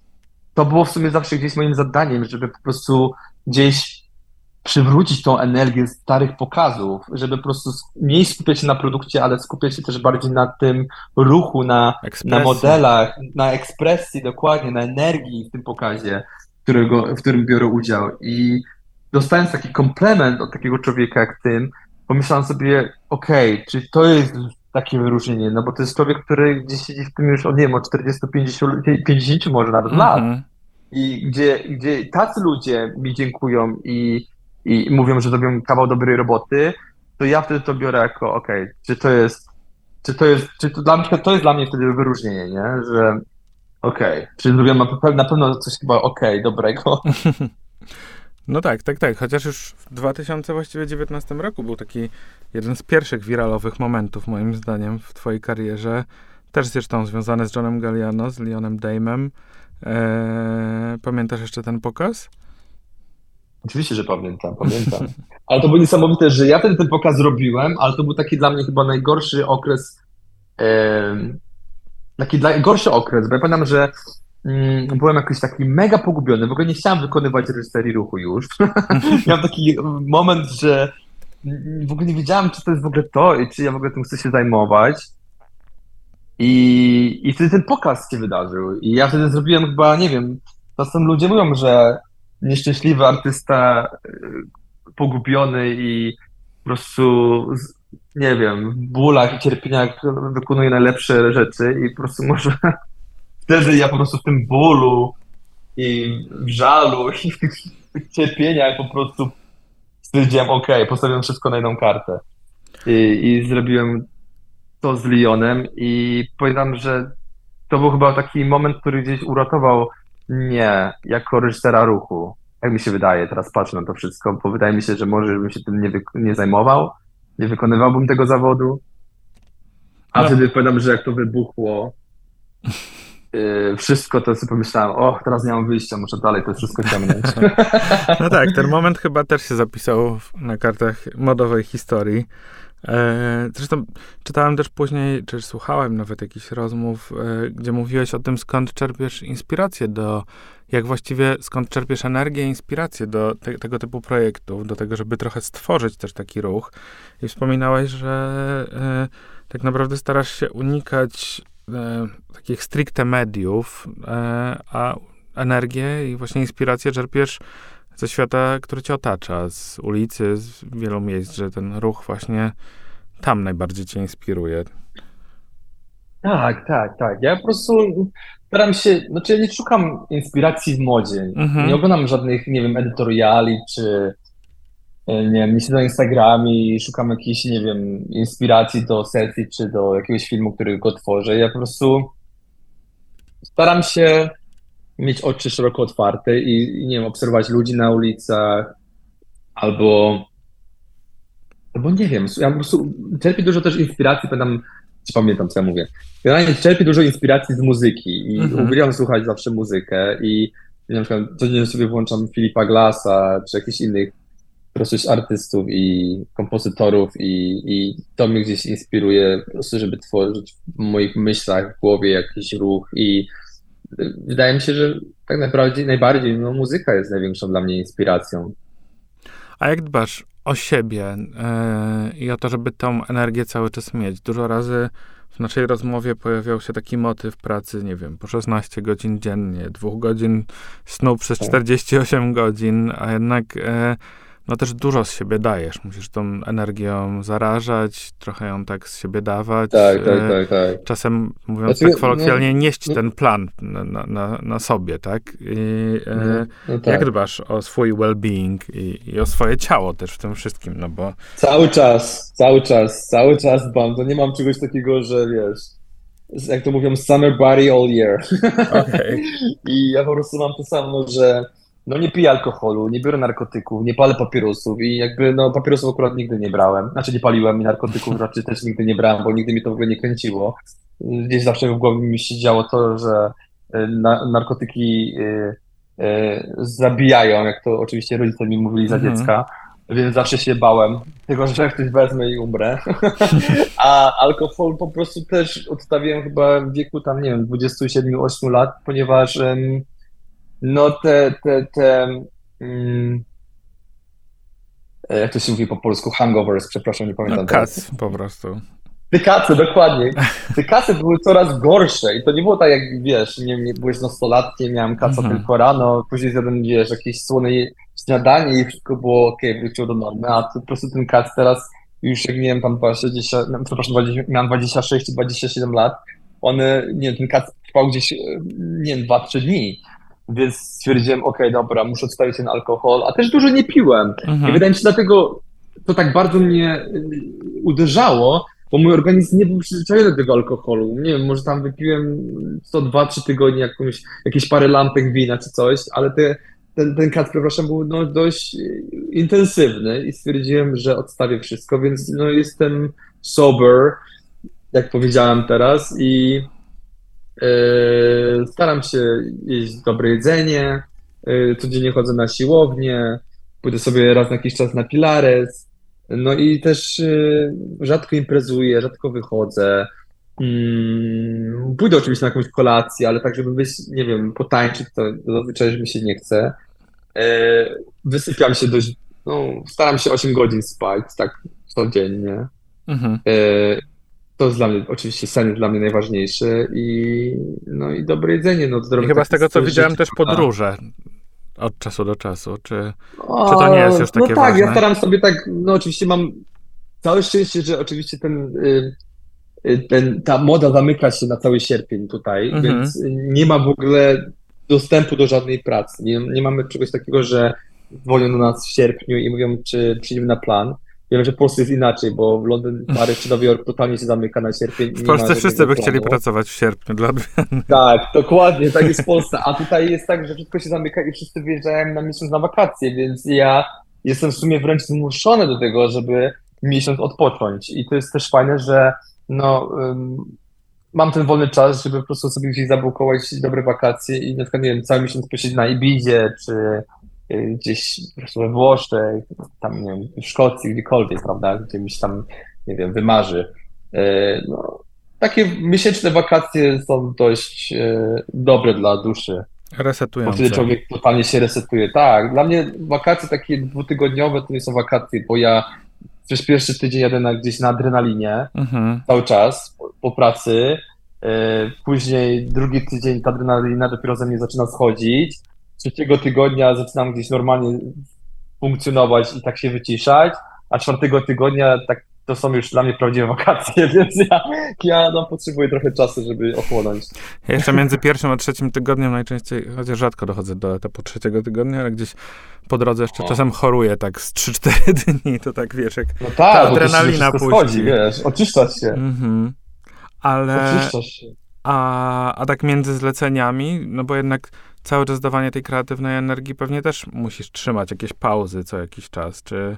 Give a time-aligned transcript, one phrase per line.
[0.53, 3.13] to było w sumie zawsze gdzieś moim zadaniem, żeby po prostu
[3.47, 3.98] gdzieś
[4.63, 9.75] przywrócić tą energię starych pokazów, żeby po prostu mniej skupiać się na produkcie, ale skupiać
[9.75, 10.85] się też bardziej na tym
[11.15, 11.93] ruchu, na,
[12.25, 16.23] na modelach, na ekspresji, dokładnie, na energii w tym pokazie,
[16.63, 18.09] którego, w którym biorę udział.
[18.21, 18.61] I
[19.11, 21.71] dostając taki komplement od takiego człowieka jak tym,
[22.07, 24.33] pomyślałem sobie, okej, okay, czy to jest
[24.73, 27.57] takie wyróżnienie, no bo to jest człowiek, który gdzieś siedzi w tym już, o nie
[27.57, 30.31] wiem, o 40, 50, 50 może nawet mm -hmm.
[30.31, 30.39] lat.
[30.91, 34.27] I gdzie, gdzie tacy ludzie mi dziękują i
[34.65, 36.73] i mówią, że zrobią kawał dobrej roboty,
[37.17, 39.49] to ja wtedy to biorę jako, okej, okay, czy to jest,
[40.03, 42.83] czy to jest, czy to dla mnie, to jest dla mnie wtedy wyróżnienie, nie?
[42.93, 43.19] Że,
[43.81, 44.35] Okej, okay.
[44.37, 44.77] czyli zrobiłem
[45.15, 47.01] na pewno coś chyba okej, okay, dobrego.
[48.47, 49.17] No tak, tak, tak.
[49.17, 52.09] Chociaż już w 2019 roku był taki
[52.53, 56.03] jeden z pierwszych wiralowych momentów, moim zdaniem, w twojej karierze.
[56.51, 59.31] Też zresztą związany z Johnem Galliano, z Leonem Damem.
[59.83, 62.29] Eee, pamiętasz jeszcze ten pokaz?
[63.69, 65.07] Oczywiście, że pamiętam, pamiętam.
[65.47, 68.49] Ale to było niesamowite, że ja wtedy ten pokaz zrobiłem, ale to był taki dla
[68.49, 70.01] mnie chyba najgorszy okres,
[72.17, 73.91] taki dla, gorszy okres, bo ja pamiętam, że
[74.45, 78.47] mm, byłem jakiś taki mega pogubiony, w ogóle nie chciałem wykonywać reżyserii ruchu już.
[79.27, 80.93] Miałem taki moment, że
[81.87, 83.91] w ogóle nie wiedziałem, czy to jest w ogóle to i czy ja w ogóle
[83.91, 85.07] tym chcę się zajmować.
[86.39, 88.79] I, I wtedy ten pokaz się wydarzył.
[88.79, 90.39] I ja wtedy zrobiłem chyba, nie wiem,
[90.77, 91.97] czasem ludzie mówią, że
[92.41, 94.09] nieszczęśliwy artysta y,
[94.95, 96.17] pogubiony i
[96.63, 97.47] po prostu,
[98.15, 100.01] nie wiem, w bólach i cierpieniach
[100.33, 102.57] wykonuje najlepsze rzeczy i po prostu może
[103.43, 105.13] wtedy ja po prostu w tym bólu
[105.77, 107.53] i w żalu i w tych
[108.11, 109.29] cierpieniach po prostu
[110.01, 112.19] stwierdziłem, ok, postawiłem wszystko na jedną kartę.
[112.85, 114.05] I, i zrobiłem
[114.81, 117.11] to z Lyonem i pamiętam, że
[117.69, 119.89] to był chyba taki moment, który gdzieś uratował
[120.29, 122.35] nie, jako reżysera ruchu.
[122.63, 125.39] Jak mi się wydaje, teraz patrzę na to wszystko, bo wydaje mi się, że może
[125.39, 126.89] bym się tym nie, nie zajmował,
[127.39, 128.79] nie wykonywałbym tego zawodu.
[130.13, 130.27] A no.
[130.27, 131.93] wtedy pamiętam, że jak to wybuchło,
[133.33, 137.25] yy, wszystko to sobie pomyślałem, o, teraz nie mam wyjścia, muszę dalej to wszystko ciągnąć.
[138.19, 142.25] No tak, ten moment chyba też się zapisał na kartach modowej historii.
[142.87, 143.85] E, zresztą
[144.23, 149.23] czytałem też później, czy słuchałem nawet jakichś rozmów, e, gdzie mówiłeś o tym, skąd czerpiesz
[149.23, 150.23] inspirację do,
[150.71, 155.17] jak właściwie, skąd czerpiesz energię i inspirację do te, tego typu projektów, do tego, żeby
[155.17, 156.71] trochę stworzyć też taki ruch.
[157.21, 159.07] I wspominałeś, że e,
[159.47, 161.41] tak naprawdę starasz się unikać
[162.33, 163.87] takich stricte mediów,
[164.71, 164.95] a
[165.35, 167.39] energię i właśnie inspirację czerpiesz
[167.99, 172.51] ze świata, który cię otacza, z ulicy, z wielu miejsc, że ten ruch właśnie
[173.21, 174.63] tam najbardziej cię inspiruje.
[176.21, 177.17] Tak, tak, tak.
[177.21, 177.73] Ja po prostu
[178.47, 181.21] staram się, znaczy ja nie szukam inspiracji w modzie.
[181.35, 181.67] Mhm.
[181.67, 184.13] Nie oglądam żadnych, nie wiem, editoriali, czy
[185.07, 189.47] e, nie wiem, nie siedzę na Instagramie i szukam jakiejś, nie wiem, inspiracji do sesji,
[189.57, 191.37] czy do jakiegoś filmu, który go tworzę.
[191.37, 192.09] Ja po prostu
[193.43, 194.29] staram się
[194.99, 198.73] mieć oczy szeroko otwarte i, i nie wiem, obserwować ludzi na ulicach,
[199.55, 200.25] albo,
[201.73, 204.61] albo nie wiem, ja po prostu czerpię dużo też inspiracji, pamiętam,
[205.07, 205.87] czy pamiętam, co ja mówię.
[206.23, 208.65] Generalnie czerpię dużo inspiracji z muzyki i mhm.
[208.65, 210.51] uwielbiam słuchać zawsze muzykę i
[210.89, 214.11] na przykład codziennie sobie włączam Filipa Glassa, czy jakichś innych
[214.73, 220.55] po prostu artystów i kompozytorów i, i to mnie gdzieś inspiruje po prostu, żeby tworzyć
[220.67, 223.27] w moich myślach, w głowie jakiś ruch i
[224.27, 228.51] wydaje mi się, że tak naprawdę najbardziej no, muzyka jest największą dla mnie inspiracją.
[229.59, 231.17] A jak dbasz o siebie
[232.13, 234.21] yy, i o to, żeby tą energię cały czas mieć?
[234.21, 234.89] Dużo razy
[235.29, 239.99] w naszej rozmowie pojawiał się taki motyw pracy, nie wiem, po 16 godzin dziennie, dwóch
[239.99, 240.43] godzin
[240.85, 242.33] snu przez 48 tak.
[242.33, 243.63] godzin, a jednak yy,
[244.49, 245.83] no też dużo z siebie dajesz.
[245.83, 249.71] Musisz tą energią zarażać, trochę ją tak z siebie dawać.
[249.71, 250.47] Tak, tak, e, tak.
[250.49, 250.83] tak.
[250.83, 255.21] Czasem, mówiąc znaczy, tak kolokwialnie, no, nieść no, ten plan na, na, na sobie, tak?
[255.41, 255.55] I,
[256.07, 256.93] e, no, no, tak.
[256.93, 260.89] Jak dbasz o swój well-being i, i, o swoje ciało też w tym wszystkim, no
[260.89, 261.13] bo...
[261.35, 263.95] Cały czas, cały czas, cały czas dbam.
[263.95, 265.79] To nie mam czegoś takiego, że wiesz
[266.47, 268.23] jak to mówią, summer body all year.
[268.69, 269.21] Okay.
[269.69, 271.45] I ja po prostu mam to samo, że
[271.87, 276.15] no nie piję alkoholu, nie biorę narkotyków, nie palę papierosów i jakby no papierosów akurat
[276.15, 276.89] nigdy nie brałem.
[276.89, 279.73] Znaczy nie paliłem i narkotyków raczej też nigdy nie brałem, bo nigdy mi to w
[279.73, 280.55] ogóle nie kręciło.
[281.01, 283.31] Gdzieś zawsze w głowie mi się działo to, że
[283.75, 285.55] y, na, narkotyki y,
[286.03, 289.15] y, zabijają, jak to oczywiście rodzice mi mówili za mhm.
[289.15, 289.45] dziecka,
[289.89, 292.77] więc zawsze się bałem tego, że ktoś wezmę i umrę.
[293.77, 299.39] A alkohol po prostu też odstawiłem chyba w wieku tam, nie wiem, 27-8 lat, ponieważ
[300.61, 302.07] no te, te, te
[302.61, 303.23] mm,
[305.09, 307.45] jak to się mówi po polsku, hangovers, przepraszam, nie pamiętam.
[307.45, 308.47] No, kac po prostu.
[309.11, 310.11] Te kace, dokładnie.
[310.55, 314.01] Te kace były coraz gorsze i to nie było tak jak, wiesz, nie, nie byłeś
[314.01, 315.37] nastolatkiem, miałem kaca mhm.
[315.37, 317.49] tylko rano, później zjadłem, wiesz, jakieś słone
[318.05, 321.69] śniadanie i wszystko było ok, wróciło do normy, a to po prostu ten kac teraz
[322.01, 325.93] już jak miałem tam 20, no, przepraszam, 20, miałem 26 27 lat,
[326.41, 326.57] on,
[326.93, 328.13] nie ten kac trwał gdzieś,
[328.59, 329.81] nie wiem, 2-3 dni.
[330.29, 334.13] Więc stwierdziłem, okej, okay, dobra, muszę odstawić ten alkohol, a też dużo nie piłem.
[334.27, 334.49] Mhm.
[334.49, 335.41] I wydaje mi się, dlatego
[335.85, 337.01] to tak bardzo mnie y,
[337.63, 340.95] uderzało, bo mój organizm nie był przyzwyczajony do tego alkoholu.
[340.99, 342.17] Nie wiem, może tam wypiłem
[342.63, 346.35] co dwa, trzy tygodnie jakąś, jakieś parę lampek wina czy coś, ale te,
[346.75, 348.57] ten, ten kat, przepraszam, był no, dość
[349.11, 352.89] intensywny i stwierdziłem, że odstawię wszystko, więc no, jestem
[353.21, 353.91] sober,
[354.73, 356.41] jak powiedziałem teraz i
[358.51, 358.99] staram się
[359.45, 360.83] jeść dobre jedzenie,
[361.27, 363.19] yy, codziennie chodzę na siłownię,
[363.61, 365.67] pójdę sobie raz na jakiś czas na pilares,
[366.09, 369.87] no i też yy, rzadko imprezuję, rzadko wychodzę,
[370.41, 375.81] mm, Pójdę oczywiście na jakąś kolację, ale tak, żeby być, nie wiem, potańczyć, to zazwyczaj
[375.81, 376.53] mi się nie chce.
[378.05, 382.47] Wysypiam się dość, no, staram się 8 godzin spać, tak codziennie.
[382.87, 383.19] Mhm.
[384.39, 387.33] To jest dla mnie, oczywiście sen jest dla mnie najważniejszy i,
[387.67, 388.67] no i dobre jedzenie.
[388.67, 390.77] No, I chyba z tego, co widziałem, też podróże
[391.57, 392.57] od czasu do czasu.
[392.63, 394.65] Czy, o, czy to nie jest już no takie No tak, ważne?
[394.65, 396.31] ja staram sobie tak, no oczywiście mam
[396.99, 398.95] całe szczęście, że oczywiście ten, y,
[399.65, 402.63] y, ten, ta moda zamyka się na cały sierpień tutaj, mhm.
[402.63, 404.31] więc nie ma w ogóle
[404.69, 406.03] dostępu do żadnej pracy.
[406.03, 407.53] Nie, nie mamy czegoś takiego, że
[408.03, 410.75] dzwonią do nas w sierpniu i mówią, czy przyjdziemy na plan.
[411.11, 414.41] Wiem, że w Polsce jest inaczej, bo Londyn, Paryż czy Nowy Jork totalnie się zamyka
[414.41, 414.95] na sierpień.
[414.95, 417.63] W Polsce wszyscy by chcieli pracować w sierpniu dla odmiany.
[417.67, 419.39] Tak, dokładnie, tak jest w Polsce.
[419.45, 422.95] A tutaj jest tak, że wszystko się zamyka i wszyscy wyjeżdżają na miesiąc na wakacje,
[422.95, 423.65] więc ja
[424.03, 426.31] jestem w sumie wręcz zmuszony do tego, żeby
[426.63, 427.69] miesiąc odpocząć.
[427.69, 428.93] I to jest też fajne, że
[429.29, 430.17] no, um,
[430.93, 434.63] mam ten wolny czas, żeby po prostu sobie gdzieś zabukować dobre wakacje i na przykład,
[434.63, 436.53] nie wiem, cały miesiąc posiedzieć na Ibizie, czy
[437.29, 439.23] gdzieś po prostu we Włoszech,
[439.59, 442.23] tam nie wiem, w Szkocji, gdziekolwiek, prawda, gdzie mi się tam,
[442.67, 443.53] nie wiem, wymarzy.
[443.93, 444.79] Y, no,
[445.19, 449.43] takie miesięczne wakacje są dość y, dobre dla duszy.
[449.77, 450.31] Resetujące.
[450.31, 451.91] Bo wtedy człowiek totalnie się resetuje.
[451.91, 455.65] Tak, dla mnie wakacje takie dwutygodniowe to nie są wakacje, bo ja
[456.25, 459.01] przez pierwszy tydzień jadę na, gdzieś na adrenalinie mhm.
[459.07, 460.77] cały czas po, po pracy.
[461.85, 465.39] Później drugi tydzień ta adrenalina dopiero ze mnie zaczyna schodzić
[465.79, 467.79] trzeciego tygodnia zaczynam gdzieś normalnie
[468.59, 470.33] funkcjonować i tak się wyciszać,
[470.69, 474.41] a czwartego tygodnia tak to są już dla mnie prawdziwe wakacje, więc ja,
[474.83, 477.05] ja no, potrzebuję trochę czasu, żeby ochłonąć.
[477.47, 481.79] Ja jeszcze między pierwszym a trzecim tygodniem najczęściej, chociaż rzadko dochodzę do etapu trzeciego tygodnia,
[481.79, 482.13] ale gdzieś
[482.67, 483.27] po drodze jeszcze o.
[483.27, 487.47] czasem choruję tak z 3-4 dni, to tak wiesz, jak no tak, ta adrenalina puści.
[487.47, 488.87] Schodzi, wiesz, oczyszczasz się.
[488.87, 489.53] Mhm.
[490.21, 490.89] Ale...
[491.69, 494.49] A, a tak między zleceniami, no bo jednak
[494.83, 499.43] cały czas dawanie tej kreatywnej energii pewnie też musisz trzymać jakieś pauzy co jakiś czas,
[499.43, 499.77] czy,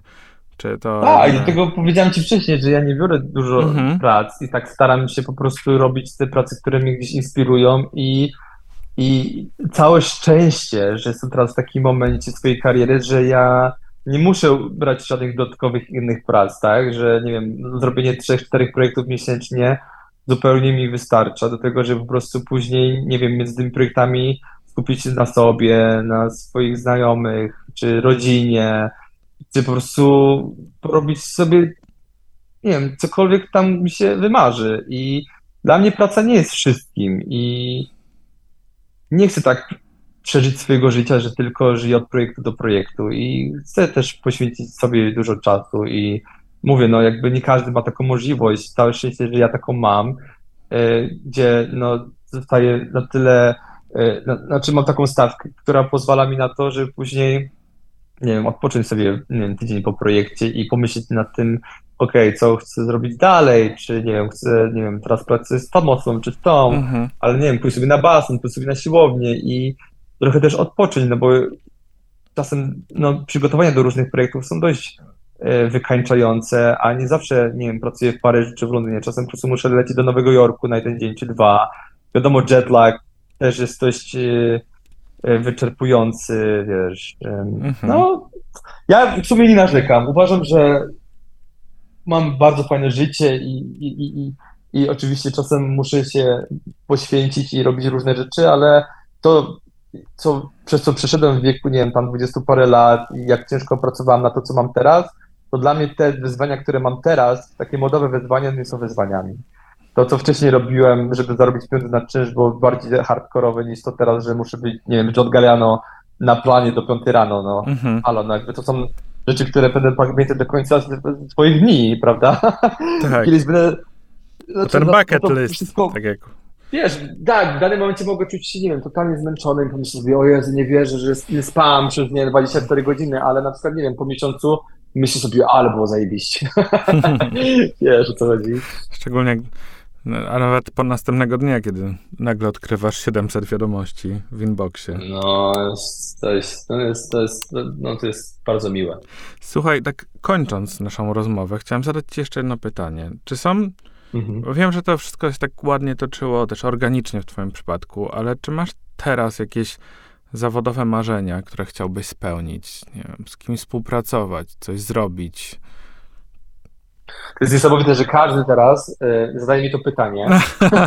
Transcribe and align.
czy 0.58 0.78
to... 0.78 1.02
Tak, 1.02 1.32
dlatego 1.32 1.68
powiedziałem 1.68 2.12
ci 2.12 2.22
wcześniej, 2.22 2.62
że 2.62 2.72
ja 2.72 2.84
nie 2.84 2.96
biorę 2.96 3.20
dużo 3.24 3.64
mhm. 3.64 4.00
prac 4.00 4.42
i 4.42 4.50
tak 4.50 4.70
staram 4.70 5.08
się 5.08 5.24
po 5.24 5.34
prostu 5.34 5.78
robić 5.78 6.18
te 6.18 6.28
prace, 6.28 6.56
które 6.62 6.80
mnie 6.80 6.98
gdzieś 6.98 7.12
inspirują 7.12 7.84
i 7.94 8.32
i 8.98 9.48
całe 9.72 10.02
szczęście, 10.02 10.98
że 10.98 11.10
jestem 11.10 11.30
teraz 11.30 11.52
w 11.52 11.56
takim 11.56 11.84
momencie 11.84 12.32
swojej 12.32 12.60
kariery, 12.60 13.02
że 13.02 13.24
ja 13.24 13.74
nie 14.06 14.20
muszę 14.20 14.58
brać 14.72 15.08
żadnych 15.08 15.36
dodatkowych 15.36 15.90
innych 15.90 16.26
prac, 16.26 16.60
tak? 16.60 16.94
Że 16.94 17.22
nie 17.26 17.32
wiem, 17.32 17.58
zrobienie 17.80 18.18
trzech, 18.18 18.46
czterech 18.46 18.72
projektów 18.72 19.08
miesięcznie 19.08 19.78
zupełnie 20.28 20.74
mi 20.74 20.90
wystarcza 20.90 21.50
do 21.50 21.58
tego, 21.58 21.84
żeby 21.84 22.02
po 22.02 22.08
prostu 22.08 22.42
później, 22.42 23.06
nie 23.06 23.20
wiem, 23.20 23.32
między 23.32 23.56
tymi 23.56 23.72
projektami 23.72 24.42
skupić 24.66 25.02
się 25.02 25.12
na 25.12 25.26
sobie, 25.26 26.02
na 26.04 26.30
swoich 26.30 26.78
znajomych, 26.78 27.66
czy 27.74 28.02
rodzinie, 28.02 28.90
czy 29.54 29.64
po 29.64 29.72
prostu 29.72 30.56
robić 30.84 31.24
sobie, 31.24 31.74
nie 32.64 32.72
wiem, 32.72 32.96
cokolwiek 33.00 33.52
tam 33.52 33.84
mi 33.84 33.90
się 33.90 34.16
wymarzy. 34.16 34.86
I 34.90 35.24
dla 35.64 35.78
mnie 35.78 35.92
praca 35.92 36.22
nie 36.22 36.34
jest 36.34 36.52
wszystkim 36.52 37.22
i 37.28 37.88
nie 39.12 39.28
chcę 39.28 39.42
tak 39.42 39.76
przeżyć 40.24 40.60
swojego 40.60 40.92
życia, 40.92 41.20
że 41.20 41.32
tylko 41.36 41.78
żyję 41.78 41.98
od 41.98 42.10
projektu 42.10 42.42
do 42.42 42.54
projektu 42.54 43.10
i 43.10 43.54
chcę 43.64 43.88
też 43.88 44.14
poświęcić 44.14 44.76
sobie 44.76 45.14
dużo 45.14 45.36
czasu 45.36 45.86
i 45.86 46.22
mówię, 46.64 46.88
no 46.88 47.02
jakby 47.02 47.32
nie 47.32 47.42
każdy 47.42 47.72
ma 47.72 47.82
taką 47.82 48.04
możliwość, 48.04 48.70
całe 48.70 48.94
szczęście, 48.94 49.28
że 49.28 49.40
ja 49.40 49.50
taką 49.50 49.74
mam, 49.74 50.16
e, 50.70 51.08
gdzie 51.08 51.70
no 51.74 52.06
zostaję 52.26 52.88
na 52.94 53.08
tyle 53.08 53.56
E, 53.96 54.22
znaczy 54.48 54.72
mam 54.72 54.86
taką 54.86 55.08
stawkę, 55.08 55.50
która 55.56 55.84
pozwala 55.84 56.30
mi 56.30 56.38
na 56.38 56.50
to, 56.50 56.72
żeby 56.72 56.94
później, 56.94 57.52
nie 58.22 58.34
wiem, 58.34 58.48
odpocząć 58.48 58.88
sobie 58.88 59.22
nie 59.30 59.40
wiem, 59.40 59.58
tydzień 59.58 59.82
po 59.82 59.94
projekcie 59.94 60.48
i 60.48 60.66
pomyśleć 60.66 61.10
nad 61.10 61.36
tym, 61.36 61.60
ok, 61.98 62.14
co 62.40 62.56
chcę 62.56 62.86
zrobić 62.86 63.18
dalej, 63.18 63.76
czy 63.80 64.04
nie 64.04 64.14
wiem, 64.14 64.30
chcę, 64.30 64.72
nie 64.74 64.82
wiem, 64.82 65.02
teraz 65.02 65.26
pracuję 65.26 65.60
z 65.60 65.70
tą 65.70 65.82
mocą, 65.82 66.22
czy 66.22 66.32
z 66.32 66.40
tą, 66.40 66.74
mhm. 66.74 67.10
ale 67.20 67.34
nie 67.34 67.46
wiem, 67.46 67.60
pójść 67.60 67.76
sobie 67.76 67.88
na 67.88 67.98
basen, 67.98 68.40
pójść 68.40 68.56
sobie 68.56 68.68
na 68.68 68.76
siłownię 68.76 69.38
i 69.38 69.76
trochę 70.20 70.42
też 70.42 70.56
odpocząć, 70.56 71.10
no 71.10 71.18
bo 71.18 71.32
czasem 72.36 72.84
no, 72.96 73.26
przygotowania 73.26 73.72
do 73.72 73.84
różnych 73.84 74.12
projektów 74.12 74.46
są 74.46 74.60
dość 74.60 74.98
wykańczające, 75.70 76.78
a 76.78 76.94
nie 76.94 77.08
zawsze, 77.08 77.52
nie 77.56 77.68
wiem, 77.68 77.80
pracuję 77.80 78.14
w 78.14 78.22
Paryżu 78.22 78.52
czy 78.58 78.68
w 78.68 78.72
Londynie, 78.72 79.02
czasem 79.02 79.26
po 79.26 79.32
prostu 79.32 79.48
muszę 79.48 79.70
lecieć 79.70 79.96
do 79.96 80.04
Nowego 80.04 80.32
Jorku 80.32 80.68
na 80.68 80.76
jeden 80.76 81.00
dzień 81.00 81.16
czy 81.16 81.26
dwa, 81.26 81.70
wiadomo, 82.16 82.42
jetlag, 82.50 83.00
też 83.38 83.60
jest 83.60 83.82
dość 83.82 84.16
e, 84.16 84.62
e, 85.24 85.40
wyczerpujący, 85.40 86.66
wiesz. 86.68 87.18
Mhm. 87.26 87.76
No, 87.84 88.30
ja 88.88 89.22
w 89.22 89.28
sumie 89.28 89.48
nie 89.48 89.56
narzekam. 89.56 90.08
Uważam, 90.08 90.44
że 90.44 90.86
mam 92.06 92.38
bardzo 92.38 92.64
fajne 92.64 92.92
życie 92.92 93.38
i, 93.38 93.58
i, 93.86 94.20
i, 94.20 94.34
i 94.74 94.90
oczywiście 94.90 95.32
czasem 95.32 95.70
muszę 95.70 96.06
się 96.06 96.46
poświęcić 96.88 97.54
i 97.54 97.64
robić 97.64 97.86
różne 97.86 98.16
rzeczy, 98.16 98.50
ale 98.50 98.86
to, 99.22 99.58
co, 100.16 100.50
przez 100.66 100.82
co 100.82 100.94
przeszedłem 100.94 101.40
w 101.40 101.42
wieku, 101.42 101.70
nie 101.70 101.80
wiem, 101.80 101.92
tam 101.92 102.08
dwudziestu 102.08 102.42
parę 102.42 102.68
lat 102.68 103.08
i 103.16 103.26
jak 103.26 103.50
ciężko 103.50 103.78
pracowałem 103.78 104.22
na 104.22 104.30
to, 104.30 104.42
co 104.42 104.54
mam 104.54 104.74
teraz, 104.74 105.10
to 105.52 105.58
dla 105.58 105.74
mnie 105.74 105.88
te 105.88 106.12
wyzwania, 106.12 106.58
które 106.58 106.80
mam 106.80 107.02
teraz, 107.02 107.56
takie 107.56 107.78
modowe 107.78 108.10
wyzwania, 108.10 108.52
nie 108.52 108.66
są 108.66 108.78
wyzwaniami 108.78 109.38
to, 109.94 110.06
co 110.06 110.18
wcześniej 110.18 110.52
robiłem, 110.52 111.14
żeby 111.14 111.36
zarobić 111.36 111.68
pieniądze 111.68 112.00
na 112.00 112.06
czynsz, 112.06 112.32
było 112.32 112.52
bardziej 112.52 113.00
hardkorowe 113.00 113.66
niż 113.66 113.82
to 113.82 113.92
teraz, 113.92 114.26
że 114.26 114.36
muszę 114.36 114.58
być, 114.58 114.80
nie 114.88 114.98
wiem, 114.98 115.12
John 115.18 115.30
Galliano 115.30 115.82
na 116.20 116.36
planie 116.36 116.72
do 116.72 116.82
5 116.82 117.02
rano, 117.06 117.44
no. 117.44 117.64
Mhm. 117.68 118.02
Ale 118.04 118.24
no 118.24 118.36
jakby 118.36 118.54
to 118.54 118.64
są 118.64 118.88
rzeczy, 119.28 119.46
które 119.46 119.70
będę 119.70 119.92
pamiętać 119.92 120.38
do 120.38 120.46
końca 120.46 120.82
swoich 121.30 121.62
dni, 121.62 121.98
prawda? 122.02 122.42
Tak. 123.02 123.24
Kiedyś 123.26 123.44
będę... 123.44 123.76
Znaczy, 124.50 124.72
ten 124.72 124.84
no, 124.84 124.94
bucket 124.94 125.24
no, 125.24 125.34
list, 125.34 125.54
wszystko, 125.54 125.92
tak 125.94 126.04
jak... 126.04 126.20
Wiesz, 126.72 127.00
tak, 127.26 127.58
w 127.58 127.60
danym 127.60 127.80
momencie 127.80 128.06
mogę 128.06 128.26
czuć 128.26 128.48
się, 128.48 128.60
nie 128.60 128.70
wiem, 128.70 128.82
totalnie 128.82 129.18
zmęczony 129.18 129.66
i 129.66 129.70
pomyśleć 129.70 130.04
sobie, 130.04 130.18
o 130.18 130.26
Jezu, 130.26 130.52
nie 130.54 130.66
wierzę, 130.66 130.98
że 131.00 131.42
spałam 131.42 131.90
przez, 131.90 132.12
nie 132.12 132.30
24 132.30 132.84
godziny, 132.84 133.24
ale 133.24 133.42
na 133.42 133.52
przykład, 133.52 133.76
nie 133.76 133.84
wiem, 133.84 133.96
po 133.96 134.06
miesiącu 134.06 134.58
myślisz 134.96 135.24
sobie, 135.24 135.46
ale 135.48 135.70
było 135.70 135.88
zajebiście. 135.88 136.50
Wiesz, 137.82 138.10
o 138.10 138.14
co 138.14 138.26
chodzi? 138.26 138.54
Szczególnie, 138.92 139.38
no, 140.06 140.18
a 140.18 140.40
nawet 140.40 140.72
po 140.72 140.84
następnego 140.84 141.38
dnia, 141.38 141.62
kiedy 141.62 141.96
nagle 142.20 142.50
odkrywasz 142.50 142.98
700 142.98 143.46
wiadomości 143.46 144.22
w 144.32 144.42
inboxie. 144.42 145.00
No, 145.10 145.54
to 146.22 146.32
jest, 146.34 146.68
to 146.68 146.80
jest, 146.80 147.12
to 147.12 147.22
jest, 147.22 147.54
no, 147.80 147.96
to 147.96 148.08
jest 148.08 148.42
bardzo 148.46 148.70
miłe. 148.70 148.98
Słuchaj, 149.42 149.82
tak 149.82 150.06
kończąc 150.22 150.80
naszą 150.80 151.14
rozmowę, 151.14 151.58
chciałem 151.60 151.84
zadać 151.84 152.06
ci 152.12 152.22
jeszcze 152.22 152.40
jedno 152.40 152.58
pytanie. 152.58 153.12
Czy 153.24 153.38
są 153.38 153.70
Mhm. 154.14 154.54
Wiem, 154.54 154.72
że 154.72 154.82
to 154.82 154.98
wszystko 154.98 155.32
się 155.32 155.38
tak 155.38 155.64
ładnie 155.64 155.96
toczyło, 155.96 156.48
też 156.48 156.66
organicznie 156.66 157.22
w 157.22 157.26
Twoim 157.26 157.52
przypadku, 157.52 158.12
ale 158.12 158.36
czy 158.42 158.52
masz 158.52 158.70
teraz 158.98 159.40
jakieś 159.40 159.78
zawodowe 160.34 160.86
marzenia, 160.86 161.42
które 161.42 161.66
chciałbyś 161.66 162.08
spełnić? 162.08 162.82
Nie 162.96 163.04
wiem, 163.04 163.26
z 163.28 163.38
kimś 163.38 163.60
współpracować, 163.60 164.56
coś 164.60 164.82
zrobić? 164.82 165.60
To 167.08 167.46
jest 167.46 167.54
niesamowite, 167.54 167.96
że 167.96 168.06
każdy 168.06 168.46
teraz 168.46 168.90
y, 168.90 169.40
zadaje 169.40 169.64
mi 169.64 169.72
to 169.72 169.80
pytanie. 169.80 170.28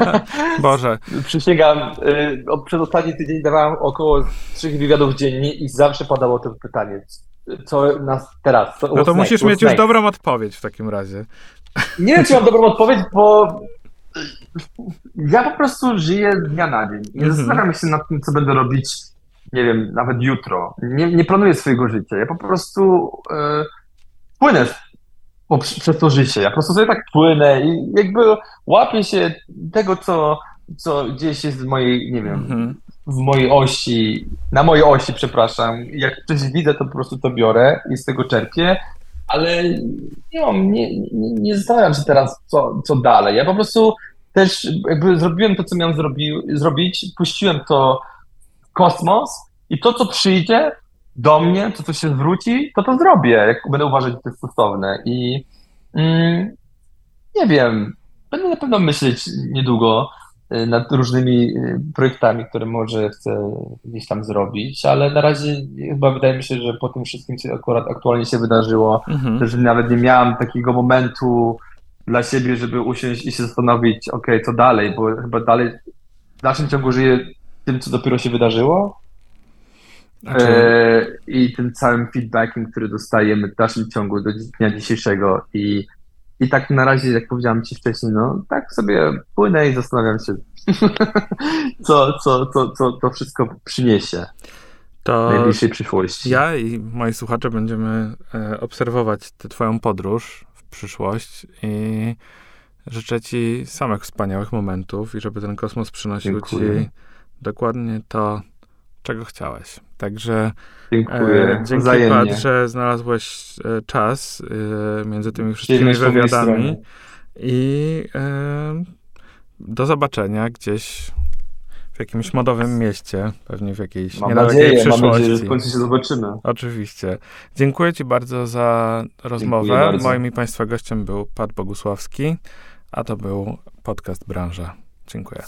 Boże. 0.63 0.99
Przysięgam, 1.25 1.79
y, 1.79 2.45
przez 2.67 2.81
ostatni 2.81 3.17
tydzień 3.17 3.43
dawałem 3.43 3.77
około 3.81 4.25
trzech 4.55 4.79
wywiadów 4.79 5.15
dziennie 5.15 5.55
i 5.55 5.69
zawsze 5.69 6.05
padało 6.05 6.39
to 6.39 6.55
pytanie. 6.63 7.07
Co 7.67 7.99
nas 7.99 8.29
teraz? 8.43 8.79
Co 8.79 8.89
no 8.89 9.05
to 9.05 9.15
musisz 9.15 9.43
mieć 9.43 9.63
już 9.63 9.75
dobrą 9.75 10.07
odpowiedź 10.07 10.57
w 10.57 10.61
takim 10.61 10.89
razie. 10.89 11.25
Nie 11.99 12.17
wiem, 12.17 12.25
czy 12.25 12.35
mam 12.35 12.45
dobrą 12.45 12.63
odpowiedź, 12.63 12.99
bo 13.13 13.49
ja 15.17 15.51
po 15.51 15.57
prostu 15.57 15.99
żyję 15.99 16.33
z 16.33 16.49
dnia 16.49 16.67
na 16.67 16.89
dzień. 16.89 17.03
Nie 17.15 17.23
mm 17.23 17.33
-hmm. 17.33 17.37
zastanawiam 17.37 17.75
się 17.75 17.87
nad 17.87 18.09
tym, 18.09 18.21
co 18.21 18.33
będę 18.33 18.55
robić, 18.55 18.95
nie 19.53 19.65
wiem, 19.65 19.93
nawet 19.93 20.17
jutro. 20.21 20.75
Nie, 20.83 21.13
nie 21.13 21.25
planuję 21.25 21.55
swojego 21.55 21.89
życia. 21.89 22.17
Ja 22.17 22.27
po 22.27 22.37
prostu 22.37 23.13
e, 23.31 23.65
płynę 24.39 24.67
przez 25.61 25.99
to 25.99 26.11
życie. 26.11 26.43
Ja 26.43 26.51
po 26.51 26.55
prostu 26.55 26.75
sobie 26.75 26.87
tak 26.87 27.05
płynę 27.13 27.61
i 27.61 27.93
jakby 27.97 28.21
łapię 28.67 29.05
się 29.05 29.35
tego, 29.73 29.97
co, 29.97 30.39
co 30.77 31.05
gdzieś 31.05 31.45
jest 31.45 31.59
w 31.59 31.67
mojej, 31.67 32.13
nie 32.13 32.23
wiem, 32.23 32.35
mm 32.35 32.49
-hmm. 32.49 32.75
w 33.07 33.17
mojej 33.17 33.51
osi, 33.51 34.29
na 34.53 34.63
mojej 34.63 34.85
osi, 34.85 35.13
przepraszam. 35.13 35.85
Jak 35.91 36.15
coś 36.29 36.53
widzę, 36.53 36.75
to 36.75 36.85
po 36.85 36.91
prostu 36.91 37.19
to 37.19 37.31
biorę 37.31 37.81
i 37.93 37.97
z 37.97 38.05
tego 38.05 38.25
czerpię 38.25 38.77
ale 39.27 39.65
nie 40.33 40.41
mam, 40.41 40.73
nie, 40.73 41.01
nie, 41.01 41.31
nie 41.33 41.57
zastanawiam 41.57 41.95
się 41.95 42.03
teraz, 42.03 42.41
co, 42.47 42.83
co 42.85 42.97
dalej. 42.97 43.37
Ja 43.37 43.45
po 43.45 43.55
prostu 43.55 43.95
też 44.33 44.69
jakby 44.89 45.19
zrobiłem 45.19 45.57
to, 45.57 45.65
co 45.65 45.77
miałem 45.77 45.97
zrobi, 45.97 46.33
zrobić, 46.49 47.07
puściłem 47.17 47.61
to 47.69 48.01
w 48.63 48.73
kosmos 48.73 49.31
i 49.71 49.81
to, 49.81 49.93
co 49.93 50.07
przyjdzie 50.07 50.73
do 51.17 51.41
mnie, 51.41 51.73
to, 51.77 51.83
co 51.83 51.93
się 51.93 52.09
zwróci, 52.09 52.73
to 52.77 52.83
to 52.83 52.99
zrobię, 52.99 53.31
jak 53.31 53.63
będę 53.71 53.87
uważać, 53.87 54.13
że 54.13 54.19
to 54.19 54.29
jest 54.29 54.39
stosowne. 54.39 55.03
I 55.05 55.45
mm, 55.95 56.57
nie 57.37 57.47
wiem, 57.47 57.97
będę 58.31 58.49
na 58.49 58.57
pewno 58.57 58.79
myśleć 58.79 59.25
niedługo, 59.53 60.11
nad 60.51 60.93
różnymi 60.93 61.57
y, 61.57 61.81
projektami, 61.95 62.45
które 62.47 62.67
może 62.67 63.11
chcę 63.11 63.55
gdzieś 63.85 64.07
tam 64.07 64.25
zrobić, 64.25 64.85
ale 64.85 65.11
na 65.11 65.21
razie 65.21 65.57
chyba 65.89 66.11
wydaje 66.11 66.37
mi 66.37 66.43
się, 66.43 66.57
że 66.57 66.75
po 66.75 66.89
tym 66.89 67.05
wszystkim, 67.05 67.37
co 67.37 67.55
akurat 67.55 67.91
aktualnie 67.91 68.27
się 68.27 68.39
wydarzyło, 68.39 69.03
mhm. 69.09 69.47
że 69.47 69.59
nawet 69.59 69.91
nie 69.91 69.97
miałam 69.97 70.37
takiego 70.37 70.73
momentu 70.73 71.59
dla 72.07 72.23
siebie, 72.23 72.57
żeby 72.57 72.81
usiąść 72.81 73.27
i 73.27 73.33
się 73.33 73.43
zastanowić, 73.43 74.09
ok, 74.09 74.27
co 74.45 74.53
dalej, 74.53 74.95
bo 74.97 75.17
chyba 75.17 75.41
dalej 75.41 75.71
w 76.37 76.43
dalszym 76.43 76.69
ciągu 76.69 76.93
żyję 76.93 77.19
tym, 77.65 77.81
co 77.81 77.91
dopiero 77.91 78.19
się 78.19 78.31
wydarzyło. 78.31 79.01
E, 80.27 81.07
I 81.27 81.53
tym 81.53 81.73
całym 81.73 82.07
feedbackiem, 82.13 82.71
który 82.71 82.89
dostajemy 82.89 83.49
w 83.49 83.55
dalszym 83.55 83.91
ciągu 83.91 84.21
do 84.21 84.31
dnia 84.59 84.71
dzisiejszego 84.71 85.47
i 85.55 85.87
i 86.41 86.49
tak 86.49 86.71
na 86.71 86.85
razie, 86.85 87.13
jak 87.13 87.29
powiedziałem 87.29 87.65
ci 87.65 87.75
wcześniej, 87.75 88.13
no 88.13 88.43
tak 88.49 88.73
sobie 88.73 89.13
płynę 89.35 89.69
i 89.69 89.75
zastanawiam 89.75 90.19
się, 90.19 90.35
co, 91.87 92.19
co, 92.19 92.47
co, 92.47 92.71
co 92.71 92.93
to 92.93 93.11
wszystko 93.11 93.49
przyniesie 93.65 94.27
to 95.05 95.29
w 95.29 95.35
najbliższej 95.35 95.69
przyszłości. 95.69 96.31
Ja 96.31 96.57
i 96.57 96.79
moi 96.79 97.15
słuchacze 97.15 97.51
będziemy 97.51 98.17
e, 98.35 98.61
obserwować 98.61 99.31
tę 99.31 99.49
twoją 99.49 99.81
podróż 99.81 100.45
w 100.55 100.63
przyszłość 100.63 101.47
i 101.63 102.17
życzę 102.87 103.21
ci 103.21 103.63
samych 103.67 104.03
wspaniałych 104.03 104.53
momentów 104.53 105.15
i 105.15 105.21
żeby 105.21 105.41
ten 105.41 105.57
kosmos 105.57 105.91
przynosił 105.91 106.33
Dziękuję. 106.33 106.85
ci 106.85 106.91
dokładnie 107.43 108.01
to, 108.09 108.43
czego 109.05 109.25
chciałeś. 109.25 109.81
Także 109.97 110.53
Dziękuję. 110.93 111.61
E, 111.61 111.63
dzięki 111.65 111.83
Wzajemnie. 111.83 112.31
Pat, 112.31 112.39
że 112.39 112.69
znalazłeś 112.69 113.55
e, 113.65 113.83
czas 113.87 114.43
e, 115.03 115.09
między 115.09 115.33
tymi 115.33 115.55
wszystkimi 115.55 115.95
wywiadami 115.95 116.77
i 117.37 118.05
e, 118.15 118.85
do 119.61 119.87
zobaczenia 119.87 120.51
gdzieś 120.51 121.11
w 121.93 122.01
jakimś 122.01 122.35
modowym 122.35 122.79
mieście, 122.79 123.33
pewnie 123.45 123.75
w 123.75 123.79
jakiejś 123.79 124.21
mam 124.21 124.31
niedalekiej 124.31 124.59
nadzieję, 124.59 124.81
przyszłości. 124.81 125.03
Mam 125.03 125.13
nadzieję, 125.13 125.37
że 125.37 125.45
w 125.45 125.49
końcu 125.49 125.71
się 125.71 125.79
zobaczymy. 125.79 126.27
Oczywiście. 126.43 127.19
Dziękuję 127.57 127.93
Ci 127.93 128.05
bardzo 128.05 128.47
za 128.47 129.05
rozmowę. 129.25 129.69
Bardzo. 129.69 130.09
Moim 130.09 130.27
i 130.27 130.33
Państwa 130.33 130.67
gościem 130.67 131.05
był 131.05 131.27
Pat 131.35 131.53
Bogusławski, 131.53 132.37
a 132.93 133.05
to 133.05 133.17
był 133.17 133.59
podcast 133.83 134.29
Branża. 134.29 134.75
Dziękuję. 135.07 135.43